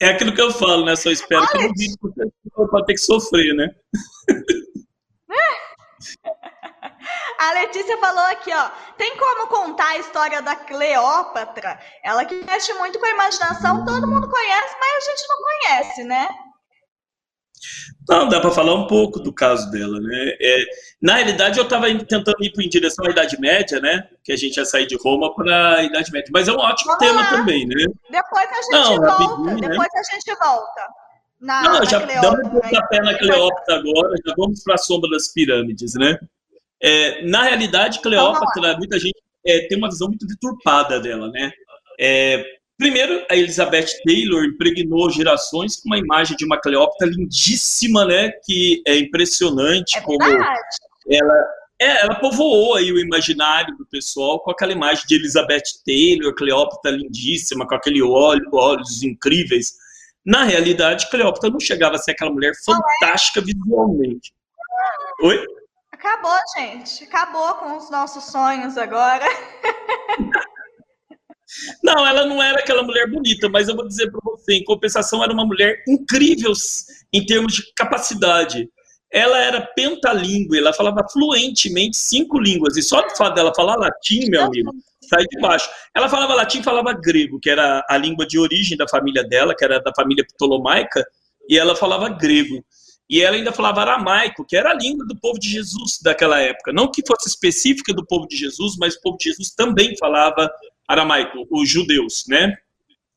É 0.00 0.08
aquilo 0.08 0.34
que 0.34 0.40
eu 0.40 0.50
falo, 0.50 0.84
né? 0.86 0.96
Só 0.96 1.10
espero 1.10 1.42
Olha, 1.42 1.50
que 1.50 1.58
não 1.58 1.74
vive 1.76 1.96
para 2.70 2.84
ter 2.86 2.94
que 2.94 3.00
sofrer, 3.00 3.54
né? 3.54 3.68
A 7.38 7.52
Letícia 7.54 7.96
falou 7.96 8.24
aqui, 8.24 8.50
ó. 8.52 8.70
Tem 8.98 9.16
como 9.16 9.46
contar 9.48 9.88
a 9.88 9.98
história 9.98 10.42
da 10.42 10.54
Cleópatra? 10.54 11.80
Ela 12.04 12.24
que 12.26 12.34
mexe 12.44 12.72
muito 12.74 12.98
com 12.98 13.06
a 13.06 13.10
imaginação, 13.10 13.84
todo 13.84 14.06
mundo 14.06 14.28
conhece, 14.28 14.76
mas 14.78 14.96
a 14.96 15.10
gente 15.10 15.28
não 15.28 15.36
conhece, 15.42 16.04
né? 16.04 16.28
Não, 18.08 18.28
dá 18.28 18.40
para 18.40 18.50
falar 18.50 18.74
um 18.74 18.86
pouco 18.86 19.20
do 19.20 19.32
caso 19.32 19.70
dela, 19.70 20.00
né? 20.00 20.36
É, 20.40 20.64
na 21.00 21.16
realidade, 21.16 21.58
eu 21.58 21.64
estava 21.64 21.86
tentando 22.04 22.36
ir 22.40 22.52
em 22.58 22.68
direção 22.68 23.06
à 23.06 23.10
Idade 23.10 23.38
Média, 23.40 23.80
né? 23.80 24.08
Que 24.24 24.32
a 24.32 24.36
gente 24.36 24.56
ia 24.56 24.64
sair 24.64 24.86
de 24.86 24.96
Roma 24.96 25.34
para 25.34 25.76
a 25.76 25.82
Idade 25.82 26.10
Média. 26.10 26.30
Mas 26.32 26.48
é 26.48 26.52
um 26.52 26.58
ótimo 26.58 26.96
tema 26.98 27.28
também, 27.28 27.66
né? 27.66 27.84
Depois 28.10 28.48
a 28.50 28.62
gente 28.62 28.70
Não, 28.72 28.96
volta. 28.96 29.44
Né? 29.44 29.68
Depois 29.68 29.88
a 29.94 30.14
gente 30.14 30.38
volta. 30.38 30.86
Na, 31.40 31.62
Não, 31.62 31.78
na 31.78 31.84
já 31.84 31.98
damos 31.98 32.46
um 32.46 32.50
pontapé 32.50 33.00
na 33.00 33.16
Cleópatra 33.16 33.76
agora, 33.76 34.14
já 34.26 34.34
vamos 34.36 34.62
para 34.62 34.74
a 34.74 34.78
sombra 34.78 35.08
das 35.10 35.32
pirâmides, 35.32 35.94
né? 35.94 36.18
É, 36.82 37.22
na 37.26 37.44
realidade, 37.44 38.00
Cleópatra, 38.00 38.76
muita 38.76 38.98
gente 38.98 39.18
é, 39.46 39.66
tem 39.66 39.78
uma 39.78 39.88
visão 39.88 40.08
muito 40.08 40.26
deturpada 40.26 41.00
dela, 41.00 41.30
né? 41.30 41.50
É, 41.98 42.59
Primeiro, 42.80 43.26
a 43.30 43.36
Elizabeth 43.36 43.88
Taylor 44.06 44.42
impregnou 44.42 45.10
gerações 45.10 45.76
com 45.76 45.90
uma 45.90 45.98
imagem 45.98 46.34
de 46.34 46.46
uma 46.46 46.58
Cleópatra 46.58 47.08
lindíssima, 47.08 48.06
né? 48.06 48.30
Que 48.46 48.82
é 48.86 48.96
impressionante 48.96 49.98
é 49.98 50.00
como 50.00 50.24
ela, 50.24 51.44
é, 51.78 52.00
ela 52.00 52.14
povoou 52.14 52.76
aí 52.76 52.90
o 52.90 52.98
imaginário 52.98 53.76
do 53.76 53.84
pessoal 53.84 54.40
com 54.40 54.50
aquela 54.50 54.72
imagem 54.72 55.04
de 55.06 55.14
Elizabeth 55.14 55.64
Taylor, 55.84 56.34
Cleópatra 56.34 56.92
lindíssima, 56.92 57.68
com 57.68 57.74
aquele 57.74 58.00
olho, 58.00 58.48
olhos 58.50 59.02
incríveis. 59.02 59.74
Na 60.24 60.44
realidade, 60.44 61.10
Cleópatra 61.10 61.50
não 61.50 61.60
chegava 61.60 61.96
a 61.96 61.98
ser 61.98 62.12
aquela 62.12 62.32
mulher 62.32 62.54
fantástica 62.64 63.42
visualmente. 63.42 64.32
Oi? 65.22 65.44
Acabou, 65.92 66.38
gente. 66.56 67.04
Acabou 67.04 67.56
com 67.56 67.76
os 67.76 67.90
nossos 67.90 68.24
sonhos 68.24 68.78
agora. 68.78 69.26
Não, 71.82 72.06
ela 72.06 72.24
não 72.26 72.42
era 72.42 72.60
aquela 72.60 72.82
mulher 72.82 73.10
bonita, 73.10 73.48
mas 73.48 73.68
eu 73.68 73.76
vou 73.76 73.86
dizer 73.86 74.10
para 74.10 74.20
você, 74.24 74.54
em 74.54 74.64
compensação, 74.64 75.22
era 75.22 75.32
uma 75.32 75.44
mulher 75.44 75.82
incrível 75.88 76.52
em 77.12 77.24
termos 77.24 77.54
de 77.54 77.72
capacidade. 77.74 78.68
Ela 79.12 79.38
era 79.38 79.60
pentalíngua, 79.74 80.56
ela 80.56 80.72
falava 80.72 81.04
fluentemente 81.12 81.96
cinco 81.96 82.38
línguas, 82.38 82.76
e 82.76 82.82
só 82.82 83.00
o 83.00 83.16
fato 83.16 83.34
dela 83.34 83.52
falar 83.54 83.76
latim, 83.76 84.28
meu 84.28 84.44
amigo, 84.44 84.70
sai 85.08 85.24
de 85.24 85.40
baixo. 85.40 85.68
Ela 85.94 86.08
falava 86.08 86.34
latim 86.34 86.62
falava 86.62 86.92
grego, 86.92 87.40
que 87.40 87.50
era 87.50 87.84
a 87.88 87.96
língua 87.96 88.24
de 88.24 88.38
origem 88.38 88.76
da 88.76 88.88
família 88.88 89.24
dela, 89.24 89.54
que 89.56 89.64
era 89.64 89.80
da 89.80 89.92
família 89.94 90.24
ptolomaica, 90.24 91.04
e 91.48 91.58
ela 91.58 91.74
falava 91.74 92.08
grego. 92.08 92.64
E 93.10 93.20
ela 93.20 93.34
ainda 93.34 93.50
falava 93.50 93.80
aramaico, 93.80 94.46
que 94.46 94.56
era 94.56 94.70
a 94.70 94.74
língua 94.74 95.04
do 95.04 95.18
povo 95.18 95.36
de 95.36 95.50
Jesus 95.50 95.98
daquela 96.00 96.40
época. 96.40 96.72
Não 96.72 96.88
que 96.88 97.02
fosse 97.04 97.28
específica 97.28 97.92
do 97.92 98.06
povo 98.06 98.28
de 98.28 98.36
Jesus, 98.36 98.76
mas 98.78 98.94
o 98.94 99.00
povo 99.00 99.18
de 99.18 99.30
Jesus 99.30 99.52
também 99.52 99.96
falava 99.98 100.48
aramaico, 100.90 101.46
os 101.50 101.68
judeus, 101.68 102.24
né? 102.28 102.56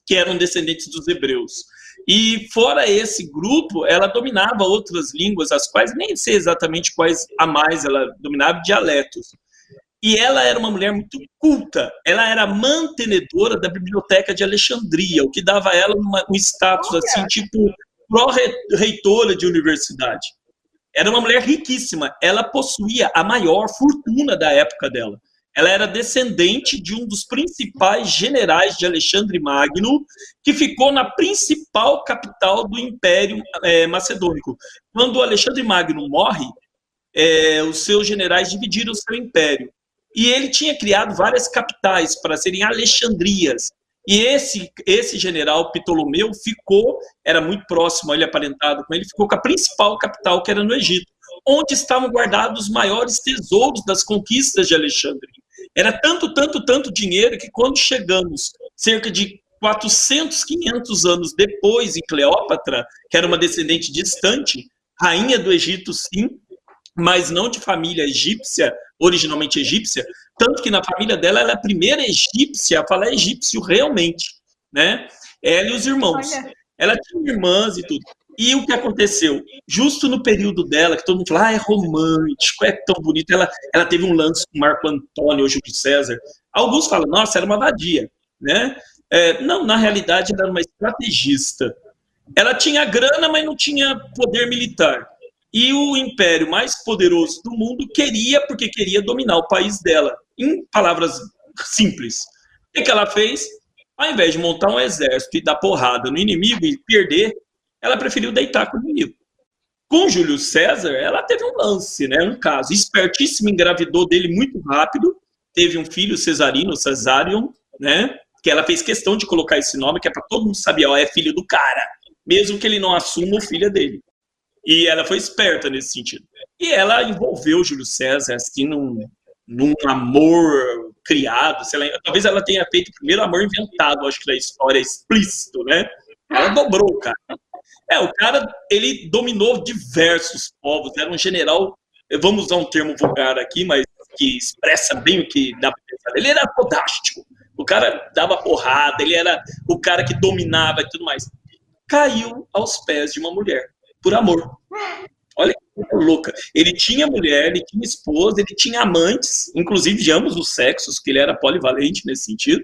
Que 0.06 0.16
eram 0.16 0.38
descendentes 0.38 0.88
dos 0.90 1.08
hebreus. 1.08 1.66
E 2.08 2.48
fora 2.54 2.90
esse 2.90 3.32
grupo, 3.32 3.86
ela 3.86 4.08
dominava 4.08 4.64
outras 4.64 5.14
línguas, 5.14 5.52
as 5.52 5.70
quais 5.72 5.96
nem 5.96 6.16
sei 6.16 6.36
exatamente 6.36 6.94
quais 6.94 7.26
a 7.40 7.48
mais 7.48 7.86
ela 7.86 8.06
dominava, 8.20 8.62
dialetos. 8.62 9.32
E 10.04 10.18
ela 10.18 10.44
era 10.44 10.60
uma 10.60 10.70
mulher 10.70 10.92
muito 10.92 11.18
culta. 11.40 11.90
Ela 12.06 12.28
era 12.28 12.46
mantenedora 12.46 13.58
da 13.58 13.70
biblioteca 13.70 14.34
de 14.34 14.44
Alexandria, 14.44 15.24
o 15.24 15.32
que 15.32 15.42
dava 15.42 15.70
a 15.70 15.76
ela 15.76 15.96
uma, 15.96 16.26
um 16.30 16.36
status 16.36 16.94
assim, 16.94 17.26
tipo 17.28 17.74
pró-reitora 18.10 19.36
de 19.36 19.46
universidade. 19.46 20.28
Era 20.94 21.10
uma 21.10 21.22
mulher 21.22 21.42
riquíssima. 21.42 22.14
Ela 22.22 22.44
possuía 22.44 23.10
a 23.16 23.24
maior 23.24 23.68
fortuna 23.70 24.38
da 24.38 24.52
época 24.52 24.90
dela. 24.90 25.20
Ela 25.56 25.70
era 25.70 25.86
descendente 25.86 26.82
de 26.82 26.96
um 26.96 27.06
dos 27.06 27.24
principais 27.24 28.10
generais 28.10 28.76
de 28.76 28.86
Alexandre 28.86 29.40
Magno, 29.40 30.04
que 30.44 30.54
ficou 30.54 30.92
na 30.92 31.06
principal 31.12 32.04
capital 32.04 32.68
do 32.68 32.80
Império 32.80 33.42
é, 33.64 33.86
Macedônico. 33.86 34.58
Quando 34.92 35.22
Alexandre 35.22 35.62
Magno 35.62 36.10
morre, 36.10 36.46
é, 37.16 37.62
os 37.62 37.80
seus 37.80 38.08
generais 38.08 38.50
dividiram 38.50 38.92
o 38.92 38.96
seu 38.96 39.16
império. 39.16 39.72
E 40.16 40.28
ele 40.28 40.50
tinha 40.50 40.78
criado 40.78 41.16
várias 41.16 41.48
capitais 41.48 42.20
para 42.20 42.38
serem 42.38 42.64
Alexandrias. 42.64 43.72
E 44.08 44.22
esse, 44.22 44.72
esse 44.86 45.18
general 45.18 45.72
Ptolomeu 45.72 46.32
ficou, 46.44 47.00
era 47.24 47.40
muito 47.40 47.66
próximo, 47.68 48.14
ele 48.14 48.24
aparentado 48.24 48.84
com 48.86 48.94
ele, 48.94 49.06
ficou 49.06 49.28
com 49.28 49.36
a 49.36 49.42
principal 49.42 49.98
capital, 49.98 50.44
que 50.44 50.52
era 50.52 50.64
no 50.64 50.74
Egito, 50.74 51.12
onde 51.48 51.74
estavam 51.74 52.10
guardados 52.10 52.64
os 52.64 52.70
maiores 52.70 53.20
tesouros 53.20 53.84
das 53.86 54.04
conquistas 54.04 54.68
de 54.68 54.76
Alexandre. 54.76 55.30
Era 55.76 55.92
tanto, 55.92 56.34
tanto, 56.34 56.64
tanto 56.66 56.94
dinheiro 56.94 57.38
que 57.38 57.50
quando 57.52 57.78
chegamos 57.78 58.52
cerca 58.76 59.10
de 59.10 59.42
400, 59.60 60.44
500 60.44 61.06
anos 61.06 61.34
depois 61.36 61.96
em 61.96 62.02
Cleópatra, 62.08 62.86
que 63.10 63.18
era 63.18 63.26
uma 63.26 63.38
descendente 63.38 63.92
distante, 63.92 64.68
rainha 65.00 65.40
do 65.40 65.52
Egito, 65.52 65.94
sim, 65.94 66.30
mas 66.96 67.32
não 67.32 67.50
de 67.50 67.60
família 67.60 68.04
egípcia, 68.04 68.74
originalmente 69.00 69.60
egípcia, 69.60 70.06
tanto 70.38 70.62
que 70.62 70.70
na 70.70 70.84
família 70.84 71.18
dela 71.18 71.40
ela 71.40 71.52
é 71.52 71.54
a 71.54 71.60
primeira 71.60 72.04
egípcia 72.04 72.82
a 72.82 72.88
falar 72.88 73.12
egípcio 73.12 73.62
realmente, 73.62 74.26
né? 74.72 75.08
Ela 75.42 75.70
e 75.70 75.74
os 75.74 75.86
irmãos. 75.86 76.30
Ela 76.78 76.96
tinha 76.98 77.32
irmãs 77.32 77.78
e 77.78 77.84
tudo. 77.84 78.02
E 78.38 78.56
o 78.56 78.66
que 78.66 78.74
aconteceu? 78.74 79.44
Justo 79.68 80.08
no 80.08 80.24
período 80.24 80.64
dela, 80.64 80.98
que 80.98 81.06
todo 81.06 81.18
mundo 81.18 81.28
fala, 81.28 81.48
ah, 81.48 81.54
é 81.54 81.58
romântico, 81.58 82.66
é 82.66 82.72
tão 82.72 82.96
bonito, 83.02 83.32
ela, 83.32 83.50
ela 83.74 83.86
teve 83.86 84.04
um 84.04 84.14
lance 84.14 84.46
com 84.52 84.60
Marco 84.60 84.88
Antônio 84.88 85.44
ou 85.44 85.50
Júlio 85.50 85.74
César. 85.74 86.18
Alguns 86.52 86.88
falam, 86.88 87.08
nossa, 87.08 87.38
era 87.38 87.46
uma 87.46 87.58
vadia, 87.58 88.10
né? 88.40 88.76
É, 89.10 89.42
não, 89.42 89.64
na 89.64 89.78
realidade, 89.78 90.34
ela 90.34 90.44
era 90.44 90.52
uma 90.52 90.62
estrategista. 90.62 91.76
Ela 92.36 92.56
tinha 92.56 92.86
grana, 92.86 93.30
mas 93.30 93.46
não 93.46 93.56
tinha 93.56 94.00
poder 94.16 94.48
militar. 94.48 95.08
E 95.54 95.72
o 95.72 95.96
império 95.96 96.50
mais 96.50 96.84
poderoso 96.84 97.42
do 97.44 97.52
mundo 97.52 97.88
queria, 97.94 98.46
porque 98.48 98.70
queria 98.70 99.04
dominar 99.04 99.38
o 99.38 99.48
país 99.48 99.80
dela. 99.82 100.16
Em 100.38 100.66
palavras 100.66 101.20
simples. 101.64 102.22
O 102.76 102.82
que 102.82 102.90
ela 102.90 103.06
fez? 103.06 103.46
Ao 103.96 104.12
invés 104.12 104.34
de 104.34 104.40
montar 104.40 104.70
um 104.70 104.80
exército 104.80 105.38
e 105.38 105.44
dar 105.44 105.56
porrada 105.56 106.10
no 106.10 106.18
inimigo 106.18 106.66
e 106.66 106.80
perder, 106.80 107.36
ela 107.84 107.98
preferiu 107.98 108.32
deitar 108.32 108.72
com 108.72 108.78
o 108.78 108.82
inimigo. 108.82 109.14
Com 109.90 110.08
Júlio 110.08 110.40
César, 110.40 110.94
ela 110.94 111.22
teve 111.22 111.44
um 111.44 111.56
lance, 111.58 112.08
né, 112.08 112.24
um 112.24 112.40
caso. 112.40 112.72
Espertíssimo, 112.72 113.50
engravidou 113.50 114.08
dele 114.08 114.34
muito 114.34 114.60
rápido, 114.62 115.16
teve 115.54 115.78
um 115.78 115.86
filho 115.86 116.18
cesarino, 116.18 116.76
Cesarion, 116.78 117.50
né, 117.80 118.18
que 118.42 118.50
ela 118.50 118.64
fez 118.64 118.82
questão 118.82 119.18
de 119.18 119.28
colocar 119.28 119.58
esse 119.58 119.78
nome, 119.78 120.00
que 120.00 120.08
é 120.08 120.12
para 120.12 120.24
todo 120.30 120.46
mundo 120.46 120.56
saber, 120.56 120.86
ó, 120.86 120.96
é 120.96 121.06
filho 121.06 121.34
do 121.34 121.46
cara, 121.46 121.86
mesmo 122.26 122.58
que 122.58 122.66
ele 122.66 122.80
não 122.80 122.96
assuma 122.96 123.38
o 123.38 123.42
filho 123.42 123.72
dele. 123.72 124.02
E 124.66 124.88
ela 124.88 125.04
foi 125.04 125.18
esperta 125.18 125.70
nesse 125.70 125.92
sentido. 125.92 126.26
E 126.60 126.72
ela 126.72 127.04
envolveu 127.04 127.64
Júlio 127.64 127.86
César, 127.86 128.36
assim, 128.36 128.66
num, 128.66 128.98
num 129.46 129.74
amor 129.86 130.94
criado, 131.06 131.64
ela, 131.74 132.00
talvez 132.02 132.24
ela 132.24 132.44
tenha 132.44 132.66
feito 132.72 132.88
o 132.88 132.94
primeiro 132.94 133.22
amor 133.22 133.44
inventado, 133.44 134.08
acho 134.08 134.20
que 134.22 134.26
da 134.26 134.36
história 134.36 134.80
explícito, 134.80 135.64
né? 135.66 135.86
Ela 136.32 136.50
dobrou, 136.50 136.98
cara. 137.00 137.16
É, 137.90 138.00
o 138.00 138.12
cara, 138.14 138.46
ele 138.72 139.10
dominou 139.10 139.64
diversos 139.64 140.54
povos, 140.62 140.96
era 140.98 141.12
um 141.12 141.18
general, 141.18 141.78
vamos 142.22 142.46
usar 142.46 142.56
um 142.58 142.70
termo 142.70 142.96
vulgar 142.98 143.38
aqui, 143.38 143.66
mas 143.66 143.86
que 144.16 144.38
expressa 144.38 144.96
bem 144.96 145.22
o 145.22 145.28
que 145.28 145.52
dá 145.60 145.72
pra 145.72 145.82
pensar. 145.88 146.12
Ele 146.16 146.28
era 146.28 146.48
podástico, 146.48 147.26
o 147.58 147.66
cara 147.66 148.12
dava 148.16 148.38
porrada, 148.38 149.02
ele 149.02 149.16
era 149.16 149.44
o 149.68 149.80
cara 149.80 150.04
que 150.04 150.20
dominava 150.20 150.82
e 150.82 150.90
tudo 150.90 151.04
mais. 151.04 151.30
Caiu 151.88 152.48
aos 152.54 152.78
pés 152.86 153.14
de 153.14 153.20
uma 153.20 153.32
mulher, 153.32 153.70
por 154.02 154.14
amor. 154.14 154.58
Olha 155.36 155.54
que 155.54 155.96
louca. 155.96 156.32
Ele 156.54 156.74
tinha 156.74 157.08
mulher, 157.08 157.48
ele 157.48 157.64
tinha 157.66 157.84
esposa, 157.84 158.40
ele 158.40 158.56
tinha 158.56 158.82
amantes, 158.82 159.52
inclusive 159.56 160.02
de 160.02 160.12
ambos 160.12 160.36
os 160.36 160.54
sexos, 160.54 161.00
que 161.00 161.10
ele 161.10 161.20
era 161.20 161.36
polivalente 161.36 162.04
nesse 162.06 162.26
sentido 162.26 162.64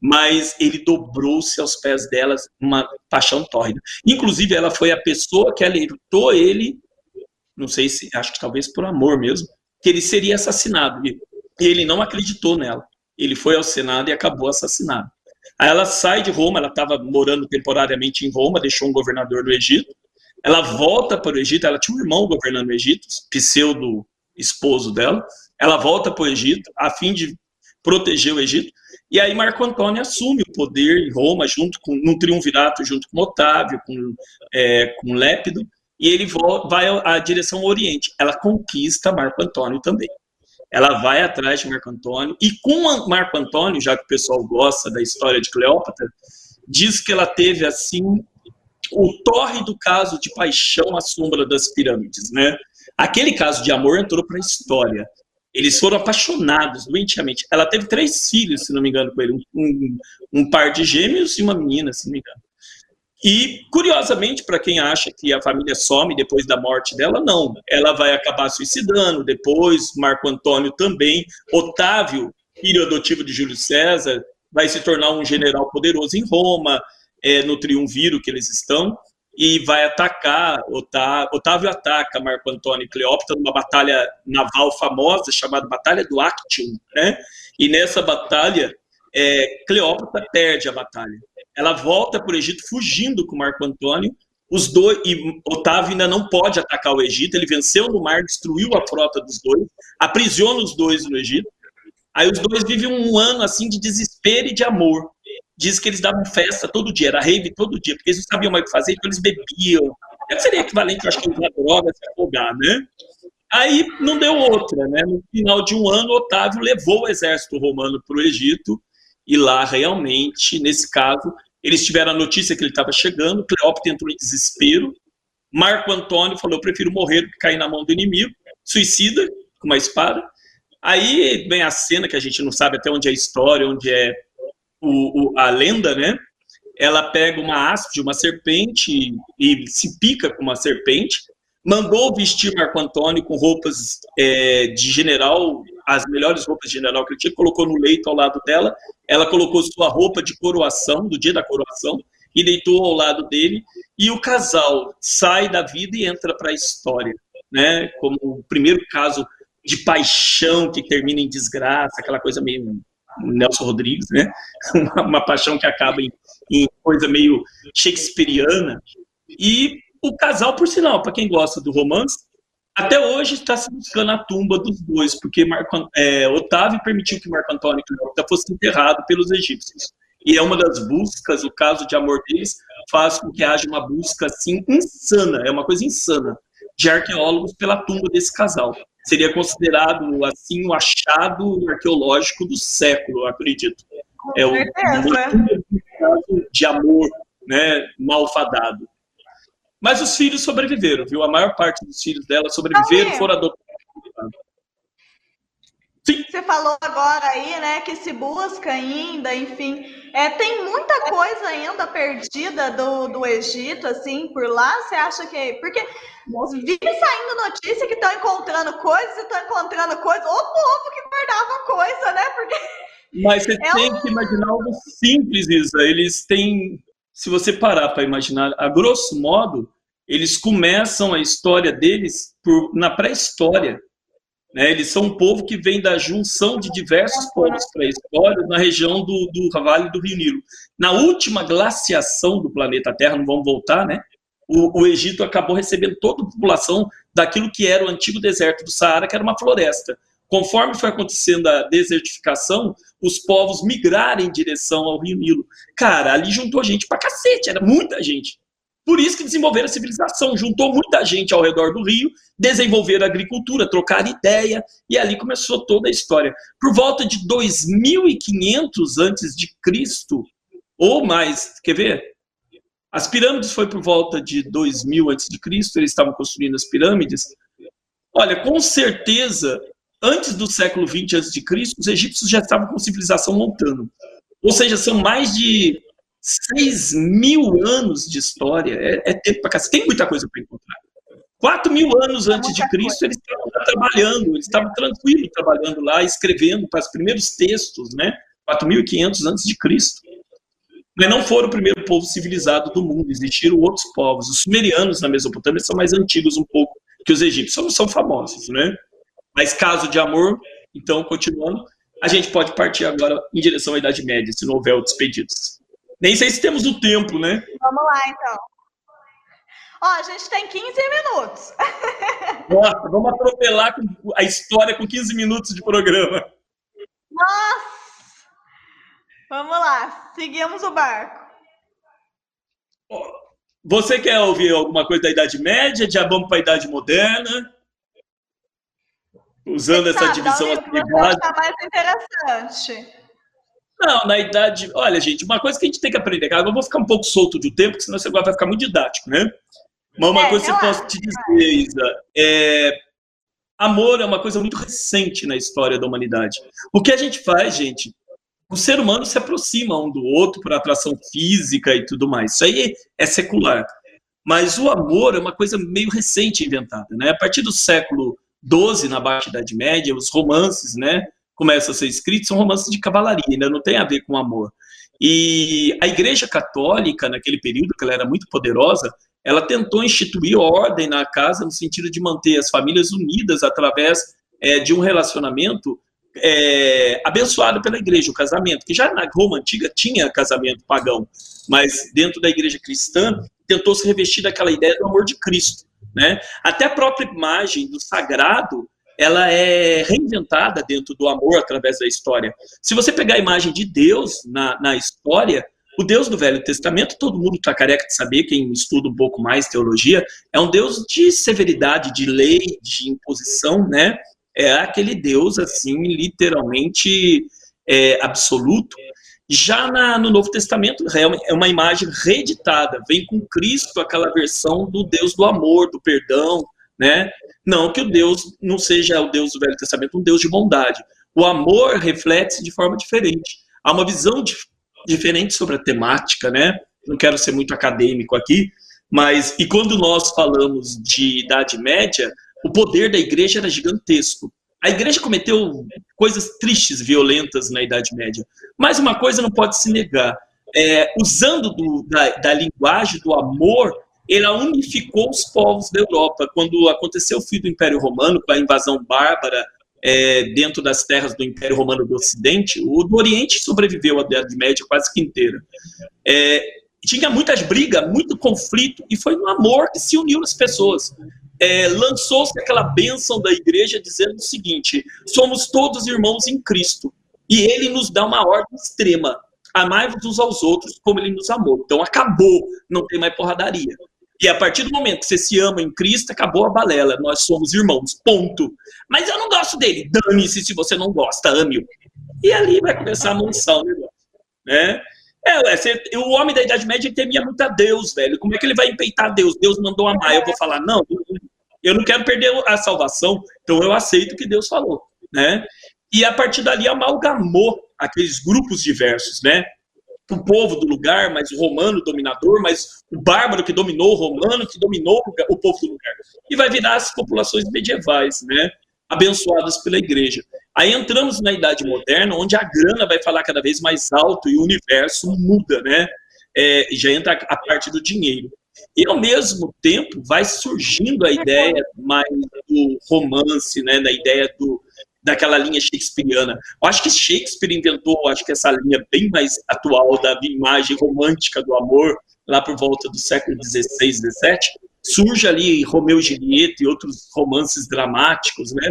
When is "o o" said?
134.80-135.38, 244.48-244.86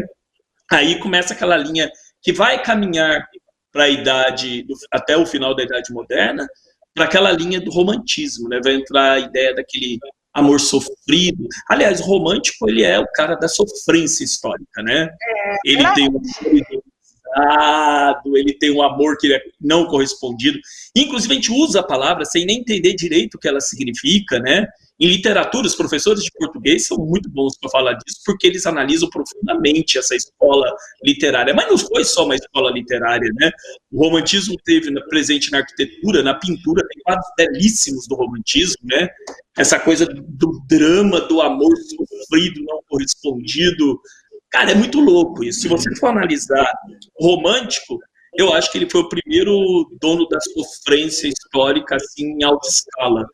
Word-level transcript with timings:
Aí 0.72 1.00
começa 1.00 1.34
aquela 1.34 1.58
linha 1.58 1.90
que 2.22 2.34
vai 2.34 2.62
caminhar 2.62 3.28
para 3.72 3.86
a 3.86 3.90
idade, 3.90 4.66
até 4.92 5.16
o 5.18 5.26
final 5.26 5.56
da 5.56 5.64
Idade 5.64 5.94
Moderna, 5.94 6.48
para 6.94 7.06
aquela 7.06 7.32
linha 7.32 7.62
do 7.62 7.72
romantismo, 7.72 8.50
né? 8.50 8.60
Vai 8.64 8.74
entrar 8.74 9.14
a 9.14 9.20
ideia 9.20 9.54
daquele 9.54 10.00
amor 10.38 10.60
sofrido. 10.60 11.48
Aliás, 11.70 12.00
o 12.00 12.04
romântico, 12.04 12.70
ele 12.70 12.84
é 12.84 13.00
o 13.00 13.08
cara 13.14 13.36
da 13.36 13.48
sofrência 13.48 14.24
histórica, 14.24 14.82
né? 14.84 15.10
É, 15.22 15.56
ele 15.66 15.84
é. 15.84 15.94
tem 15.94 16.10
um 16.10 16.18
amor 16.18 16.88
ele 18.36 18.54
tem 18.54 18.72
um 18.72 18.82
amor 18.82 19.18
que 19.18 19.34
é 19.34 19.42
não 19.60 19.86
correspondido. 19.86 20.58
Inclusive, 20.96 21.34
a 21.34 21.36
gente 21.36 21.52
usa 21.52 21.82
a 21.82 21.84
palavra 21.84 22.26
sem 22.26 22.46
nem 22.46 22.60
entender 22.60 22.94
direito 22.94 23.36
o 23.36 23.40
que 23.40 23.48
ela 23.48 23.60
significa, 23.60 24.40
né? 24.40 24.68
Em 25.00 25.08
literatura, 25.08 25.68
os 25.68 25.76
professores 25.76 26.24
de 26.24 26.32
português 26.32 26.88
são 26.88 26.98
muito 26.98 27.30
bons 27.30 27.56
para 27.60 27.70
falar 27.70 27.94
disso, 27.94 28.20
porque 28.26 28.48
eles 28.48 28.66
analisam 28.66 29.08
profundamente 29.10 29.98
essa 29.98 30.16
escola 30.16 30.74
literária. 31.04 31.54
Mas 31.54 31.70
não 31.70 31.78
foi 31.78 32.04
só 32.04 32.26
uma 32.26 32.36
escola 32.36 32.72
literária, 32.72 33.32
né? 33.40 33.52
O 33.92 34.04
romantismo 34.04 34.56
teve 34.66 34.92
presente 35.08 35.52
na 35.52 35.60
arquitetura, 35.60 36.24
na 36.24 36.34
pintura, 36.34 36.82
tem 36.88 37.04
quadros 37.04 37.28
belíssimos 37.38 38.08
do 38.08 38.16
romantismo, 38.16 38.82
né? 38.84 39.08
Essa 39.58 39.80
coisa 39.80 40.06
do 40.06 40.62
drama, 40.68 41.22
do 41.22 41.42
amor 41.42 41.74
sofrido, 41.78 42.64
não 42.64 42.82
correspondido. 42.88 44.00
Cara, 44.50 44.72
é 44.72 44.76
muito 44.76 45.00
louco 45.00 45.44
isso. 45.44 45.62
Se 45.62 45.68
você 45.68 45.94
for 45.96 46.08
analisar 46.08 46.72
romântico, 47.20 48.00
eu 48.36 48.54
acho 48.54 48.72
que 48.72 48.78
ele 48.78 48.90
foi 48.90 49.02
o 49.02 49.10
primeiro 49.10 49.90
dono 50.00 50.28
da 50.28 50.40
sofrência 50.40 51.28
histórica 51.28 51.96
assim 51.96 52.34
em 52.34 52.44
alta 52.44 52.68
escala 52.68 53.28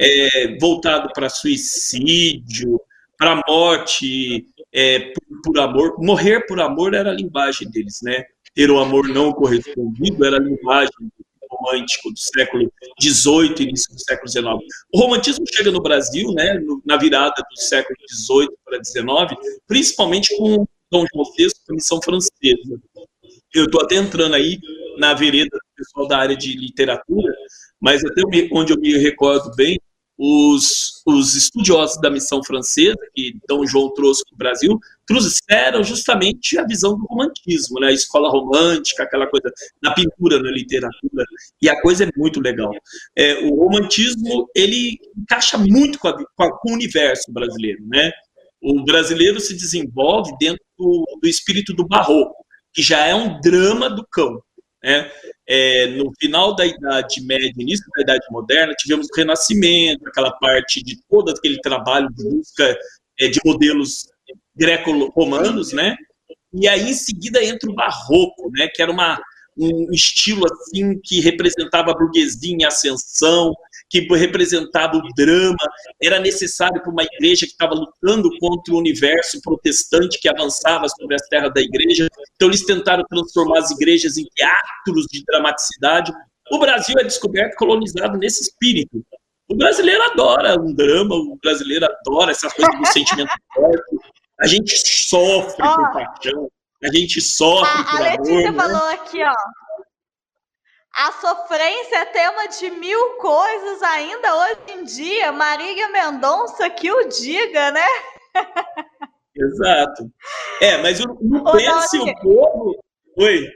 é, 0.00 0.56
voltado 0.58 1.10
para 1.12 1.28
suicídio, 1.28 2.80
para 3.18 3.42
morte 3.46 4.46
é, 4.72 4.98
por, 4.98 5.42
por, 5.44 5.58
amor. 5.58 5.96
Morrer 5.98 6.46
por 6.46 6.60
amor 6.60 6.94
era 6.94 7.10
a 7.10 7.14
linguagem 7.14 7.68
deles, 7.70 8.00
né? 8.02 8.24
Ter 8.54 8.70
o 8.70 8.78
amor 8.78 9.08
não 9.08 9.32
correspondido 9.32 10.24
era 10.24 10.36
a 10.36 10.40
linguagem 10.40 11.12
romântico 11.56 12.10
do 12.10 12.18
século 12.18 12.70
XVIII, 13.00 13.68
início 13.68 13.94
do 13.94 14.00
século 14.00 14.28
XIX. 14.28 14.46
O 14.92 15.00
romantismo 15.00 15.44
chega 15.52 15.70
no 15.70 15.82
Brasil, 15.82 16.32
né, 16.32 16.60
na 16.84 16.96
virada 16.96 17.42
do 17.42 17.60
século 17.60 17.96
XVIII 18.10 18.48
para 18.64 18.82
XIX, 18.82 19.60
principalmente 19.66 20.36
com 20.36 20.66
Dom 20.90 21.04
João 21.12 21.24
VI, 21.36 21.48
com 21.66 21.72
a 21.72 21.76
missão 21.76 22.00
francesa. 22.02 22.80
Eu 23.54 23.64
estou 23.64 23.82
até 23.82 23.96
entrando 23.96 24.34
aí 24.34 24.58
na 24.98 25.14
vereda 25.14 25.50
do 25.50 25.74
pessoal 25.76 26.08
da 26.08 26.18
área 26.18 26.36
de 26.36 26.56
literatura, 26.56 27.34
mas 27.80 28.04
até 28.04 28.22
onde 28.52 28.72
eu 28.72 28.78
me 28.78 28.96
recordo 28.96 29.54
bem, 29.56 29.78
os, 30.18 31.02
os 31.06 31.34
estudiosos 31.34 32.00
da 32.00 32.10
missão 32.10 32.42
francesa, 32.42 32.96
que 33.14 33.38
Dom 33.48 33.66
João 33.66 33.92
trouxe 33.92 34.22
para 34.24 34.34
o 34.34 34.38
Brasil, 34.38 34.80
trouxeram 35.06 35.84
justamente 35.84 36.58
a 36.58 36.66
visão 36.66 36.96
do 36.96 37.04
romantismo, 37.06 37.78
né? 37.80 37.88
a 37.88 37.92
escola 37.92 38.30
romântica, 38.30 39.02
aquela 39.02 39.26
coisa 39.26 39.52
na 39.82 39.92
pintura, 39.94 40.42
na 40.42 40.50
literatura, 40.50 41.24
e 41.60 41.68
a 41.68 41.80
coisa 41.80 42.04
é 42.04 42.10
muito 42.16 42.40
legal. 42.40 42.70
É, 43.16 43.44
o 43.44 43.54
romantismo, 43.54 44.48
ele 44.54 44.98
encaixa 45.16 45.58
muito 45.58 45.98
com, 45.98 46.08
a, 46.08 46.12
com, 46.12 46.42
a, 46.42 46.58
com, 46.58 46.70
o 46.70 46.74
universo 46.74 47.32
brasileiro, 47.32 47.84
né? 47.86 48.10
O 48.60 48.84
brasileiro 48.84 49.38
se 49.38 49.54
desenvolve 49.54 50.32
dentro 50.40 50.64
do, 50.78 51.04
do 51.22 51.28
espírito 51.28 51.74
do 51.74 51.86
barroco, 51.86 52.34
que 52.72 52.82
já 52.82 53.06
é 53.06 53.14
um 53.14 53.40
drama 53.40 53.88
do 53.88 54.04
cão, 54.10 54.42
né? 54.86 55.10
É, 55.48 55.88
no 55.88 56.12
final 56.18 56.54
da 56.54 56.64
Idade 56.64 57.20
Média, 57.22 57.52
início 57.58 57.84
da 57.96 58.02
Idade 58.02 58.24
Moderna, 58.30 58.72
tivemos 58.78 59.08
o 59.08 59.16
Renascimento, 59.16 60.06
aquela 60.06 60.30
parte 60.30 60.82
de 60.82 60.96
todo 61.08 61.30
aquele 61.30 61.60
trabalho 61.60 62.08
de 62.10 62.24
busca 62.24 62.78
é, 63.18 63.28
de 63.28 63.40
modelos 63.44 64.06
greco-romanos, 64.54 65.72
né? 65.72 65.96
E 66.54 66.68
aí, 66.68 66.90
em 66.90 66.94
seguida, 66.94 67.44
entra 67.44 67.68
o 67.68 67.74
Barroco, 67.74 68.50
né? 68.52 68.68
Que 68.72 68.80
era 68.80 68.90
uma, 68.90 69.20
um 69.58 69.90
estilo 69.92 70.44
assim 70.46 71.00
que 71.02 71.20
representava 71.20 71.90
a 71.90 71.96
burguesia 71.96 72.54
em 72.54 72.64
ascensão, 72.64 73.52
que 73.88 74.00
representava 74.00 74.96
o 74.96 75.02
drama, 75.16 75.56
era 76.02 76.18
necessário 76.18 76.82
para 76.82 76.90
uma 76.90 77.04
igreja 77.04 77.46
que 77.46 77.52
estava 77.52 77.74
lutando 77.74 78.28
contra 78.38 78.74
o 78.74 78.78
universo 78.78 79.40
protestante 79.40 80.18
que 80.20 80.28
avançava 80.28 80.88
sobre 80.88 81.14
as 81.14 81.22
terras 81.28 81.52
da 81.54 81.60
igreja. 81.60 82.08
Então 82.34 82.48
eles 82.48 82.64
tentaram 82.64 83.04
transformar 83.08 83.60
as 83.60 83.70
igrejas 83.70 84.16
em 84.16 84.24
teatros 84.34 85.06
de 85.10 85.22
dramaticidade. 85.24 86.12
O 86.50 86.58
Brasil 86.58 86.96
é 86.98 87.04
descoberto 87.04 87.56
colonizado 87.56 88.18
nesse 88.18 88.42
espírito. 88.42 89.04
O 89.48 89.54
brasileiro 89.54 90.02
adora 90.02 90.60
um 90.60 90.74
drama, 90.74 91.14
o 91.14 91.38
brasileiro 91.40 91.86
adora 91.86 92.32
essa 92.32 92.50
coisa 92.50 92.70
do 92.78 92.86
sentimento 92.86 93.32
forte. 93.54 93.96
A 94.40 94.46
gente 94.46 94.76
sofre 94.76 95.64
oh. 95.64 95.76
por 95.76 95.92
paixão, 95.92 96.50
a 96.82 96.92
gente 96.92 97.20
sofre 97.20 97.80
a, 97.80 97.84
por 97.84 98.02
a 98.02 98.08
amor. 98.08 98.08
A 98.08 98.10
Letícia 98.10 98.52
né? 98.52 98.62
falou 98.62 98.88
aqui, 98.88 99.22
ó. 99.22 99.34
A 100.96 101.12
sofrência 101.12 101.98
é 101.98 102.04
tema 102.06 102.48
de 102.48 102.70
mil 102.70 103.16
coisas 103.18 103.82
ainda 103.82 104.34
hoje 104.34 104.60
em 104.68 104.84
dia. 104.84 105.30
Marília 105.30 105.90
Mendonça 105.90 106.70
que 106.70 106.90
o 106.90 107.06
diga, 107.08 107.70
né? 107.70 107.86
Exato. 109.36 110.10
É, 110.62 110.78
mas 110.78 110.98
o, 111.00 111.10
o 111.10 111.52
pense 111.52 111.98
o 112.00 112.20
povo. 112.20 112.82
Oi. 113.18 113.46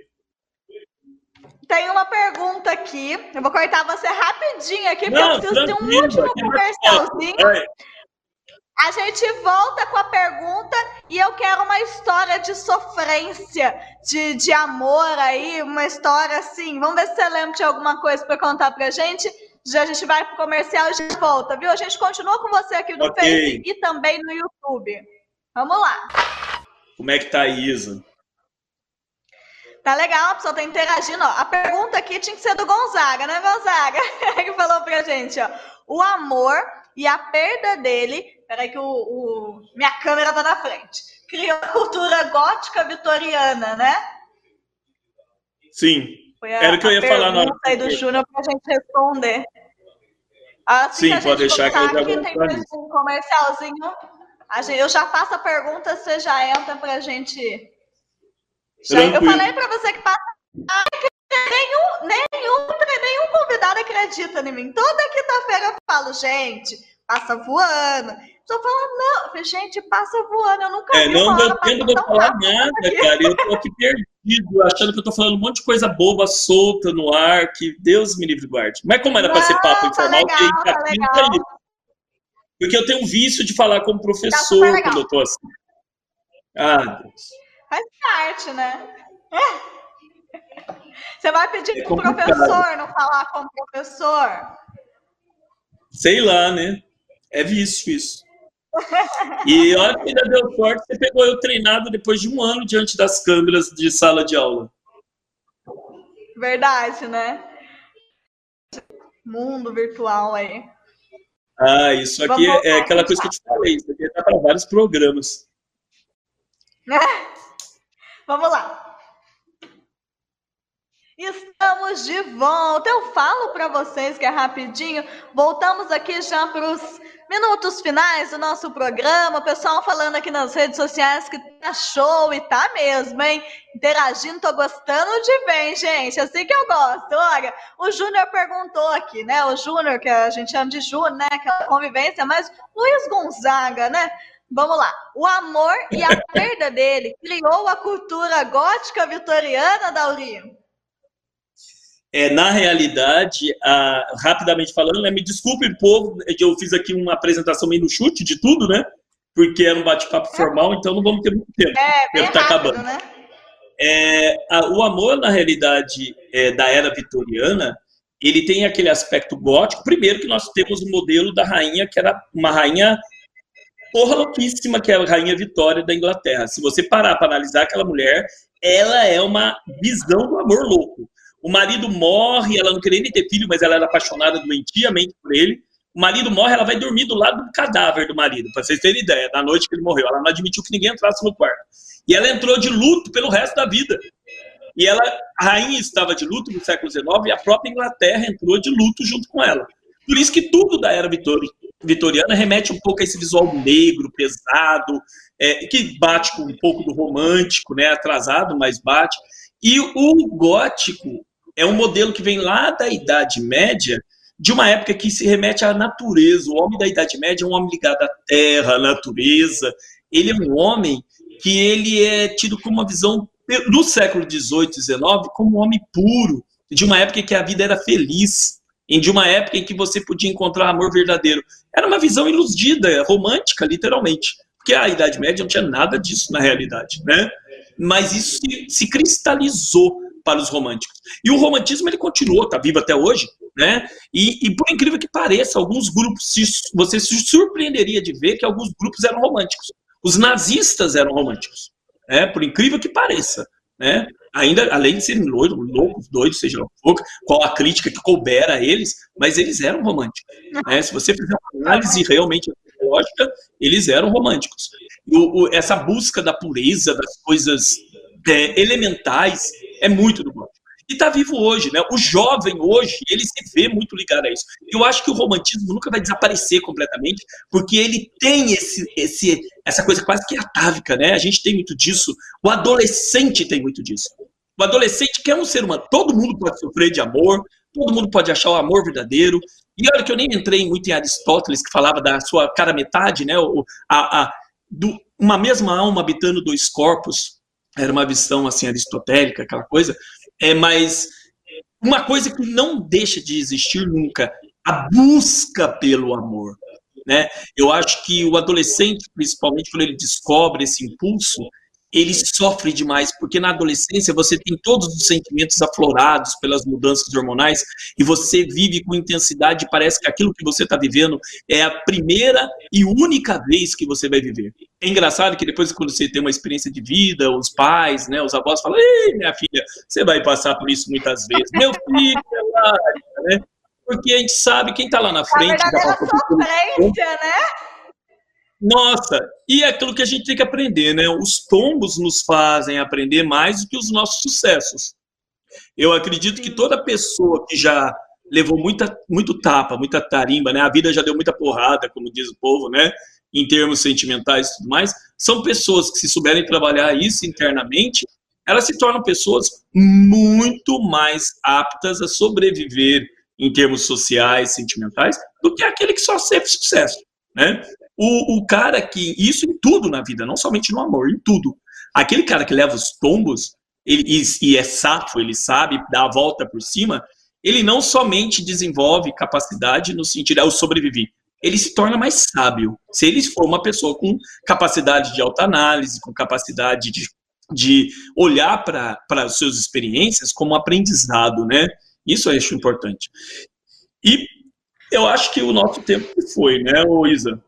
Tem 1.66 1.88
uma 1.88 2.04
pergunta 2.04 2.70
aqui. 2.72 3.12
Eu 3.34 3.40
vou 3.40 3.50
cortar 3.50 3.86
você 3.86 4.06
rapidinho 4.06 4.90
aqui, 4.90 5.06
porque 5.06 5.10
Não, 5.10 5.32
eu 5.32 5.40
preciso 5.40 5.64
de 5.64 5.72
um 5.72 6.02
último 6.02 6.34
comercialzinho. 6.34 7.36
A 8.82 8.92
gente 8.92 9.30
volta 9.42 9.86
com 9.86 9.96
a 9.98 10.04
pergunta 10.04 10.76
e 11.10 11.18
eu 11.18 11.32
quero 11.34 11.64
uma 11.64 11.80
história 11.80 12.38
de 12.38 12.54
sofrência, 12.54 13.78
de, 14.04 14.34
de 14.34 14.52
amor 14.52 15.18
aí, 15.18 15.62
uma 15.62 15.84
história 15.84 16.38
assim. 16.38 16.80
Vamos 16.80 16.94
ver 16.94 17.08
se 17.08 17.16
você 17.16 17.28
lembra 17.28 17.56
de 17.56 17.62
alguma 17.62 18.00
coisa 18.00 18.24
para 18.24 18.38
contar 18.38 18.70
pra 18.70 18.90
gente. 18.90 19.30
Já 19.66 19.82
a 19.82 19.86
gente 19.86 20.06
vai 20.06 20.24
pro 20.24 20.36
comercial 20.36 20.90
e 20.90 20.94
já 20.94 21.08
volta, 21.18 21.58
viu? 21.58 21.70
A 21.70 21.76
gente 21.76 21.98
continua 21.98 22.40
com 22.40 22.48
você 22.48 22.74
aqui 22.76 22.96
no 22.96 23.06
okay. 23.06 23.58
Face 23.58 23.62
e 23.66 23.74
também 23.80 24.18
no 24.22 24.32
YouTube. 24.32 25.06
Vamos 25.54 25.78
lá. 25.78 26.08
Como 26.96 27.10
é 27.10 27.18
que 27.18 27.26
tá 27.26 27.42
a 27.42 27.48
Isa? 27.48 28.02
Tá 29.84 29.94
legal, 29.94 30.30
a 30.30 30.34
pessoa 30.36 30.54
tá 30.54 30.62
interagindo. 30.62 31.22
Ó. 31.22 31.34
A 31.36 31.44
pergunta 31.44 31.98
aqui 31.98 32.18
tinha 32.18 32.34
que 32.34 32.42
ser 32.42 32.54
do 32.54 32.64
Gonzaga, 32.64 33.26
né, 33.26 33.40
Gonzaga? 33.40 34.00
que 34.42 34.52
falou 34.54 34.80
pra 34.82 35.02
gente, 35.02 35.38
ó. 35.38 35.50
O 35.86 36.00
amor 36.00 36.56
e 36.96 37.06
a 37.06 37.18
perda 37.18 37.76
dele 37.76 38.39
Peraí 38.50 38.68
que 38.68 38.78
o, 38.78 38.82
o, 38.82 39.62
minha 39.76 39.92
câmera 40.00 40.32
tá 40.32 40.42
na 40.42 40.56
frente. 40.56 41.04
Criou 41.28 41.56
a 41.56 41.68
cultura 41.68 42.24
gótica 42.24 42.82
vitoriana, 42.82 43.76
né? 43.76 43.94
Sim. 45.70 46.16
Foi 46.40 46.52
a, 46.52 46.64
Era 46.64 46.76
o 46.76 46.80
que 46.80 46.86
eu 46.88 46.90
ia 46.90 47.00
falar 47.00 47.30
na 47.30 47.42
hora. 47.42 47.52
aí 47.64 47.76
do 47.76 47.88
Júnior 47.90 48.26
pra 48.26 48.42
gente 48.42 48.60
responder. 48.66 49.44
Assim 50.66 51.14
Sim, 51.14 51.22
pode 51.22 51.38
deixar 51.38 51.70
que 51.70 51.76
eu 51.78 51.92
já 51.92 52.02
vou 52.02 52.22
tem 52.22 52.36
um 52.74 52.88
comercialzinho. 52.88 53.94
Gente, 54.64 54.80
eu 54.80 54.88
já 54.88 55.06
faço 55.06 55.32
a 55.34 55.38
pergunta, 55.38 55.94
você 55.94 56.18
já 56.18 56.48
entra 56.48 56.74
pra 56.74 56.98
gente. 56.98 57.40
Já, 58.82 59.00
eu 59.04 59.22
falei 59.22 59.52
pra 59.52 59.68
você 59.68 59.92
que 59.92 60.02
passa. 60.02 60.18
Nenhum, 60.56 62.08
nenhum, 62.08 62.66
nenhum 63.00 63.32
convidado 63.32 63.78
acredita 63.78 64.40
em 64.40 64.52
mim. 64.52 64.72
Toda 64.72 65.08
quinta-feira 65.10 65.66
eu 65.66 65.74
falo, 65.88 66.12
gente, 66.12 66.76
passa 67.06 67.36
voando. 67.36 68.16
Só 68.50 68.60
fala, 68.60 69.32
não, 69.36 69.44
gente, 69.44 69.80
passa 69.82 70.20
voando, 70.24 70.62
eu 70.62 70.72
nunca 70.72 70.98
é, 70.98 71.06
vi 71.06 71.14
não 71.14 71.36
deu 71.36 71.56
tempo 71.58 71.86
de 71.86 71.92
eu 71.92 72.02
falar 72.02 72.36
nada, 72.36 72.70
aqui. 72.84 72.96
cara, 72.96 73.22
eu 73.22 73.36
tô 73.36 73.54
aqui 73.54 73.70
perdido, 73.76 74.62
achando 74.64 74.92
que 74.92 74.98
eu 74.98 75.04
tô 75.04 75.12
falando 75.12 75.36
um 75.36 75.38
monte 75.38 75.58
de 75.58 75.64
coisa 75.64 75.86
boba, 75.86 76.26
solta 76.26 76.92
no 76.92 77.14
ar, 77.14 77.52
que 77.52 77.76
Deus 77.78 78.18
me 78.18 78.26
livre 78.26 78.48
guarde. 78.48 78.80
Mas 78.84 79.02
como 79.02 79.16
era 79.16 79.30
para 79.30 79.40
ser 79.42 79.54
papo 79.60 79.86
informal, 79.86 80.26
tá 80.26 80.40
legal, 80.40 80.64
que 80.64 80.72
tá 80.72 80.82
legal. 80.82 81.60
Porque 82.58 82.76
eu 82.76 82.84
tenho 82.86 83.04
um 83.04 83.06
vício 83.06 83.44
de 83.44 83.54
falar 83.54 83.82
como 83.82 84.02
professor 84.02 84.72
tá 84.72 84.82
quando 84.82 84.98
eu 84.98 85.06
tô 85.06 85.20
assim. 85.20 85.46
Ah, 86.58 86.84
Deus. 87.04 87.28
Faz 87.68 87.84
parte, 88.02 88.50
né? 88.50 88.96
Você 91.20 91.30
vai 91.30 91.48
pedir 91.52 91.78
é 91.78 91.84
pro 91.84 91.94
professor 91.94 92.76
não 92.76 92.88
falar 92.88 93.26
como 93.26 93.48
professor? 93.52 94.58
Sei 95.92 96.20
lá, 96.20 96.50
né? 96.50 96.82
É 97.30 97.44
vício 97.44 97.92
isso. 97.92 98.28
E 99.46 99.74
olha 99.74 99.98
que 99.98 100.08
ainda 100.08 100.22
deu 100.22 100.54
sorte, 100.54 100.84
você 100.86 100.98
pegou 100.98 101.24
eu 101.24 101.40
treinado 101.40 101.90
depois 101.90 102.20
de 102.20 102.28
um 102.28 102.40
ano 102.40 102.64
diante 102.64 102.96
das 102.96 103.24
câmeras 103.24 103.70
de 103.70 103.90
sala 103.90 104.24
de 104.24 104.36
aula. 104.36 104.70
Verdade, 106.36 107.08
né? 107.08 107.44
Mundo 109.24 109.74
virtual 109.74 110.34
aí. 110.34 110.64
Ah, 111.58 111.92
isso 111.92 112.24
aqui 112.24 112.46
Vamos 112.46 112.64
é, 112.64 112.78
aquela 112.78 113.04
coisa 113.04 113.20
que 113.20 113.28
eu 113.28 113.30
te 113.30 113.40
falei, 113.44 113.76
isso 113.76 113.92
aqui 113.92 114.08
tá 114.10 114.22
para 114.22 114.38
vários 114.38 114.64
programas. 114.64 115.46
Vamos 118.26 118.50
lá. 118.50 118.90
Estamos 121.18 122.06
de 122.06 122.22
volta. 122.22 122.88
Eu 122.88 123.12
falo 123.12 123.52
para 123.52 123.68
vocês 123.68 124.16
que 124.16 124.24
é 124.24 124.30
rapidinho. 124.30 125.04
Voltamos 125.34 125.90
aqui 125.90 126.22
já 126.22 126.46
para 126.46 126.70
os 126.70 126.80
minutos 127.30 127.80
finais 127.80 128.30
do 128.30 128.38
nosso 128.38 128.72
programa. 128.72 129.38
O 129.38 129.44
pessoal 129.44 129.84
falando 129.84 130.16
aqui 130.16 130.32
nas 130.32 130.52
redes 130.52 130.74
sociais 130.74 131.28
que 131.28 131.38
tá 131.60 131.72
show 131.72 132.34
e 132.34 132.40
tá 132.40 132.68
mesmo, 132.74 133.22
hein? 133.22 133.40
Interagindo, 133.76 134.40
tô 134.40 134.52
gostando 134.52 135.22
de 135.22 135.46
bem, 135.46 135.76
gente. 135.76 136.18
Assim 136.18 136.44
que 136.44 136.52
eu 136.52 136.66
gosto. 136.66 137.14
Olha, 137.14 137.54
o 137.78 137.88
Júnior 137.92 138.26
perguntou 138.32 138.88
aqui, 138.88 139.22
né? 139.22 139.44
O 139.44 139.54
Júnior, 139.54 140.00
que 140.00 140.08
a 140.08 140.28
gente 140.30 140.50
chama 140.50 140.68
de 140.70 140.80
Júnior, 140.80 141.14
né? 141.14 141.28
Aquela 141.30 141.66
convivência, 141.66 142.26
mas 142.26 142.50
Luiz 142.74 143.08
Gonzaga, 143.08 143.88
né? 143.88 144.10
Vamos 144.50 144.76
lá. 144.76 144.92
O 145.14 145.24
amor 145.24 145.74
e 145.92 146.02
a 146.02 146.20
perda 146.32 146.68
dele 146.68 147.14
criou 147.24 147.68
a 147.68 147.76
cultura 147.76 148.42
gótica 148.42 149.06
vitoriana, 149.06 149.92
Daurinho? 149.92 150.59
É, 152.12 152.28
na 152.30 152.50
realidade, 152.50 153.54
rapidamente 154.18 154.74
falando, 154.74 155.00
né, 155.00 155.10
me 155.10 155.22
desculpe, 155.22 155.78
povo, 155.78 156.18
é 156.26 156.34
que 156.34 156.42
eu 156.42 156.56
fiz 156.58 156.72
aqui 156.72 156.92
uma 156.92 157.12
apresentação 157.12 157.68
meio 157.68 157.82
no 157.82 157.88
chute 157.88 158.24
de 158.24 158.40
tudo, 158.40 158.66
né? 158.66 158.84
Porque 159.34 159.64
era 159.64 159.78
um 159.78 159.84
bate-papo 159.84 160.28
é. 160.32 160.36
formal, 160.36 160.74
então 160.74 160.94
não 160.94 161.02
vamos 161.02 161.20
ter 161.20 161.30
muito 161.30 161.52
tempo. 161.56 161.78
É, 161.78 162.06
bem 162.12 162.32
tá 162.32 162.40
acabando. 162.40 162.82
Né? 162.82 162.98
É, 163.80 164.36
a, 164.50 164.68
o 164.70 164.82
amor, 164.82 165.18
na 165.18 165.30
realidade, 165.30 166.14
é, 166.34 166.50
da 166.50 166.68
era 166.68 166.92
vitoriana, 166.92 167.78
ele 168.20 168.44
tem 168.44 168.66
aquele 168.66 168.88
aspecto 168.88 169.36
gótico. 169.36 169.84
Primeiro 169.84 170.20
que 170.20 170.26
nós 170.26 170.48
temos 170.48 170.82
o 170.82 170.90
modelo 170.90 171.32
da 171.32 171.44
rainha, 171.44 171.86
que 171.86 171.98
era 171.98 172.20
uma 172.34 172.50
rainha 172.50 172.98
porra 173.92 174.16
louquíssima, 174.16 174.80
que 174.80 174.92
é 174.92 174.96
a 174.96 175.04
rainha 175.04 175.36
Vitória 175.36 175.84
da 175.84 175.94
Inglaterra. 175.94 176.46
Se 176.46 176.60
você 176.60 176.82
parar 176.82 177.16
para 177.16 177.28
analisar 177.28 177.62
aquela 177.62 177.84
mulher, 177.84 178.26
ela 178.62 179.06
é 179.06 179.20
uma 179.20 179.56
visão 179.82 180.28
do 180.28 180.38
amor 180.38 180.64
louco. 180.64 181.10
O 181.42 181.50
marido 181.50 181.88
morre, 181.88 182.58
ela 182.58 182.72
não 182.72 182.80
queria 182.80 183.00
nem 183.00 183.10
ter 183.10 183.28
filho, 183.28 183.46
mas 183.48 183.62
ela 183.62 183.76
era 183.76 183.86
apaixonada 183.86 184.38
doentiamente 184.40 185.14
por 185.22 185.34
ele. 185.34 185.62
O 185.94 186.00
marido 186.00 186.30
morre, 186.30 186.54
ela 186.54 186.64
vai 186.64 186.78
dormir 186.78 187.06
do 187.06 187.14
lado 187.14 187.44
do 187.44 187.52
cadáver 187.52 188.06
do 188.06 188.14
marido, 188.14 188.48
para 188.52 188.62
vocês 188.62 188.78
terem 188.78 189.02
ideia, 189.02 189.28
da 189.32 189.42
noite 189.42 189.68
que 189.68 189.74
ele 189.74 189.82
morreu. 189.82 190.06
Ela 190.06 190.20
não 190.20 190.30
admitiu 190.30 190.62
que 190.62 190.72
ninguém 190.72 190.92
entrasse 190.92 191.24
no 191.24 191.34
quarto. 191.34 191.58
E 192.06 192.14
ela 192.14 192.28
entrou 192.28 192.58
de 192.58 192.68
luto 192.68 193.10
pelo 193.10 193.28
resto 193.28 193.54
da 193.54 193.66
vida. 193.66 193.98
E 194.76 194.86
ela, 194.86 195.02
a 195.38 195.44
rainha 195.44 195.80
estava 195.80 196.14
de 196.14 196.24
luto 196.24 196.52
no 196.52 196.64
século 196.64 196.90
XIX 196.90 197.04
e 197.26 197.32
a 197.32 197.36
própria 197.36 197.70
Inglaterra 197.70 198.26
entrou 198.26 198.60
de 198.60 198.70
luto 198.70 199.04
junto 199.04 199.28
com 199.28 199.42
ela. 199.42 199.66
Por 200.06 200.16
isso 200.16 200.32
que 200.32 200.50
tudo 200.50 200.80
da 200.80 200.90
era 200.90 201.08
vitoriana 201.84 202.34
remete 202.34 202.72
um 202.72 202.78
pouco 202.80 203.00
a 203.00 203.04
esse 203.04 203.18
visual 203.18 203.54
negro, 203.54 204.10
pesado, 204.16 205.00
é, 205.38 205.66
que 205.66 205.98
bate 205.98 206.34
com 206.36 206.42
um 206.42 206.56
pouco 206.56 206.82
do 206.84 206.92
romântico, 206.92 207.74
né, 207.74 207.86
atrasado, 207.86 208.56
mas 208.58 208.80
bate. 208.80 209.16
E 209.62 209.78
o 209.78 210.26
gótico, 210.28 211.24
é 211.56 211.64
um 211.66 211.72
modelo 211.72 212.12
que 212.12 212.22
vem 212.22 212.38
lá 212.38 212.70
da 212.70 212.88
Idade 212.88 213.40
Média, 213.40 214.02
de 214.38 214.52
uma 214.52 214.68
época 214.68 214.94
que 214.94 215.10
se 215.10 215.26
remete 215.26 215.64
à 215.64 215.74
natureza. 215.74 216.50
O 216.50 216.56
homem 216.56 216.78
da 216.78 216.86
Idade 216.86 217.18
Média 217.18 217.44
é 217.44 217.46
um 217.46 217.52
homem 217.52 217.68
ligado 217.70 218.02
à 218.02 218.08
terra, 218.26 218.74
à 218.74 218.78
natureza. 218.78 219.72
Ele 220.10 220.30
é 220.30 220.34
um 220.34 220.58
homem 220.58 221.04
que 221.42 221.58
ele 221.58 222.02
é 222.02 222.28
tido 222.28 222.58
como 222.58 222.76
uma 222.76 222.86
visão 222.86 223.28
no 223.68 223.82
século 223.82 224.24
XVIII, 224.30 224.72
XIX, 224.72 225.00
como 225.34 225.58
um 225.58 225.60
homem 225.60 225.80
puro, 225.92 226.44
de 226.70 226.84
uma 226.84 226.98
época 226.98 227.20
em 227.20 227.26
que 227.26 227.34
a 227.34 227.42
vida 227.42 227.64
era 227.64 227.76
feliz, 227.76 228.60
de 228.88 229.10
uma 229.10 229.26
época 229.26 229.58
em 229.58 229.64
que 229.64 229.74
você 229.74 230.00
podia 230.00 230.30
encontrar 230.30 230.68
amor 230.68 230.92
verdadeiro. 230.92 231.42
Era 231.74 231.86
uma 231.86 231.98
visão 231.98 232.28
iludida, 232.28 233.02
romântica, 233.04 233.66
literalmente, 233.66 234.36
porque 234.56 234.74
a 234.74 234.88
Idade 234.88 235.18
Média 235.18 235.42
não 235.42 235.48
tinha 235.48 235.62
nada 235.62 235.98
disso 235.98 236.32
na 236.32 236.40
realidade, 236.40 237.02
né? 237.04 237.30
Mas 237.78 238.12
isso 238.12 238.38
se, 238.38 238.66
se 238.68 238.88
cristalizou 238.88 240.00
para 240.24 240.38
os 240.38 240.48
românticos. 240.48 241.00
E 241.24 241.30
o 241.30 241.36
romantismo 241.36 241.88
ele 241.88 241.96
continuou, 241.96 242.44
está 242.44 242.58
vivo 242.58 242.78
até 242.78 242.94
hoje, 242.94 243.28
né? 243.56 243.86
E, 244.12 244.46
e, 244.46 244.54
por 244.54 244.70
incrível 244.70 244.98
que 244.98 245.08
pareça, 245.08 245.58
alguns 245.58 245.88
grupos, 245.88 246.32
se, 246.32 246.42
você 246.74 246.98
se 247.00 247.18
surpreenderia 247.20 248.02
de 248.02 248.12
ver 248.18 248.36
que 248.36 248.44
alguns 248.44 248.72
grupos 248.78 249.04
eram 249.04 249.20
românticos. 249.20 249.72
Os 250.02 250.16
nazistas 250.16 250.94
eram 250.94 251.12
românticos, 251.12 251.70
né? 252.08 252.26
Por 252.26 252.42
incrível 252.42 252.78
que 252.78 252.88
pareça, 252.88 253.46
né? 253.78 254.06
Ainda, 254.32 254.72
além 254.72 254.96
de 254.96 255.04
serem 255.04 255.24
loucos, 255.24 256.08
doidos, 256.08 256.38
seja 256.38 256.58
qual 257.24 257.42
a 257.42 257.52
crítica 257.52 257.90
que 257.90 258.00
couber 258.00 258.48
a 258.48 258.62
eles, 258.62 258.94
mas 259.18 259.38
eles 259.38 259.60
eram 259.60 259.82
românticos. 259.82 260.22
Né? 260.66 260.80
Se 260.80 260.92
você 260.92 261.12
fizer 261.12 261.34
uma 261.52 261.66
análise 261.66 262.04
realmente 262.04 262.52
lógica, 262.80 263.32
eles 263.60 263.88
eram 263.88 264.10
românticos. 264.10 264.70
O, 265.06 265.42
o, 265.42 265.54
essa 265.54 265.74
busca 265.74 266.22
da 266.22 266.32
pureza, 266.32 266.94
das 266.94 267.20
coisas 267.22 267.76
é, 268.28 268.60
elementais, 268.60 269.50
é 269.80 269.88
muito 269.88 270.22
do 270.22 270.32
gótico. 270.32 270.60
E 270.88 270.94
está 270.94 271.08
vivo 271.08 271.36
hoje, 271.36 271.72
né? 271.72 271.80
O 271.92 271.96
jovem 271.96 272.56
hoje, 272.58 272.98
ele 273.08 273.22
se 273.22 273.54
vê 273.54 273.68
muito 273.68 273.94
ligado 273.94 274.26
a 274.26 274.32
isso. 274.32 274.44
Eu 274.72 274.84
acho 274.84 275.04
que 275.04 275.10
o 275.10 275.14
romantismo 275.14 275.72
nunca 275.72 275.88
vai 275.88 276.00
desaparecer 276.00 276.60
completamente, 276.62 277.24
porque 277.48 277.76
ele 277.76 278.10
tem 278.18 278.52
esse, 278.52 278.84
esse, 278.96 279.40
essa 279.64 279.84
coisa 279.84 280.04
quase 280.04 280.26
que 280.26 280.36
atávica, 280.36 280.96
né? 280.96 281.12
A 281.12 281.18
gente 281.18 281.44
tem 281.44 281.54
muito 281.54 281.76
disso. 281.76 282.12
O 282.42 282.50
adolescente 282.50 283.46
tem 283.46 283.62
muito 283.62 283.84
disso. 283.84 284.08
O 284.58 284.64
adolescente 284.64 285.22
quer 285.22 285.36
um 285.36 285.44
ser 285.44 285.64
humano. 285.64 285.84
Todo 285.90 286.14
mundo 286.14 286.36
pode 286.36 286.58
sofrer 286.58 286.90
de 286.90 287.00
amor, 287.00 287.40
todo 287.72 287.94
mundo 287.94 288.10
pode 288.10 288.32
achar 288.32 288.50
o 288.50 288.56
amor 288.56 288.82
verdadeiro. 288.84 289.38
E 289.78 289.86
olha 289.94 290.02
que 290.02 290.10
eu 290.10 290.16
nem 290.16 290.26
entrei 290.26 290.66
muito 290.68 290.88
em 290.88 290.92
Aristóteles, 290.92 291.62
que 291.62 291.70
falava 291.70 292.00
da 292.00 292.20
sua 292.20 292.52
cara 292.52 292.72
metade, 292.72 293.24
né? 293.24 293.38
O, 293.38 293.64
a, 293.88 294.22
a, 294.22 294.32
do, 294.68 294.98
uma 295.16 295.38
mesma 295.38 295.78
alma 295.78 296.00
habitando 296.00 296.42
dois 296.42 296.68
corpos. 296.68 297.39
Era 297.78 297.92
uma 297.92 298.06
visão 298.06 298.46
assim 298.46 298.66
aristotélica, 298.66 299.42
aquela 299.42 299.64
coisa. 299.64 299.96
É, 300.40 300.54
mas 300.54 301.08
uma 301.82 302.04
coisa 302.04 302.34
que 302.34 302.44
não 302.44 302.80
deixa 302.80 303.22
de 303.22 303.38
existir 303.38 303.86
nunca, 303.86 304.32
a 304.66 304.88
busca 304.92 305.68
pelo 305.68 306.14
amor. 306.14 306.56
Né? 307.06 307.28
Eu 307.56 307.72
acho 307.72 308.04
que 308.04 308.24
o 308.24 308.36
adolescente, 308.36 309.08
principalmente 309.14 309.70
quando 309.70 309.82
ele 309.82 309.96
descobre 309.96 310.64
esse 310.64 310.84
impulso, 310.84 311.40
ele 311.92 312.14
sofre 312.14 312.72
demais, 312.72 313.16
porque 313.18 313.40
na 313.40 313.50
adolescência 313.50 314.14
você 314.14 314.38
tem 314.38 314.56
todos 314.62 314.88
os 314.88 315.06
sentimentos 315.06 315.60
aflorados 315.60 316.34
pelas 316.40 316.64
mudanças 316.64 317.12
hormonais 317.14 317.64
e 317.98 318.04
você 318.04 318.44
vive 318.44 318.82
com 318.84 318.94
intensidade, 318.94 319.68
parece 319.70 320.00
que 320.00 320.08
aquilo 320.08 320.32
que 320.32 320.44
você 320.44 320.64
está 320.64 320.76
vivendo 320.76 321.18
é 321.48 321.62
a 321.62 321.70
primeira 321.70 322.48
e 322.72 322.84
única 322.84 323.42
vez 323.46 323.74
que 323.74 323.86
você 323.86 324.08
vai 324.08 324.20
viver. 324.20 324.52
É 324.80 324.88
engraçado 324.88 325.36
que 325.36 325.44
depois, 325.44 325.72
quando 325.72 325.90
você 325.90 326.08
tem 326.08 326.20
uma 326.20 326.30
experiência 326.30 326.70
de 326.70 326.80
vida, 326.80 327.30
os 327.30 327.50
pais, 327.50 328.08
né, 328.08 328.22
os 328.22 328.32
avós 328.34 328.60
falam: 328.60 328.78
Ei, 328.78 329.14
minha 329.14 329.34
filha, 329.34 329.64
você 329.88 330.04
vai 330.04 330.22
passar 330.22 330.54
por 330.54 330.70
isso 330.70 330.90
muitas 330.90 331.26
vezes. 331.26 331.50
Meu 331.52 331.72
filho, 331.72 332.18
é 332.18 333.36
né? 333.36 333.42
Porque 333.84 334.12
a 334.12 334.18
gente 334.18 334.32
sabe 334.32 334.72
quem 334.72 334.86
está 334.86 335.00
lá 335.00 335.12
na 335.12 335.24
frente. 335.24 335.60
Sofrência, 335.60 337.04
né? 337.04 337.69
Nossa, 338.60 339.18
e 339.48 339.62
é 339.62 339.68
aquilo 339.68 339.94
que 339.94 340.02
a 340.02 340.06
gente 340.06 340.24
tem 340.24 340.36
que 340.36 340.42
aprender, 340.42 340.94
né? 340.94 341.08
Os 341.08 341.44
tombos 341.46 341.98
nos 341.98 342.20
fazem 342.22 342.78
aprender 342.78 343.22
mais 343.22 343.62
do 343.62 343.68
que 343.68 343.76
os 343.76 343.90
nossos 343.90 344.20
sucessos. 344.20 344.94
Eu 345.76 345.92
acredito 345.92 346.42
que 346.42 346.50
toda 346.50 346.82
pessoa 346.84 347.46
que 347.48 347.56
já 347.56 347.94
levou 348.30 348.58
muita, 348.58 348.96
muito 349.08 349.40
tapa, 349.40 349.76
muita 349.78 350.00
tarimba, 350.00 350.52
né? 350.52 350.60
A 350.60 350.70
vida 350.70 350.92
já 350.92 351.00
deu 351.02 351.14
muita 351.14 351.32
porrada, 351.32 351.88
como 351.88 352.12
diz 352.12 352.28
o 352.28 352.36
povo, 352.38 352.68
né? 352.68 352.92
Em 353.32 353.48
termos 353.48 353.80
sentimentais 353.80 354.48
e 354.48 354.56
tudo 354.58 354.68
mais, 354.68 354.92
são 355.16 355.42
pessoas 355.42 355.90
que, 355.90 355.98
se 355.98 356.08
souberem 356.08 356.44
trabalhar 356.44 356.94
isso 356.94 357.24
internamente, 357.24 358.06
elas 358.46 358.64
se 358.64 358.76
tornam 358.76 359.02
pessoas 359.02 359.48
muito 359.74 360.80
mais 360.82 361.34
aptas 361.42 362.02
a 362.02 362.08
sobreviver 362.08 363.06
em 363.38 363.52
termos 363.52 363.82
sociais, 363.82 364.54
sentimentais, 364.54 365.16
do 365.42 365.54
que 365.54 365.64
aquele 365.64 365.94
que 365.94 366.00
só 366.00 366.16
teve 366.18 366.46
sucesso, 366.46 366.98
né? 367.34 367.62
O, 368.02 368.38
o 368.38 368.46
cara 368.46 368.80
que. 368.80 369.14
Isso 369.18 369.44
em 369.44 369.58
tudo 369.58 369.90
na 369.90 370.02
vida, 370.02 370.24
não 370.24 370.34
somente 370.34 370.72
no 370.72 370.80
amor, 370.80 371.10
em 371.10 371.18
tudo. 371.18 371.54
Aquele 371.94 372.22
cara 372.22 372.46
que 372.46 372.54
leva 372.54 372.74
os 372.74 372.92
tombos 372.98 373.54
ele, 373.84 374.04
e, 374.06 374.22
e 374.40 374.56
é 374.56 374.62
safo, 374.62 375.20
ele 375.20 375.34
sabe 375.34 375.78
dar 375.92 376.06
a 376.06 376.10
volta 376.10 376.48
por 376.48 376.62
cima, 376.62 377.04
ele 377.44 377.62
não 377.62 377.82
somente 377.82 378.42
desenvolve 378.42 379.14
capacidade 379.14 379.92
no 379.94 380.04
sentido, 380.04 380.38
ah, 380.38 380.44
eu 380.44 380.50
sobrevivi. 380.50 381.08
Ele 381.42 381.58
se 381.58 381.74
torna 381.74 381.98
mais 381.98 382.26
sábio. 382.34 382.78
Se 382.90 383.04
ele 383.04 383.22
for 383.22 383.44
uma 383.44 383.62
pessoa 383.62 383.94
com 383.94 384.16
capacidade 384.46 385.14
de 385.14 385.20
autoanálise, 385.20 386.00
com 386.00 386.12
capacidade 386.12 386.90
de, 386.90 387.06
de 387.52 387.90
olhar 388.16 388.64
para 388.64 388.98
as 389.10 389.36
suas 389.36 389.56
experiências 389.56 390.32
como 390.32 390.54
aprendizado, 390.54 391.44
né? 391.44 391.66
Isso 392.06 392.30
eu 392.30 392.36
acho 392.36 392.54
importante. 392.54 393.10
E 394.02 394.26
eu 394.90 395.06
acho 395.06 395.32
que 395.32 395.42
o 395.42 395.52
nosso 395.52 395.82
tempo 395.82 396.08
foi, 396.34 396.62
né, 396.62 396.82
Isa? 397.10 397.42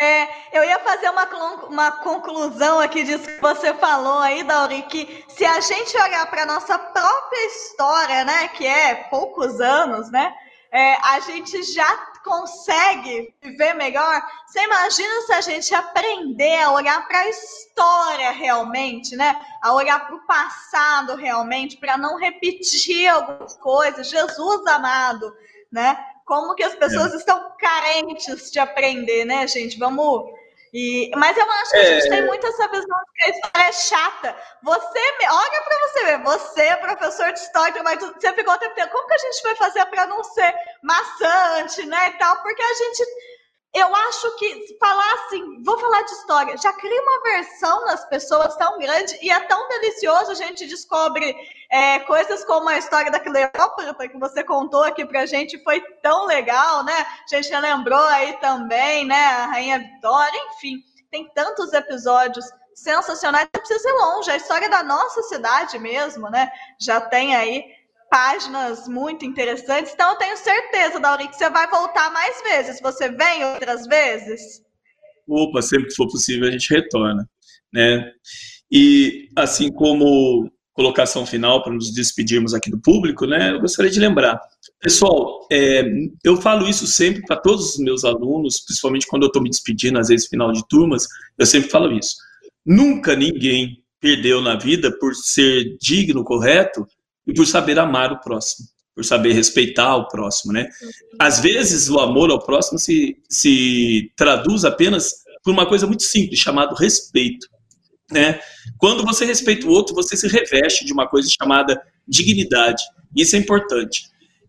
É, 0.00 0.28
eu 0.52 0.64
ia 0.64 0.78
fazer 0.78 1.10
uma, 1.10 1.24
uma 1.66 1.90
conclusão 1.90 2.78
aqui 2.78 3.02
disso 3.02 3.24
que 3.24 3.40
você 3.40 3.74
falou 3.74 4.18
aí, 4.20 4.44
Dauri, 4.44 4.82
que 4.82 5.24
se 5.28 5.44
a 5.44 5.58
gente 5.58 5.96
olhar 5.96 6.24
para 6.30 6.42
a 6.42 6.46
nossa 6.46 6.78
própria 6.78 7.46
história, 7.46 8.24
né, 8.24 8.46
que 8.48 8.64
é 8.64 8.94
poucos 9.10 9.60
anos, 9.60 10.08
né, 10.08 10.32
é, 10.70 10.94
a 11.02 11.18
gente 11.20 11.62
já 11.64 11.96
consegue 12.22 13.34
viver 13.42 13.74
melhor. 13.74 14.22
Você 14.46 14.62
imagina 14.62 15.22
se 15.22 15.32
a 15.32 15.40
gente 15.40 15.74
aprender 15.74 16.62
a 16.62 16.70
olhar 16.70 17.08
para 17.08 17.18
a 17.18 17.28
história 17.28 18.30
realmente, 18.30 19.16
né, 19.16 19.40
a 19.62 19.72
olhar 19.72 20.06
para 20.06 20.14
o 20.14 20.26
passado 20.26 21.16
realmente, 21.16 21.76
para 21.76 21.96
não 21.96 22.16
repetir 22.16 23.08
algumas 23.08 23.56
coisas. 23.56 24.08
Jesus 24.08 24.66
amado, 24.66 25.34
né? 25.72 25.98
Como 26.28 26.54
que 26.54 26.62
as 26.62 26.74
pessoas 26.74 27.14
é. 27.14 27.16
estão 27.16 27.52
carentes 27.58 28.52
de 28.52 28.60
aprender, 28.60 29.24
né, 29.24 29.48
gente? 29.48 29.78
Vamos. 29.78 30.30
E, 30.72 31.10
mas 31.16 31.34
eu 31.34 31.50
acho 31.50 31.70
que 31.70 31.78
a 31.78 31.84
gente 31.84 32.08
tem 32.10 32.18
é. 32.18 32.26
muito 32.26 32.46
essa 32.46 32.68
visão 32.68 32.84
de 32.84 33.12
que 33.14 33.24
a 33.24 33.30
história 33.30 33.68
é 33.68 33.72
chata. 33.72 34.36
Você, 34.62 35.00
olha 35.30 35.62
para 35.62 35.78
você 35.88 36.04
ver, 36.04 36.22
você 36.22 36.60
é 36.60 36.76
professor 36.76 37.32
de 37.32 37.38
história, 37.38 37.82
mas 37.82 37.98
você 37.98 38.32
ficou 38.34 38.52
o 38.52 38.58
tempo 38.58 38.72
inteiro, 38.72 38.90
como 38.90 39.08
que 39.08 39.14
a 39.14 39.18
gente 39.18 39.42
vai 39.42 39.54
fazer 39.56 39.86
para 39.86 40.06
não 40.06 40.22
ser 40.22 40.54
maçante, 40.82 41.86
né, 41.86 42.08
e 42.08 42.18
tal? 42.18 42.42
Porque 42.42 42.62
a 42.62 42.74
gente 42.74 43.04
eu 43.74 43.94
acho 43.94 44.36
que 44.36 44.76
falar 44.80 45.14
assim, 45.14 45.62
vou 45.62 45.78
falar 45.78 46.02
de 46.02 46.12
história, 46.12 46.56
já 46.56 46.72
cria 46.72 47.02
uma 47.02 47.22
versão 47.22 47.84
nas 47.84 48.04
pessoas 48.08 48.56
tão 48.56 48.78
grande 48.78 49.18
e 49.22 49.30
é 49.30 49.40
tão 49.40 49.68
delicioso, 49.68 50.32
a 50.32 50.34
gente 50.34 50.66
descobre 50.66 51.36
é, 51.70 51.98
coisas 52.00 52.44
como 52.44 52.68
a 52.68 52.78
história 52.78 53.10
da 53.10 53.20
Cleópatra, 53.20 54.08
que 54.08 54.18
você 54.18 54.42
contou 54.42 54.82
aqui 54.82 55.04
pra 55.04 55.26
gente, 55.26 55.62
foi 55.62 55.80
tão 56.02 56.24
legal, 56.24 56.82
né? 56.82 56.94
A 56.94 57.36
gente 57.36 57.54
lembrou 57.54 58.02
aí 58.04 58.32
também, 58.38 59.04
né? 59.04 59.22
A 59.22 59.46
Rainha 59.46 59.78
Vitória, 59.78 60.40
enfim, 60.54 60.82
tem 61.10 61.28
tantos 61.34 61.72
episódios 61.72 62.46
sensacionais, 62.74 63.48
não 63.52 63.60
precisa 63.60 63.88
ir 63.88 63.92
longe, 63.92 64.30
a 64.30 64.36
história 64.36 64.70
da 64.70 64.82
nossa 64.82 65.22
cidade 65.24 65.78
mesmo, 65.78 66.30
né? 66.30 66.50
Já 66.80 67.00
tem 67.00 67.36
aí 67.36 67.64
páginas 68.10 68.88
muito 68.88 69.24
interessantes. 69.24 69.92
Então, 69.92 70.10
eu 70.10 70.16
tenho 70.16 70.36
certeza, 70.36 71.00
Dauri, 71.00 71.28
que 71.28 71.36
você 71.36 71.50
vai 71.50 71.68
voltar 71.68 72.12
mais 72.12 72.42
vezes. 72.42 72.80
Você 72.80 73.10
vem 73.10 73.44
outras 73.44 73.86
vezes? 73.86 74.62
Opa, 75.26 75.60
sempre 75.60 75.88
que 75.88 75.94
for 75.94 76.08
possível 76.08 76.48
a 76.48 76.50
gente 76.50 76.72
retorna, 76.72 77.28
né? 77.72 78.10
E 78.70 79.28
assim 79.36 79.70
como 79.70 80.50
colocação 80.78 81.26
final 81.26 81.60
para 81.62 81.72
nos 81.72 81.92
despedirmos 81.92 82.54
aqui 82.54 82.70
do 82.70 82.78
público, 82.78 83.26
né? 83.26 83.50
Eu 83.50 83.60
gostaria 83.60 83.90
de 83.90 83.98
lembrar, 83.98 84.40
pessoal, 84.80 85.44
é, 85.50 85.82
eu 86.22 86.36
falo 86.36 86.68
isso 86.68 86.86
sempre 86.86 87.20
para 87.26 87.36
todos 87.36 87.74
os 87.74 87.78
meus 87.78 88.04
alunos, 88.04 88.60
principalmente 88.60 89.06
quando 89.08 89.24
eu 89.24 89.26
estou 89.26 89.42
me 89.42 89.50
despedindo, 89.50 89.98
às 89.98 90.06
vezes 90.06 90.28
final 90.28 90.52
de 90.52 90.66
turmas, 90.68 91.08
eu 91.36 91.44
sempre 91.44 91.68
falo 91.68 91.92
isso. 91.92 92.14
Nunca 92.64 93.16
ninguém 93.16 93.82
perdeu 94.00 94.40
na 94.40 94.56
vida 94.56 94.96
por 95.00 95.16
ser 95.16 95.76
digno, 95.80 96.22
correto, 96.22 96.86
e 97.28 97.34
por 97.34 97.46
saber 97.46 97.78
amar 97.78 98.10
o 98.10 98.20
próximo, 98.20 98.66
por 98.94 99.04
saber 99.04 99.32
respeitar 99.34 99.94
o 99.96 100.08
próximo, 100.08 100.52
né? 100.52 100.68
Às 101.18 101.38
vezes 101.38 101.90
o 101.90 102.00
amor 102.00 102.30
ao 102.30 102.42
próximo 102.42 102.78
se, 102.78 103.18
se 103.28 104.10
traduz 104.16 104.64
apenas 104.64 105.12
por 105.44 105.52
uma 105.52 105.66
coisa 105.66 105.86
muito 105.86 106.02
simples, 106.02 106.40
chamado 106.40 106.74
respeito, 106.74 107.46
né? 108.10 108.40
Quando 108.78 109.04
você 109.04 109.26
respeita 109.26 109.66
o 109.66 109.70
outro, 109.70 109.94
você 109.94 110.16
se 110.16 110.26
reveste 110.26 110.84
de 110.84 110.92
uma 110.92 111.06
coisa 111.06 111.28
chamada 111.28 111.80
dignidade. 112.06 112.82
Isso 113.14 113.36
é 113.36 113.38
importante. 113.38 114.04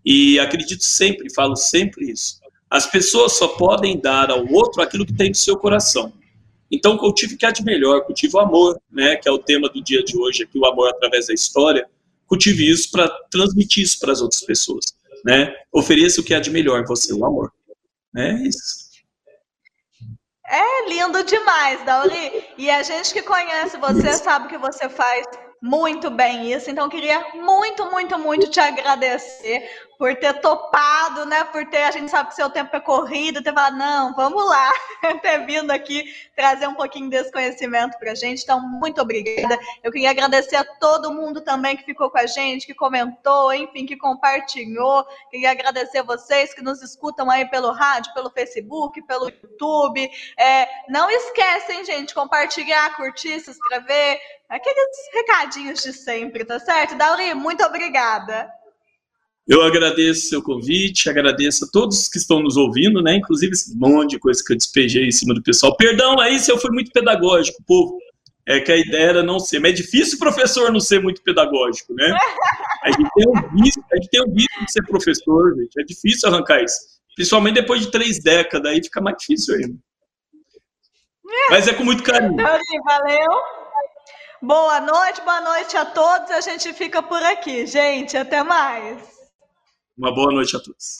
E 0.06 0.40
acredito 0.40 0.84
sempre, 0.84 1.32
falo 1.34 1.56
sempre 1.56 2.10
isso. 2.10 2.40
As 2.70 2.88
pessoas 2.88 3.34
só 3.34 3.50
podem 3.50 4.00
dar 4.00 4.32
ao 4.32 4.48
outro 4.52 4.82
aquilo 4.82 5.06
que 5.06 5.14
tem 5.14 5.30
no 5.30 5.36
seu 5.36 5.58
coração. 5.58 6.14
Então, 6.72 6.98
cultive 6.98 7.34
o 7.34 7.38
que 7.38 7.46
há 7.46 7.52
de 7.52 7.64
melhor, 7.64 8.06
cultive 8.06 8.36
o 8.36 8.40
amor, 8.40 8.80
né, 8.92 9.16
que 9.16 9.28
é 9.28 9.32
o 9.32 9.40
tema 9.40 9.68
do 9.70 9.84
dia 9.84 10.04
de 10.04 10.16
hoje 10.18 10.44
aqui, 10.44 10.58
o 10.58 10.66
amor 10.66 10.88
através 10.90 11.28
da 11.28 11.34
história. 11.34 11.88
Cultive 12.30 12.70
isso 12.70 12.92
para 12.92 13.10
transmitir 13.32 13.84
isso 13.84 14.00
para 14.00 14.14
as 14.14 14.22
outras 14.22 14.42
pessoas, 14.42 14.86
né? 15.26 15.54
Ofereça 15.72 16.22
o 16.22 16.24
que 16.24 16.34
há 16.34 16.40
de 16.40 16.52
melhor 16.52 16.80
em 16.80 16.86
você, 16.86 17.12
o 17.12 17.26
amor. 17.26 17.52
É 18.16 18.34
isso. 18.48 18.88
É 20.48 20.90
lindo 20.90 21.24
demais, 21.24 21.84
Dauri. 21.86 22.44
E 22.58 22.70
a 22.70 22.82
gente 22.84 23.12
que 23.14 23.22
conhece 23.22 23.78
você 23.78 24.14
sabe 24.14 24.48
que 24.48 24.58
você 24.58 24.88
faz 24.88 25.26
muito 25.62 26.10
bem 26.10 26.52
isso. 26.52 26.70
Então, 26.70 26.90
queria 26.90 27.20
muito, 27.36 27.90
muito, 27.92 28.18
muito 28.18 28.50
te 28.50 28.60
agradecer 28.60 29.70
por 30.00 30.16
ter 30.16 30.40
topado, 30.40 31.26
né? 31.26 31.44
Por 31.44 31.66
ter, 31.70 31.84
a 31.84 31.92
gente 31.92 32.10
sabe 32.10 32.30
que 32.30 32.36
seu 32.36 32.50
tempo 32.50 32.74
é 32.74 32.80
corrido, 32.80 33.44
ter 33.44 33.54
falado, 33.54 33.76
não, 33.76 34.16
vamos 34.16 34.48
lá, 34.48 34.72
ter 35.22 35.46
vindo 35.46 35.72
aqui 35.72 36.06
trazer 36.34 36.68
um 36.68 36.74
pouquinho 36.74 37.10
desse 37.10 37.30
conhecimento 37.34 38.00
para 38.00 38.14
a 38.14 38.16
gente. 38.16 38.42
Então, 38.42 38.62
muito 38.62 39.02
obrigada. 39.02 39.60
Eu 39.84 39.92
queria 39.92 40.12
agradecer 40.12 40.56
a 40.56 40.64
todo 40.64 41.14
mundo 41.14 41.42
também 41.42 41.76
que 41.76 41.84
ficou 41.84 42.10
com 42.10 42.18
a 42.18 42.26
gente, 42.26 42.66
que 42.66 42.74
comentou, 42.74 43.54
enfim, 43.54 43.86
que 43.86 43.98
compartilhou. 43.98 45.06
Queria 45.30 45.52
agradecer 45.52 46.02
vocês 46.04 46.54
que 46.54 46.62
nos 46.62 46.82
escutam 46.82 47.30
aí 47.30 47.46
pelo 47.50 47.74
rádio, 47.74 48.14
pelo 48.14 48.30
Facebook, 48.30 49.02
pelo 49.02 49.26
YouTube. 49.26 50.10
É, 50.38 50.66
não 50.88 51.12
esquecem, 51.12 51.84
gente, 51.84 52.16
compartilhar, 52.16 52.96
curtir, 52.96 53.42
se 53.42 53.52
inscrever, 53.52 54.18
aqueles 54.50 54.88
recadinhos 55.14 55.82
de 55.82 55.94
sempre, 55.94 56.44
tá 56.44 56.60
certo? 56.60 56.98
Dauri, 56.98 57.34
muito 57.36 57.64
obrigada. 57.64 58.50
Eu 59.48 59.64
agradeço 59.64 60.26
o 60.26 60.30
seu 60.30 60.44
convite, 60.44 61.10
agradeço 61.10 61.66
a 61.66 61.68
todos 61.72 62.08
que 62.08 62.18
estão 62.18 62.40
nos 62.40 62.56
ouvindo, 62.56 63.02
né? 63.02 63.16
Inclusive 63.16 63.54
esse 63.54 63.76
monte 63.76 64.12
de 64.12 64.20
coisa 64.20 64.44
que 64.46 64.54
eu 64.54 64.58
despejei 64.58 65.08
em 65.08 65.12
cima 65.12 65.34
do 65.34 65.42
pessoal. 65.42 65.76
Perdão 65.76 66.20
aí 66.20 66.38
se 66.40 66.52
eu 66.52 66.58
fui 66.58 66.70
muito 66.72 66.92
pedagógico, 66.92 67.64
povo. 67.66 67.98
É 68.46 68.60
que 68.60 68.72
a 68.72 68.78
ideia 68.78 69.10
era 69.10 69.24
não 69.24 69.40
ser. 69.40 69.60
Mas 69.60 69.72
é 69.72 69.76
difícil 69.76 70.16
o 70.16 70.20
professor 70.20 70.72
não 70.72 70.80
ser 70.80 71.02
muito 71.02 71.22
pedagógico, 71.22 71.94
né? 71.94 72.16
A 72.84 72.92
gente 72.92 73.10
tem 73.14 73.28
um 73.28 73.62
vício, 73.62 73.84
a 73.92 73.96
gente 73.98 74.10
tem 74.10 74.22
um 74.22 74.34
vício 74.34 74.66
de 74.66 74.72
ser 74.72 74.82
professor, 74.84 75.54
gente. 75.54 75.82
É 75.82 75.84
difícil 75.84 76.30
arrancar 76.30 76.64
isso. 76.64 76.78
Principalmente 77.14 77.56
depois 77.56 77.82
de 77.82 77.92
três 77.92 78.24
décadas, 78.24 78.72
aí 78.72 78.82
fica 78.82 79.02
mais 79.02 79.18
difícil 79.18 79.56
ainda. 79.56 79.76
Mas 81.50 81.68
é 81.68 81.74
com 81.74 81.84
muito 81.84 82.02
carinho. 82.02 82.38
Valeu. 82.38 83.59
Boa 84.42 84.80
noite, 84.80 85.20
boa 85.22 85.42
noite 85.42 85.76
a 85.76 85.86
todos. 85.86 86.32
A 86.32 86.40
gente 86.40 86.72
fica 86.74 87.04
por 87.04 87.22
aqui, 87.22 87.68
gente. 87.68 88.16
Até 88.16 88.42
mais. 88.42 88.98
Uma 89.98 90.14
boa 90.16 90.32
noite 90.32 90.56
a 90.56 90.60
todos. 90.60 90.96